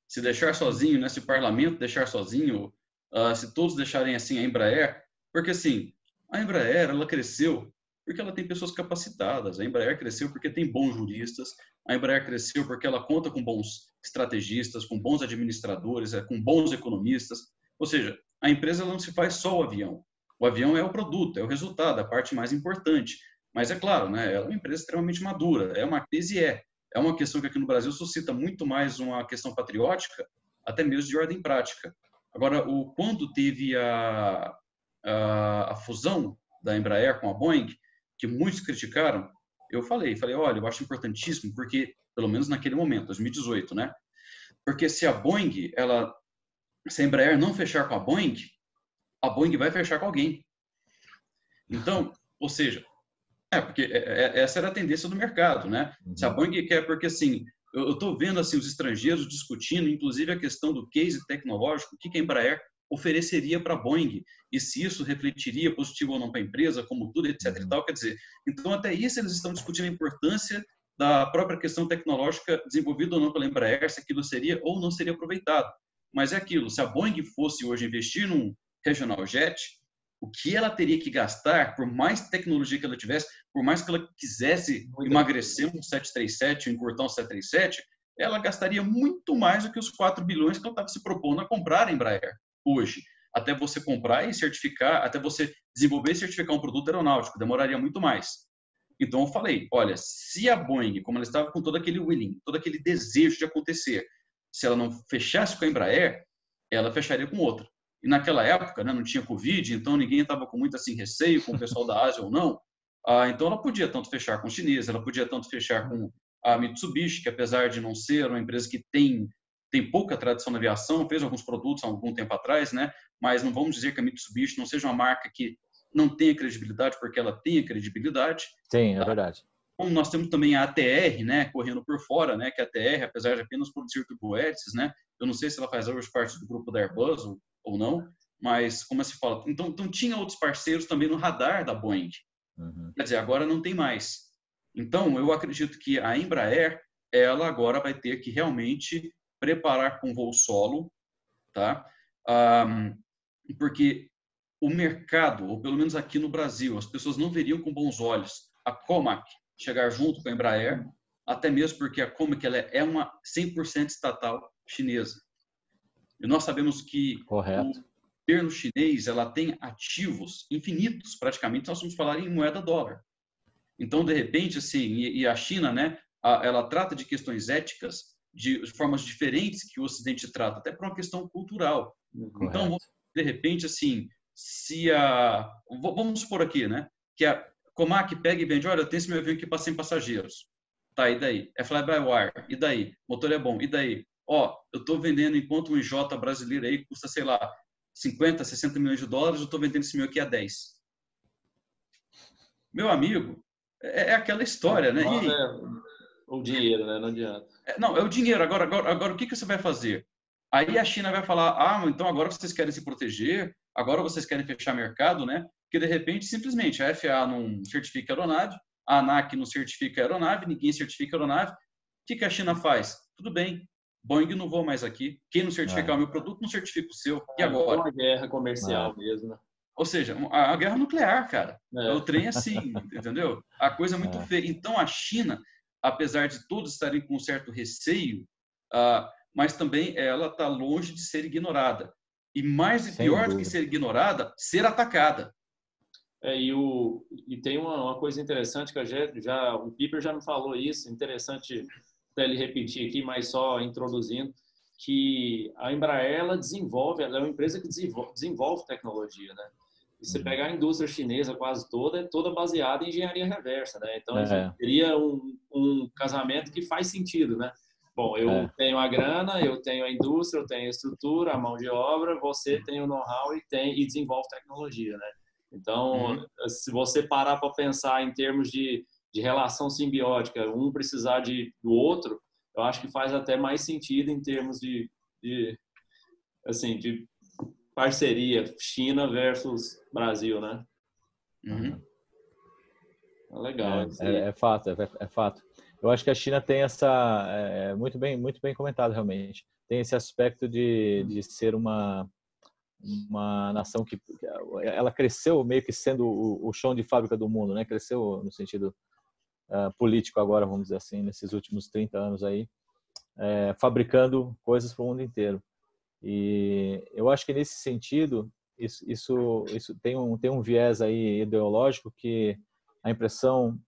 Se 0.08 0.20
deixar 0.20 0.54
sozinho, 0.54 1.00
né? 1.00 1.08
Se 1.08 1.18
o 1.18 1.26
parlamento 1.26 1.78
deixar 1.78 2.06
sozinho, 2.06 2.72
ah, 3.12 3.34
se 3.34 3.54
todos 3.54 3.76
deixarem 3.76 4.14
assim 4.14 4.38
a 4.38 4.42
Embraer, 4.42 5.05
porque 5.36 5.50
assim, 5.50 5.92
a 6.32 6.40
Embraer, 6.40 6.88
ela 6.88 7.06
cresceu 7.06 7.70
porque 8.06 8.22
ela 8.22 8.32
tem 8.32 8.48
pessoas 8.48 8.70
capacitadas. 8.70 9.60
A 9.60 9.66
Embraer 9.66 9.98
cresceu 9.98 10.30
porque 10.30 10.48
tem 10.48 10.72
bons 10.72 10.94
juristas. 10.94 11.50
A 11.86 11.94
Embraer 11.94 12.24
cresceu 12.24 12.66
porque 12.66 12.86
ela 12.86 13.06
conta 13.06 13.30
com 13.30 13.44
bons 13.44 13.92
estrategistas, 14.02 14.86
com 14.86 14.98
bons 14.98 15.20
administradores, 15.20 16.14
é, 16.14 16.22
com 16.22 16.42
bons 16.42 16.72
economistas. 16.72 17.52
Ou 17.78 17.86
seja, 17.86 18.18
a 18.40 18.48
empresa 18.48 18.86
não 18.86 18.98
se 18.98 19.12
faz 19.12 19.34
só 19.34 19.58
o 19.58 19.62
avião. 19.62 20.02
O 20.40 20.46
avião 20.46 20.74
é 20.74 20.82
o 20.82 20.90
produto, 20.90 21.38
é 21.38 21.42
o 21.42 21.48
resultado, 21.48 21.98
a 21.98 22.04
parte 22.04 22.34
mais 22.34 22.50
importante. 22.50 23.18
Mas 23.54 23.70
é 23.70 23.78
claro, 23.78 24.08
né, 24.08 24.32
ela 24.32 24.46
é 24.46 24.48
uma 24.48 24.56
empresa 24.56 24.80
extremamente 24.80 25.22
madura. 25.22 25.78
É 25.78 25.84
uma 25.84 26.00
crise 26.00 26.42
é. 26.42 26.62
É 26.94 26.98
uma 26.98 27.14
questão 27.14 27.42
que 27.42 27.46
aqui 27.46 27.58
no 27.58 27.66
Brasil 27.66 27.92
suscita 27.92 28.32
muito 28.32 28.66
mais 28.66 28.98
uma 28.98 29.22
questão 29.26 29.54
patriótica, 29.54 30.26
até 30.64 30.82
mesmo 30.82 31.10
de 31.10 31.18
ordem 31.18 31.42
prática. 31.42 31.94
Agora, 32.34 32.66
o 32.66 32.94
quando 32.94 33.30
teve 33.34 33.76
a, 33.76 34.56
a, 35.06 35.72
a 35.72 35.76
fusão 35.76 36.36
da 36.62 36.76
Embraer 36.76 37.20
com 37.20 37.30
a 37.30 37.34
Boeing, 37.34 37.68
que 38.18 38.26
muitos 38.26 38.60
criticaram, 38.60 39.30
eu 39.70 39.82
falei, 39.82 40.16
falei, 40.16 40.34
olha, 40.34 40.58
eu 40.58 40.66
acho 40.66 40.82
importantíssimo 40.82 41.54
porque, 41.54 41.94
pelo 42.14 42.28
menos 42.28 42.48
naquele 42.48 42.74
momento, 42.74 43.06
2018, 43.06 43.74
né? 43.74 43.92
Porque 44.64 44.88
se 44.88 45.06
a 45.06 45.12
Boeing, 45.12 45.70
ela, 45.76 46.12
se 46.88 47.02
a 47.02 47.04
Embraer 47.04 47.38
não 47.38 47.54
fechar 47.54 47.88
com 47.88 47.94
a 47.94 47.98
Boeing, 47.98 48.36
a 49.22 49.30
Boeing 49.30 49.56
vai 49.56 49.70
fechar 49.70 49.98
com 49.98 50.06
alguém. 50.06 50.44
Então, 51.70 52.12
ou 52.40 52.48
seja, 52.48 52.84
é 53.52 53.60
porque 53.60 53.82
é, 53.82 53.98
é, 53.98 54.40
essa 54.40 54.58
era 54.58 54.68
a 54.68 54.72
tendência 54.72 55.08
do 55.08 55.16
mercado, 55.16 55.68
né? 55.68 55.94
Se 56.16 56.24
a 56.24 56.28
uhum. 56.30 56.36
Boeing 56.36 56.66
quer, 56.66 56.86
porque 56.86 57.06
assim, 57.06 57.44
eu 57.74 57.92
estou 57.92 58.16
vendo 58.16 58.40
assim 58.40 58.56
os 58.56 58.66
estrangeiros 58.66 59.28
discutindo, 59.28 59.88
inclusive 59.88 60.32
a 60.32 60.38
questão 60.38 60.72
do 60.72 60.88
case 60.88 61.24
tecnológico, 61.26 61.94
o 61.94 61.98
que 61.98 62.16
a 62.16 62.20
Embraer 62.20 62.60
ofereceria 62.90 63.60
para 63.60 63.74
a 63.74 63.76
Boeing 63.76 64.22
e 64.52 64.60
se 64.60 64.82
isso 64.82 65.02
refletiria 65.02 65.74
positivo 65.74 66.12
ou 66.12 66.18
não 66.18 66.30
para 66.30 66.40
a 66.40 66.44
empresa, 66.44 66.82
como 66.84 67.12
tudo, 67.12 67.28
etc. 67.28 67.56
E 67.56 67.62
uhum. 67.62 67.68
tal, 67.68 67.84
quer 67.84 67.92
dizer, 67.92 68.16
então 68.48 68.72
até 68.72 68.92
isso 68.92 69.18
eles 69.18 69.32
estão 69.32 69.52
discutindo 69.52 69.86
a 69.86 69.92
importância 69.92 70.64
da 70.98 71.26
própria 71.26 71.58
questão 71.58 71.86
tecnológica 71.86 72.62
desenvolvida 72.66 73.16
ou 73.16 73.20
não 73.20 73.32
pela 73.32 73.44
Embraer, 73.44 73.90
se 73.90 74.00
aquilo 74.00 74.22
seria 74.24 74.58
ou 74.62 74.80
não 74.80 74.90
seria 74.90 75.12
aproveitado. 75.12 75.70
Mas 76.14 76.32
é 76.32 76.36
aquilo, 76.36 76.70
se 76.70 76.80
a 76.80 76.86
Boeing 76.86 77.22
fosse 77.34 77.66
hoje 77.66 77.84
investir 77.84 78.26
num 78.26 78.54
regional 78.84 79.26
jet, 79.26 79.60
o 80.20 80.30
que 80.30 80.56
ela 80.56 80.70
teria 80.70 80.98
que 80.98 81.10
gastar, 81.10 81.76
por 81.76 81.86
mais 81.86 82.30
tecnologia 82.30 82.78
que 82.78 82.86
ela 82.86 82.96
tivesse, 82.96 83.26
por 83.52 83.62
mais 83.62 83.82
que 83.82 83.90
ela 83.90 84.08
quisesse 84.16 84.88
emagrecer 85.04 85.66
um 85.76 85.82
737, 85.82 86.70
encurtar 86.70 87.04
um 87.04 87.08
737, 87.08 87.82
ela 88.18 88.38
gastaria 88.38 88.82
muito 88.82 89.34
mais 89.36 89.64
do 89.64 89.72
que 89.72 89.78
os 89.78 89.90
4 89.90 90.24
bilhões 90.24 90.56
que 90.56 90.64
ela 90.64 90.72
estava 90.72 90.88
se 90.88 91.02
propondo 91.02 91.42
a 91.42 91.48
comprar 91.48 91.88
a 91.88 91.92
Embraer 91.92 92.34
hoje. 92.66 93.02
Até 93.34 93.54
você 93.54 93.80
comprar 93.80 94.28
e 94.28 94.34
certificar, 94.34 95.04
até 95.04 95.18
você 95.18 95.54
desenvolver 95.74 96.12
e 96.12 96.16
certificar 96.16 96.56
um 96.56 96.60
produto 96.60 96.88
aeronáutico, 96.88 97.38
demoraria 97.38 97.78
muito 97.78 98.00
mais. 98.00 98.46
Então 98.98 99.20
eu 99.20 99.26
falei, 99.26 99.68
olha, 99.72 99.94
se 99.96 100.48
a 100.48 100.56
Boeing, 100.56 101.02
como 101.02 101.18
ela 101.18 101.24
estava 101.24 101.52
com 101.52 101.62
todo 101.62 101.76
aquele 101.76 101.98
willing, 101.98 102.40
todo 102.44 102.56
aquele 102.56 102.78
desejo 102.78 103.38
de 103.38 103.44
acontecer, 103.44 104.06
se 104.50 104.66
ela 104.66 104.74
não 104.74 104.90
fechasse 105.10 105.58
com 105.58 105.66
a 105.66 105.68
Embraer, 105.68 106.24
ela 106.70 106.90
fecharia 106.90 107.26
com 107.26 107.36
outra. 107.36 107.68
E 108.02 108.08
naquela 108.08 108.42
época, 108.42 108.82
né, 108.82 108.92
não 108.92 109.02
tinha 109.02 109.22
Covid, 109.22 109.74
então 109.74 109.96
ninguém 109.96 110.20
estava 110.20 110.46
com 110.46 110.56
muito 110.56 110.76
assim 110.76 110.94
receio 110.94 111.42
com 111.42 111.52
o 111.52 111.58
pessoal 111.58 111.86
da 111.86 112.04
Ásia 112.04 112.22
ou 112.22 112.30
não. 112.30 112.58
Ah, 113.06 113.28
então 113.28 113.46
ela 113.46 113.60
podia 113.60 113.88
tanto 113.88 114.08
fechar 114.08 114.40
com 114.40 114.48
os 114.48 114.54
chineses, 114.54 114.88
ela 114.88 115.02
podia 115.02 115.28
tanto 115.28 115.48
fechar 115.48 115.88
com 115.88 116.10
a 116.44 116.58
Mitsubishi, 116.58 117.22
que 117.22 117.28
apesar 117.28 117.68
de 117.68 117.80
não 117.80 117.94
ser 117.94 118.26
uma 118.26 118.38
empresa 118.38 118.68
que 118.68 118.84
tem 118.92 119.28
tem 119.70 119.90
pouca 119.90 120.16
tradição 120.16 120.52
na 120.52 120.58
aviação, 120.58 121.08
fez 121.08 121.22
alguns 121.22 121.42
produtos 121.42 121.84
há 121.84 121.86
algum 121.86 122.14
tempo 122.14 122.32
atrás, 122.34 122.72
né? 122.72 122.92
Mas 123.20 123.42
não 123.42 123.52
vamos 123.52 123.74
dizer 123.74 123.92
que 123.92 124.00
a 124.00 124.02
Mitsubishi 124.02 124.58
não 124.58 124.66
seja 124.66 124.86
uma 124.86 124.94
marca 124.94 125.30
que 125.32 125.56
não 125.94 126.14
tenha 126.14 126.36
credibilidade, 126.36 126.96
porque 127.00 127.18
ela 127.18 127.40
tem 127.42 127.64
credibilidade. 127.64 128.44
Sim, 128.70 128.96
é 128.96 129.04
verdade. 129.04 129.42
Como 129.78 129.90
nós 129.90 130.10
temos 130.10 130.28
também 130.28 130.54
a 130.54 130.62
ATR, 130.62 131.24
né, 131.24 131.46
correndo 131.46 131.84
por 131.84 131.98
fora, 132.00 132.36
né, 132.36 132.50
que 132.50 132.60
a 132.60 132.64
ATR, 132.64 133.04
apesar 133.04 133.34
de 133.34 133.42
apenas 133.42 133.72
produzir 133.72 134.06
turbohélices, 134.06 134.74
né, 134.74 134.92
eu 135.20 135.26
não 135.26 135.34
sei 135.34 135.50
se 135.50 135.58
ela 135.58 135.68
faz 135.68 135.88
hoje 135.88 136.10
parte 136.10 136.38
do 136.38 136.46
grupo 136.46 136.70
da 136.70 136.80
Airbus 136.80 137.24
ou, 137.24 137.38
ou 137.64 137.78
não, 137.78 138.06
mas 138.40 138.84
como 138.84 139.02
se 139.02 139.18
fala, 139.18 139.44
então, 139.46 139.68
então 139.68 139.90
tinha 139.90 140.16
outros 140.16 140.38
parceiros 140.38 140.86
também 140.86 141.08
no 141.08 141.16
radar 141.16 141.64
da 141.64 141.74
Boeing. 141.74 142.10
Uhum. 142.58 142.92
Quer 142.96 143.02
dizer, 143.02 143.16
agora 143.16 143.46
não 143.46 143.60
tem 143.60 143.74
mais. 143.74 144.26
Então, 144.74 145.18
eu 145.18 145.32
acredito 145.32 145.78
que 145.78 145.98
a 145.98 146.16
Embraer, 146.16 146.80
ela 147.12 147.46
agora 147.46 147.80
vai 147.80 147.98
ter 147.98 148.18
que 148.18 148.30
realmente 148.30 149.10
preparar 149.40 150.00
com 150.00 150.14
voo 150.14 150.32
solo, 150.32 150.90
tá? 151.52 151.86
Um, 152.28 152.96
porque 153.58 154.10
o 154.60 154.68
mercado, 154.68 155.46
ou 155.46 155.60
pelo 155.60 155.76
menos 155.76 155.94
aqui 155.94 156.18
no 156.18 156.28
Brasil, 156.28 156.76
as 156.78 156.86
pessoas 156.86 157.16
não 157.16 157.30
veriam 157.30 157.60
com 157.60 157.72
bons 157.72 158.00
olhos 158.00 158.50
a 158.64 158.72
Comac 158.72 159.24
chegar 159.58 159.90
junto 159.90 160.22
com 160.22 160.28
a 160.28 160.32
Embraer, 160.32 160.86
até 161.26 161.50
mesmo 161.50 161.78
porque 161.78 162.00
a 162.00 162.10
Comac 162.10 162.44
ela 162.44 162.56
é 162.56 162.82
uma 162.82 163.12
100% 163.36 163.88
estatal 163.88 164.52
chinesa. 164.66 165.20
E 166.20 166.26
nós 166.26 166.44
sabemos 166.44 166.82
que 166.82 167.22
Correto. 167.24 167.68
o 167.68 167.84
governo 168.28 168.50
chinês 168.50 169.06
ela 169.06 169.30
tem 169.30 169.56
ativos 169.60 170.46
infinitos, 170.50 171.16
praticamente, 171.16 171.68
nós 171.68 171.80
vamos 171.80 171.94
falar 171.94 172.18
em 172.18 172.28
moeda 172.28 172.60
dólar. 172.60 173.04
Então, 173.78 174.04
de 174.04 174.14
repente, 174.14 174.58
assim, 174.58 174.94
e, 174.94 175.26
a 175.26 175.36
China, 175.36 175.72
né, 175.72 175.98
ela 176.22 176.68
trata 176.68 176.96
de 176.96 177.04
questões 177.04 177.48
éticas 177.48 178.15
de 178.36 178.66
formas 178.72 179.00
diferentes 179.00 179.64
que 179.64 179.80
o 179.80 179.84
Ocidente 179.84 180.30
trata, 180.30 180.58
até 180.58 180.70
por 180.70 180.84
uma 180.84 180.94
questão 180.94 181.26
cultural. 181.26 181.96
Correto. 182.12 182.44
Então, 182.44 182.76
de 183.14 183.22
repente, 183.22 183.64
assim, 183.64 184.06
se 184.34 184.90
a. 184.92 185.50
Vamos 185.82 186.20
supor 186.20 186.42
aqui, 186.42 186.68
né? 186.68 186.86
Que 187.16 187.24
a 187.24 187.44
Comac 187.74 188.14
pega 188.16 188.42
e 188.42 188.44
vende: 188.44 188.68
olha, 188.68 188.82
eu 188.82 188.88
tenho 188.88 188.98
esse 188.98 189.08
meu 189.08 189.18
avião 189.18 189.34
aqui 189.34 189.46
para 189.46 189.58
100 189.58 189.74
passageiros. 189.74 190.48
Tá, 190.94 191.10
e 191.10 191.18
daí? 191.18 191.50
É 191.56 191.64
fly-by-wire. 191.64 192.32
E 192.48 192.56
daí? 192.56 192.94
Motor 193.08 193.32
é 193.32 193.38
bom. 193.38 193.60
E 193.60 193.66
daí? 193.66 194.06
Ó, 194.28 194.54
eu 194.72 194.80
estou 194.80 195.00
vendendo 195.00 195.36
enquanto 195.36 195.72
um 195.72 195.78
IJ 195.78 195.92
brasileiro 196.20 196.66
aí 196.66 196.84
custa, 196.86 197.08
sei 197.08 197.24
lá, 197.24 197.38
50, 197.94 198.44
60 198.44 198.78
milhões 198.78 199.00
de 199.00 199.06
dólares, 199.06 199.40
eu 199.40 199.44
estou 199.44 199.60
vendendo 199.60 199.82
esse 199.82 199.96
meu 199.96 200.06
aqui 200.06 200.20
a 200.20 200.24
10. 200.24 200.74
Meu 202.72 202.90
amigo, 202.90 203.42
é, 203.82 204.10
é 204.10 204.14
aquela 204.14 204.42
história, 204.42 204.92
né? 204.92 205.02
E, 205.02 205.26
o 206.26 206.42
dinheiro, 206.42 206.86
né? 206.86 206.98
Não 206.98 207.08
adianta. 207.08 207.46
É, 207.66 207.78
não, 207.78 207.96
é 207.96 208.02
o 208.02 208.08
dinheiro. 208.08 208.42
Agora, 208.42 208.64
agora, 208.64 208.90
agora 208.90 209.12
o 209.12 209.16
que, 209.16 209.26
que 209.26 209.36
você 209.36 209.44
vai 209.44 209.58
fazer? 209.58 210.06
Aí 210.52 210.78
a 210.78 210.84
China 210.84 211.10
vai 211.10 211.22
falar: 211.22 211.56
ah, 211.58 211.84
então 211.86 212.08
agora 212.08 212.30
vocês 212.30 212.52
querem 212.52 212.72
se 212.72 212.84
proteger, 212.84 213.54
agora 213.74 214.02
vocês 214.02 214.26
querem 214.26 214.46
fechar 214.46 214.74
mercado, 214.74 215.24
né? 215.24 215.44
Porque 215.64 215.84
de 215.84 215.92
repente, 215.92 216.24
simplesmente, 216.24 216.82
a 216.82 216.94
FAA 216.94 217.26
não 217.26 217.64
certifica 217.64 218.12
a 218.12 218.16
aeronave, 218.16 218.56
a 218.88 218.98
ANAC 218.98 219.36
não 219.36 219.46
certifica 219.46 220.00
a 220.00 220.04
aeronave, 220.04 220.46
ninguém 220.46 220.72
certifica 220.72 221.16
a 221.16 221.20
aeronave. 221.20 221.52
O 221.52 221.56
que, 222.06 222.16
que 222.16 222.24
a 222.24 222.30
China 222.30 222.54
faz? 222.54 222.96
Tudo 223.16 223.32
bem, 223.32 223.68
Boeing 224.04 224.34
não 224.36 224.48
voa 224.48 224.64
mais 224.64 224.84
aqui. 224.84 225.18
Quem 225.30 225.42
não 225.42 225.50
certificar 225.50 225.90
é. 225.90 225.94
o 225.94 225.98
meu 225.98 226.10
produto 226.10 226.40
não 226.40 226.48
certifica 226.48 226.88
o 226.88 226.94
seu. 226.94 227.20
E 227.38 227.42
é, 227.42 227.44
agora? 227.44 227.78
É 227.78 227.82
uma 227.82 227.90
guerra 227.90 228.28
comercial 228.28 228.92
é. 228.92 228.96
mesmo, 228.96 229.28
né? 229.28 229.36
Ou 229.76 229.84
seja, 229.84 230.16
a, 230.30 230.56
guerra 230.56 230.78
nuclear, 230.78 231.28
cara. 231.28 231.58
É. 231.76 231.92
O 231.92 232.00
trem 232.00 232.26
é 232.26 232.28
assim, 232.28 232.72
entendeu? 232.94 233.42
A 233.60 233.68
coisa 233.68 233.96
é 233.96 233.98
muito 233.98 234.18
feia. 234.20 234.48
Então 234.48 234.78
a 234.78 234.86
China 234.86 235.38
apesar 235.82 236.28
de 236.28 236.46
todos 236.48 236.72
estarem 236.72 237.00
com 237.00 237.16
um 237.16 237.20
certo 237.20 237.50
receio, 237.50 238.22
uh, 238.72 239.08
mas 239.34 239.56
também 239.56 239.96
ela 239.96 240.28
está 240.28 240.48
longe 240.48 240.92
de 240.92 241.00
ser 241.00 241.24
ignorada. 241.24 241.92
E 242.34 242.42
mais 242.42 242.86
e 242.86 242.96
pior 242.96 243.28
do 243.28 243.36
que 243.36 243.44
ser 243.44 243.62
ignorada, 243.62 244.32
ser 244.36 244.66
atacada. 244.66 245.34
É, 246.22 246.38
e, 246.38 246.52
o, 246.52 247.06
e 247.28 247.36
tem 247.36 247.58
uma, 247.58 247.82
uma 247.82 247.98
coisa 247.98 248.20
interessante 248.20 248.72
que 248.72 248.84
já, 248.84 249.10
já, 249.20 249.54
o 249.54 249.70
Piper 249.70 250.00
já 250.00 250.12
me 250.12 250.22
falou 250.22 250.56
isso, 250.56 250.90
interessante 250.90 251.66
ele 252.16 252.36
repetir 252.36 252.88
aqui, 252.88 253.02
mas 253.02 253.28
só 253.28 253.60
introduzindo, 253.60 254.34
que 254.78 255.52
a 255.56 255.72
Embraer 255.72 256.20
ela 256.20 256.36
desenvolve, 256.36 257.02
ela 257.02 257.18
é 257.18 257.20
uma 257.20 257.28
empresa 257.28 257.60
que 257.60 257.68
desenvolve, 257.68 258.12
desenvolve 258.12 258.66
tecnologia, 258.66 259.32
né? 259.34 259.50
E 260.00 260.06
você 260.06 260.18
uhum. 260.18 260.24
pegar 260.24 260.46
a 260.46 260.50
indústria 260.52 260.88
chinesa 260.88 261.34
quase 261.34 261.68
toda, 261.70 262.00
é 262.00 262.04
toda 262.04 262.34
baseada 262.34 262.84
em 262.84 262.88
engenharia 262.88 263.26
reversa, 263.26 263.78
né? 263.78 263.96
Então, 263.96 264.18
é. 264.18 264.52
seria 264.58 264.96
um, 264.96 265.38
um 265.52 265.90
casamento 265.96 266.52
que 266.52 266.62
faz 266.62 266.88
sentido, 266.88 267.36
né? 267.36 267.50
Bom, 267.94 268.16
eu 268.18 268.30
é. 268.30 268.50
tenho 268.58 268.76
a 268.76 268.86
grana, 268.86 269.40
eu 269.40 269.62
tenho 269.62 269.84
a 269.84 269.90
indústria, 269.90 270.40
eu 270.40 270.46
tenho 270.46 270.66
a 270.66 270.70
estrutura, 270.70 271.32
a 271.32 271.38
mão 271.38 271.56
de 271.56 271.66
obra, 271.68 272.20
você 272.20 272.62
tem 272.62 272.82
o 272.82 272.86
know-how 272.86 273.34
e, 273.34 273.42
tem, 273.48 273.80
e 273.80 273.86
desenvolve 273.86 274.28
tecnologia, 274.28 274.96
né? 274.98 275.10
Então, 275.50 276.16
uhum. 276.16 276.26
se 276.46 276.70
você 276.70 277.02
parar 277.02 277.38
para 277.38 277.52
pensar 277.54 278.02
em 278.02 278.12
termos 278.12 278.50
de, 278.50 278.84
de 279.14 279.22
relação 279.22 279.70
simbiótica, 279.70 280.46
um 280.50 280.70
precisar 280.70 281.20
de, 281.20 281.54
do 281.62 281.70
outro, 281.70 282.20
eu 282.54 282.62
acho 282.62 282.82
que 282.82 282.90
faz 282.90 283.14
até 283.14 283.36
mais 283.36 283.62
sentido 283.62 284.10
em 284.10 284.20
termos 284.20 284.58
de, 284.58 284.90
de 285.22 285.58
assim, 286.46 286.78
de 286.78 287.06
parceria 287.76 288.42
China 288.58 289.06
versus 289.06 289.78
Brasil, 289.92 290.40
né? 290.40 290.64
Uhum. 291.44 291.80
É 293.30 293.38
legal. 293.38 293.82
É, 294.00 294.06
é, 294.06 294.16
é 294.28 294.32
fato, 294.32 294.70
é, 294.70 294.88
é, 294.98 295.06
fato. 295.06 295.42
Eu 295.82 295.90
acho 295.90 296.02
que 296.02 296.08
a 296.08 296.14
China 296.14 296.40
tem 296.40 296.62
essa, 296.62 297.26
é, 297.28 297.70
é, 297.70 297.74
muito 297.74 297.98
bem, 297.98 298.16
muito 298.16 298.40
bem 298.40 298.54
comentado 298.54 298.92
realmente. 298.92 299.46
Tem 299.68 299.80
esse 299.80 299.94
aspecto 299.94 300.48
de, 300.48 301.04
de 301.04 301.22
ser 301.22 301.54
uma 301.54 302.08
uma 303.08 303.54
nação 303.54 303.82
que 303.82 303.98
ela 304.62 304.92
cresceu 304.92 305.42
meio 305.42 305.62
que 305.62 305.72
sendo 305.72 306.06
o, 306.06 306.46
o 306.46 306.52
chão 306.52 306.74
de 306.74 306.84
fábrica 306.84 307.16
do 307.16 307.28
mundo, 307.28 307.54
né? 307.54 307.64
Cresceu 307.64 308.22
no 308.22 308.30
sentido 308.30 308.72
uh, 309.48 309.72
político 309.78 310.20
agora, 310.20 310.46
vamos 310.46 310.64
dizer 310.64 310.76
assim, 310.76 311.02
nesses 311.02 311.32
últimos 311.32 311.68
30 311.68 311.98
anos 311.98 312.22
aí, 312.22 312.46
é, 313.18 313.56
fabricando 313.58 314.36
coisas 314.44 314.74
para 314.74 314.84
o 314.84 314.88
mundo 314.88 315.02
inteiro. 315.02 315.42
E 316.02 316.84
eu 316.92 317.10
acho 317.10 317.24
que 317.24 317.32
nesse 317.32 317.54
sentido 317.54 318.30
isso, 318.58 318.84
isso, 318.88 319.44
isso 319.50 319.74
tem 319.82 319.96
um 319.96 320.16
tem 320.16 320.30
um 320.30 320.40
viés 320.40 320.80
aí 320.80 321.22
ideológico 321.22 321.92
que 321.96 322.38
a 322.82 322.90
impressão 322.90 323.58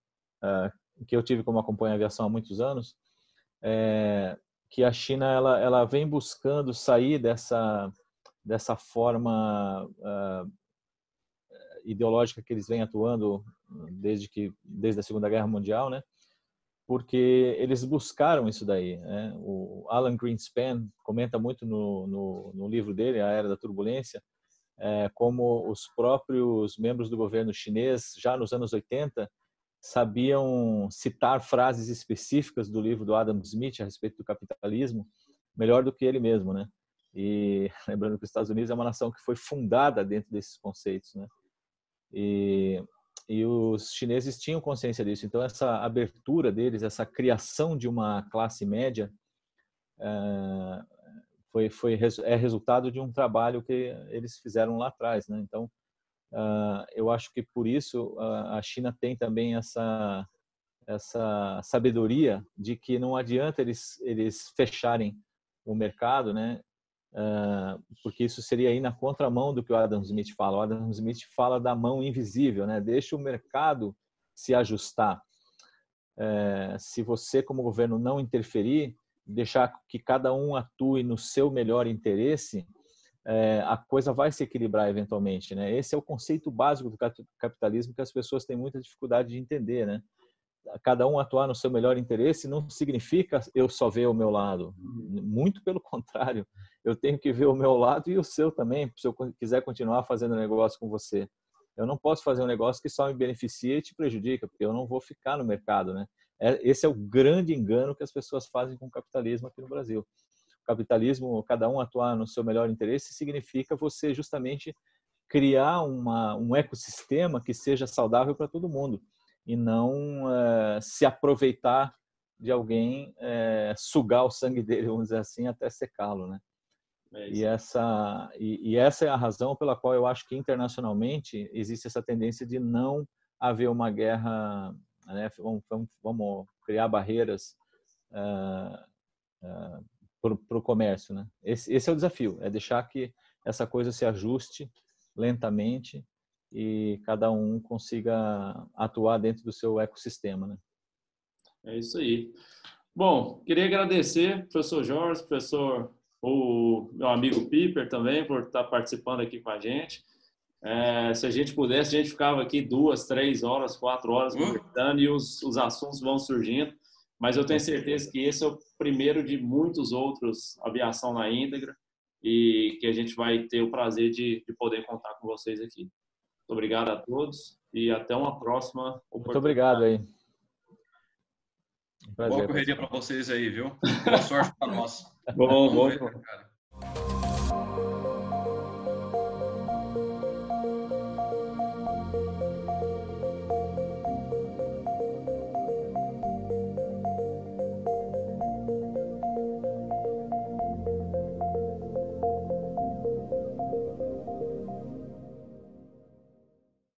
uh, 0.42 1.04
que 1.06 1.16
eu 1.16 1.22
tive 1.22 1.42
como 1.42 1.58
acompanho 1.58 1.92
a 1.92 1.94
aviação 1.96 2.26
há 2.26 2.28
muitos 2.28 2.60
anos 2.60 2.94
é 3.62 4.38
que 4.70 4.84
a 4.84 4.92
China 4.92 5.30
ela 5.32 5.60
ela 5.60 5.84
vem 5.84 6.06
buscando 6.06 6.72
sair 6.72 7.18
dessa 7.18 7.92
dessa 8.44 8.76
forma 8.76 9.84
uh, 9.84 10.52
ideológica 11.84 12.42
que 12.42 12.52
eles 12.52 12.68
vêm 12.68 12.82
atuando 12.82 13.44
desde 13.92 14.28
que 14.28 14.52
desde 14.64 15.00
a 15.00 15.02
Segunda 15.02 15.28
Guerra 15.28 15.46
Mundial, 15.46 15.90
né? 15.90 16.02
Porque 16.88 17.54
eles 17.58 17.84
buscaram 17.84 18.48
isso 18.48 18.64
daí. 18.64 18.96
Né? 18.96 19.32
O 19.36 19.86
Alan 19.90 20.16
Greenspan 20.16 20.88
comenta 21.04 21.38
muito 21.38 21.66
no, 21.66 22.06
no, 22.06 22.52
no 22.54 22.68
livro 22.68 22.94
dele, 22.94 23.20
A 23.20 23.28
Era 23.28 23.46
da 23.46 23.58
Turbulência, 23.58 24.22
é, 24.78 25.10
como 25.14 25.70
os 25.70 25.86
próprios 25.94 26.78
membros 26.78 27.10
do 27.10 27.16
governo 27.16 27.52
chinês, 27.52 28.14
já 28.18 28.38
nos 28.38 28.54
anos 28.54 28.72
80, 28.72 29.30
sabiam 29.82 30.88
citar 30.90 31.42
frases 31.42 31.88
específicas 31.88 32.70
do 32.70 32.80
livro 32.80 33.04
do 33.04 33.14
Adam 33.14 33.38
Smith 33.42 33.80
a 33.80 33.84
respeito 33.84 34.16
do 34.16 34.24
capitalismo 34.24 35.06
melhor 35.54 35.84
do 35.84 35.92
que 35.92 36.06
ele 36.06 36.18
mesmo, 36.18 36.54
né? 36.54 36.66
E 37.14 37.70
lembrando 37.86 38.16
que 38.18 38.24
os 38.24 38.30
Estados 38.30 38.48
Unidos 38.48 38.70
é 38.70 38.74
uma 38.74 38.84
nação 38.84 39.10
que 39.10 39.20
foi 39.20 39.36
fundada 39.36 40.02
dentro 40.02 40.30
desses 40.30 40.56
conceitos, 40.56 41.14
né? 41.14 41.26
E, 42.12 42.82
e 43.28 43.44
os 43.44 43.92
chineses 43.92 44.38
tinham 44.38 44.60
consciência 44.60 45.04
disso. 45.04 45.26
Então 45.26 45.42
essa 45.42 45.78
abertura 45.78 46.50
deles, 46.50 46.82
essa 46.82 47.04
criação 47.04 47.76
de 47.76 47.86
uma 47.86 48.22
classe 48.30 48.64
média 48.64 49.12
é, 50.00 50.82
foi 51.52 51.68
foi 51.68 51.98
é 52.24 52.36
resultado 52.36 52.90
de 52.90 53.00
um 53.00 53.12
trabalho 53.12 53.62
que 53.62 53.94
eles 54.08 54.38
fizeram 54.38 54.78
lá 54.78 54.88
atrás, 54.88 55.28
né? 55.28 55.38
Então 55.40 55.64
uh, 56.32 56.84
eu 56.94 57.10
acho 57.10 57.32
que 57.32 57.42
por 57.42 57.66
isso 57.66 58.14
uh, 58.14 58.54
a 58.54 58.62
China 58.62 58.96
tem 58.98 59.16
também 59.16 59.56
essa 59.56 60.26
essa 60.86 61.60
sabedoria 61.62 62.42
de 62.56 62.74
que 62.74 62.98
não 62.98 63.14
adianta 63.14 63.60
eles 63.60 64.00
eles 64.00 64.52
fecharem 64.56 65.14
o 65.66 65.74
mercado, 65.74 66.32
né? 66.32 66.60
Uh, 67.12 67.82
porque 68.02 68.24
isso 68.24 68.42
seria 68.42 68.68
aí 68.68 68.80
na 68.80 68.92
contramão 68.92 69.54
do 69.54 69.62
que 69.62 69.72
o 69.72 69.76
Adam 69.76 70.02
Smith 70.02 70.34
fala. 70.36 70.58
O 70.58 70.60
Adam 70.60 70.90
Smith 70.90 71.20
fala 71.34 71.58
da 71.58 71.74
mão 71.74 72.02
invisível, 72.02 72.66
né? 72.66 72.80
Deixa 72.80 73.16
o 73.16 73.18
mercado 73.18 73.96
se 74.34 74.54
ajustar. 74.54 75.20
Uh, 76.16 76.78
se 76.78 77.02
você, 77.02 77.42
como 77.42 77.62
governo, 77.62 77.98
não 77.98 78.20
interferir, 78.20 78.96
deixar 79.26 79.72
que 79.88 79.98
cada 79.98 80.32
um 80.34 80.54
atue 80.54 81.02
no 81.02 81.16
seu 81.16 81.50
melhor 81.50 81.86
interesse, 81.86 82.66
uh, 83.26 83.66
a 83.66 83.76
coisa 83.76 84.12
vai 84.12 84.30
se 84.30 84.42
equilibrar 84.44 84.88
eventualmente, 84.88 85.54
né? 85.54 85.74
Esse 85.74 85.94
é 85.94 85.98
o 85.98 86.02
conceito 86.02 86.50
básico 86.50 86.90
do 86.90 86.98
capitalismo 87.38 87.94
que 87.94 88.02
as 88.02 88.12
pessoas 88.12 88.44
têm 88.44 88.56
muita 88.56 88.80
dificuldade 88.80 89.30
de 89.30 89.38
entender, 89.38 89.86
né? 89.86 90.02
cada 90.82 91.06
um 91.06 91.18
atuar 91.18 91.46
no 91.46 91.54
seu 91.54 91.70
melhor 91.70 91.96
interesse 91.96 92.48
não 92.48 92.68
significa 92.68 93.40
eu 93.54 93.68
só 93.68 93.88
ver 93.88 94.06
o 94.06 94.14
meu 94.14 94.30
lado. 94.30 94.74
Muito 94.78 95.62
pelo 95.62 95.80
contrário, 95.80 96.46
eu 96.84 96.96
tenho 96.96 97.18
que 97.18 97.32
ver 97.32 97.46
o 97.46 97.54
meu 97.54 97.76
lado 97.76 98.10
e 98.10 98.18
o 98.18 98.24
seu 98.24 98.50
também, 98.50 98.92
se 98.96 99.06
eu 99.06 99.14
quiser 99.38 99.62
continuar 99.62 100.04
fazendo 100.04 100.36
negócio 100.36 100.78
com 100.78 100.88
você. 100.88 101.28
Eu 101.76 101.86
não 101.86 101.96
posso 101.96 102.24
fazer 102.24 102.42
um 102.42 102.46
negócio 102.46 102.82
que 102.82 102.88
só 102.88 103.06
me 103.06 103.14
beneficia 103.14 103.78
e 103.78 103.82
te 103.82 103.94
prejudica, 103.94 104.48
porque 104.48 104.64
eu 104.64 104.72
não 104.72 104.86
vou 104.86 105.00
ficar 105.00 105.36
no 105.36 105.44
mercado, 105.44 105.94
né? 105.94 106.06
É, 106.40 106.58
esse 106.68 106.86
é 106.86 106.88
o 106.88 106.94
grande 106.94 107.54
engano 107.54 107.94
que 107.94 108.02
as 108.02 108.12
pessoas 108.12 108.48
fazem 108.48 108.76
com 108.76 108.86
o 108.86 108.90
capitalismo 108.90 109.48
aqui 109.48 109.60
no 109.60 109.68
Brasil. 109.68 110.00
O 110.00 110.66
capitalismo, 110.66 111.42
cada 111.44 111.68
um 111.68 111.80
atuar 111.80 112.16
no 112.16 112.26
seu 112.26 112.44
melhor 112.44 112.68
interesse, 112.68 113.14
significa 113.14 113.76
você 113.76 114.12
justamente 114.12 114.74
criar 115.28 115.82
uma, 115.82 116.36
um 116.36 116.56
ecossistema 116.56 117.40
que 117.40 117.52
seja 117.52 117.86
saudável 117.86 118.34
para 118.34 118.48
todo 118.48 118.68
mundo 118.68 119.00
e 119.46 119.56
não 119.56 120.24
uh, 120.24 120.80
se 120.80 121.04
aproveitar 121.04 121.94
de 122.38 122.50
alguém, 122.50 123.14
uh, 123.18 123.74
sugar 123.76 124.24
o 124.24 124.30
sangue 124.30 124.62
dele, 124.62 124.86
vamos 124.86 125.04
dizer 125.04 125.18
assim, 125.18 125.46
até 125.46 125.68
secá-lo, 125.68 126.26
né? 126.26 126.38
É 127.14 127.30
e 127.30 127.44
essa 127.44 128.30
e, 128.38 128.72
e, 128.72 128.76
essa 128.76 129.06
é 129.06 129.08
a 129.08 129.16
razão 129.16 129.56
pela 129.56 129.74
qual 129.74 129.94
eu 129.94 130.06
acho 130.06 130.28
que 130.28 130.36
internacionalmente 130.36 131.48
existe 131.52 131.86
essa 131.86 132.02
tendência 132.02 132.46
de 132.46 132.58
não 132.58 133.08
haver 133.40 133.70
uma 133.70 133.90
guerra, 133.90 134.74
né? 135.06 135.30
vamos, 135.38 135.62
vamos, 135.70 135.88
vamos 136.02 136.46
criar 136.66 136.88
barreiras 136.88 137.56
uh, 138.10 138.76
uh, 139.42 139.84
para 140.20 140.58
o 140.58 140.62
comércio, 140.62 141.14
né? 141.14 141.26
Esse, 141.42 141.72
esse 141.72 141.88
é 141.88 141.92
o 141.92 141.96
desafio, 141.96 142.38
é 142.42 142.50
deixar 142.50 142.82
que 142.82 143.12
essa 143.46 143.66
coisa 143.66 143.90
se 143.90 144.04
ajuste 144.04 144.70
lentamente 145.16 146.04
e 146.52 147.00
cada 147.04 147.30
um 147.30 147.60
consiga 147.60 148.66
atuar 148.74 149.18
dentro 149.18 149.44
do 149.44 149.52
seu 149.52 149.80
ecossistema, 149.80 150.46
né? 150.46 150.56
É 151.64 151.76
isso 151.76 151.98
aí. 151.98 152.32
Bom, 152.94 153.40
queria 153.44 153.66
agradecer, 153.66 154.48
professor 154.48 154.82
Jorge, 154.82 155.22
professor, 155.22 155.94
o 156.20 156.90
meu 156.92 157.08
amigo 157.08 157.48
Piper 157.48 157.88
também, 157.88 158.24
por 158.24 158.42
estar 158.42 158.64
participando 158.64 159.20
aqui 159.20 159.40
com 159.40 159.50
a 159.50 159.60
gente. 159.60 160.02
É, 160.60 161.14
se 161.14 161.24
a 161.24 161.30
gente 161.30 161.54
pudesse, 161.54 161.94
a 161.94 161.98
gente 161.98 162.10
ficava 162.10 162.42
aqui 162.42 162.60
duas, 162.60 163.06
três 163.06 163.44
horas, 163.44 163.76
quatro 163.76 164.12
horas 164.12 164.34
hum? 164.34 164.38
conversando 164.38 165.00
e 165.00 165.08
os, 165.08 165.42
os 165.42 165.56
assuntos 165.56 166.00
vão 166.00 166.18
surgindo. 166.18 166.72
Mas 167.18 167.36
eu 167.36 167.44
tenho 167.44 167.60
certeza 167.60 168.10
que 168.10 168.20
esse 168.20 168.44
é 168.44 168.46
o 168.46 168.58
primeiro 168.76 169.22
de 169.24 169.36
muitos 169.38 169.92
outros 169.92 170.58
Aviação 170.62 171.12
na 171.12 171.30
íntegra 171.30 171.76
e 172.22 172.76
que 172.80 172.86
a 172.86 172.92
gente 172.92 173.14
vai 173.14 173.44
ter 173.44 173.62
o 173.62 173.70
prazer 173.70 174.10
de, 174.10 174.44
de 174.46 174.52
poder 174.54 174.84
contar 174.84 175.14
com 175.14 175.26
vocês 175.26 175.60
aqui. 175.60 175.82
Muito 175.82 176.50
obrigado 176.50 176.88
a 176.88 176.96
todos 176.96 177.58
e 177.72 177.90
até 177.90 178.14
uma 178.16 178.38
próxima 178.38 179.00
oportunidade. 179.10 179.26
Muito 179.26 179.38
obrigado 179.38 179.84
aí. 179.84 180.17
Um 182.08 182.14
prazer, 182.14 182.36
Boa 182.36 182.46
correria 182.46 182.76
para 182.76 182.86
vocês 182.86 183.30
aí, 183.30 183.48
viu? 183.50 183.76
Boa 184.04 184.22
sorte 184.22 184.52
para 184.58 184.72
nós. 184.72 185.06
Bom, 185.36 185.74
bom. 185.74 185.90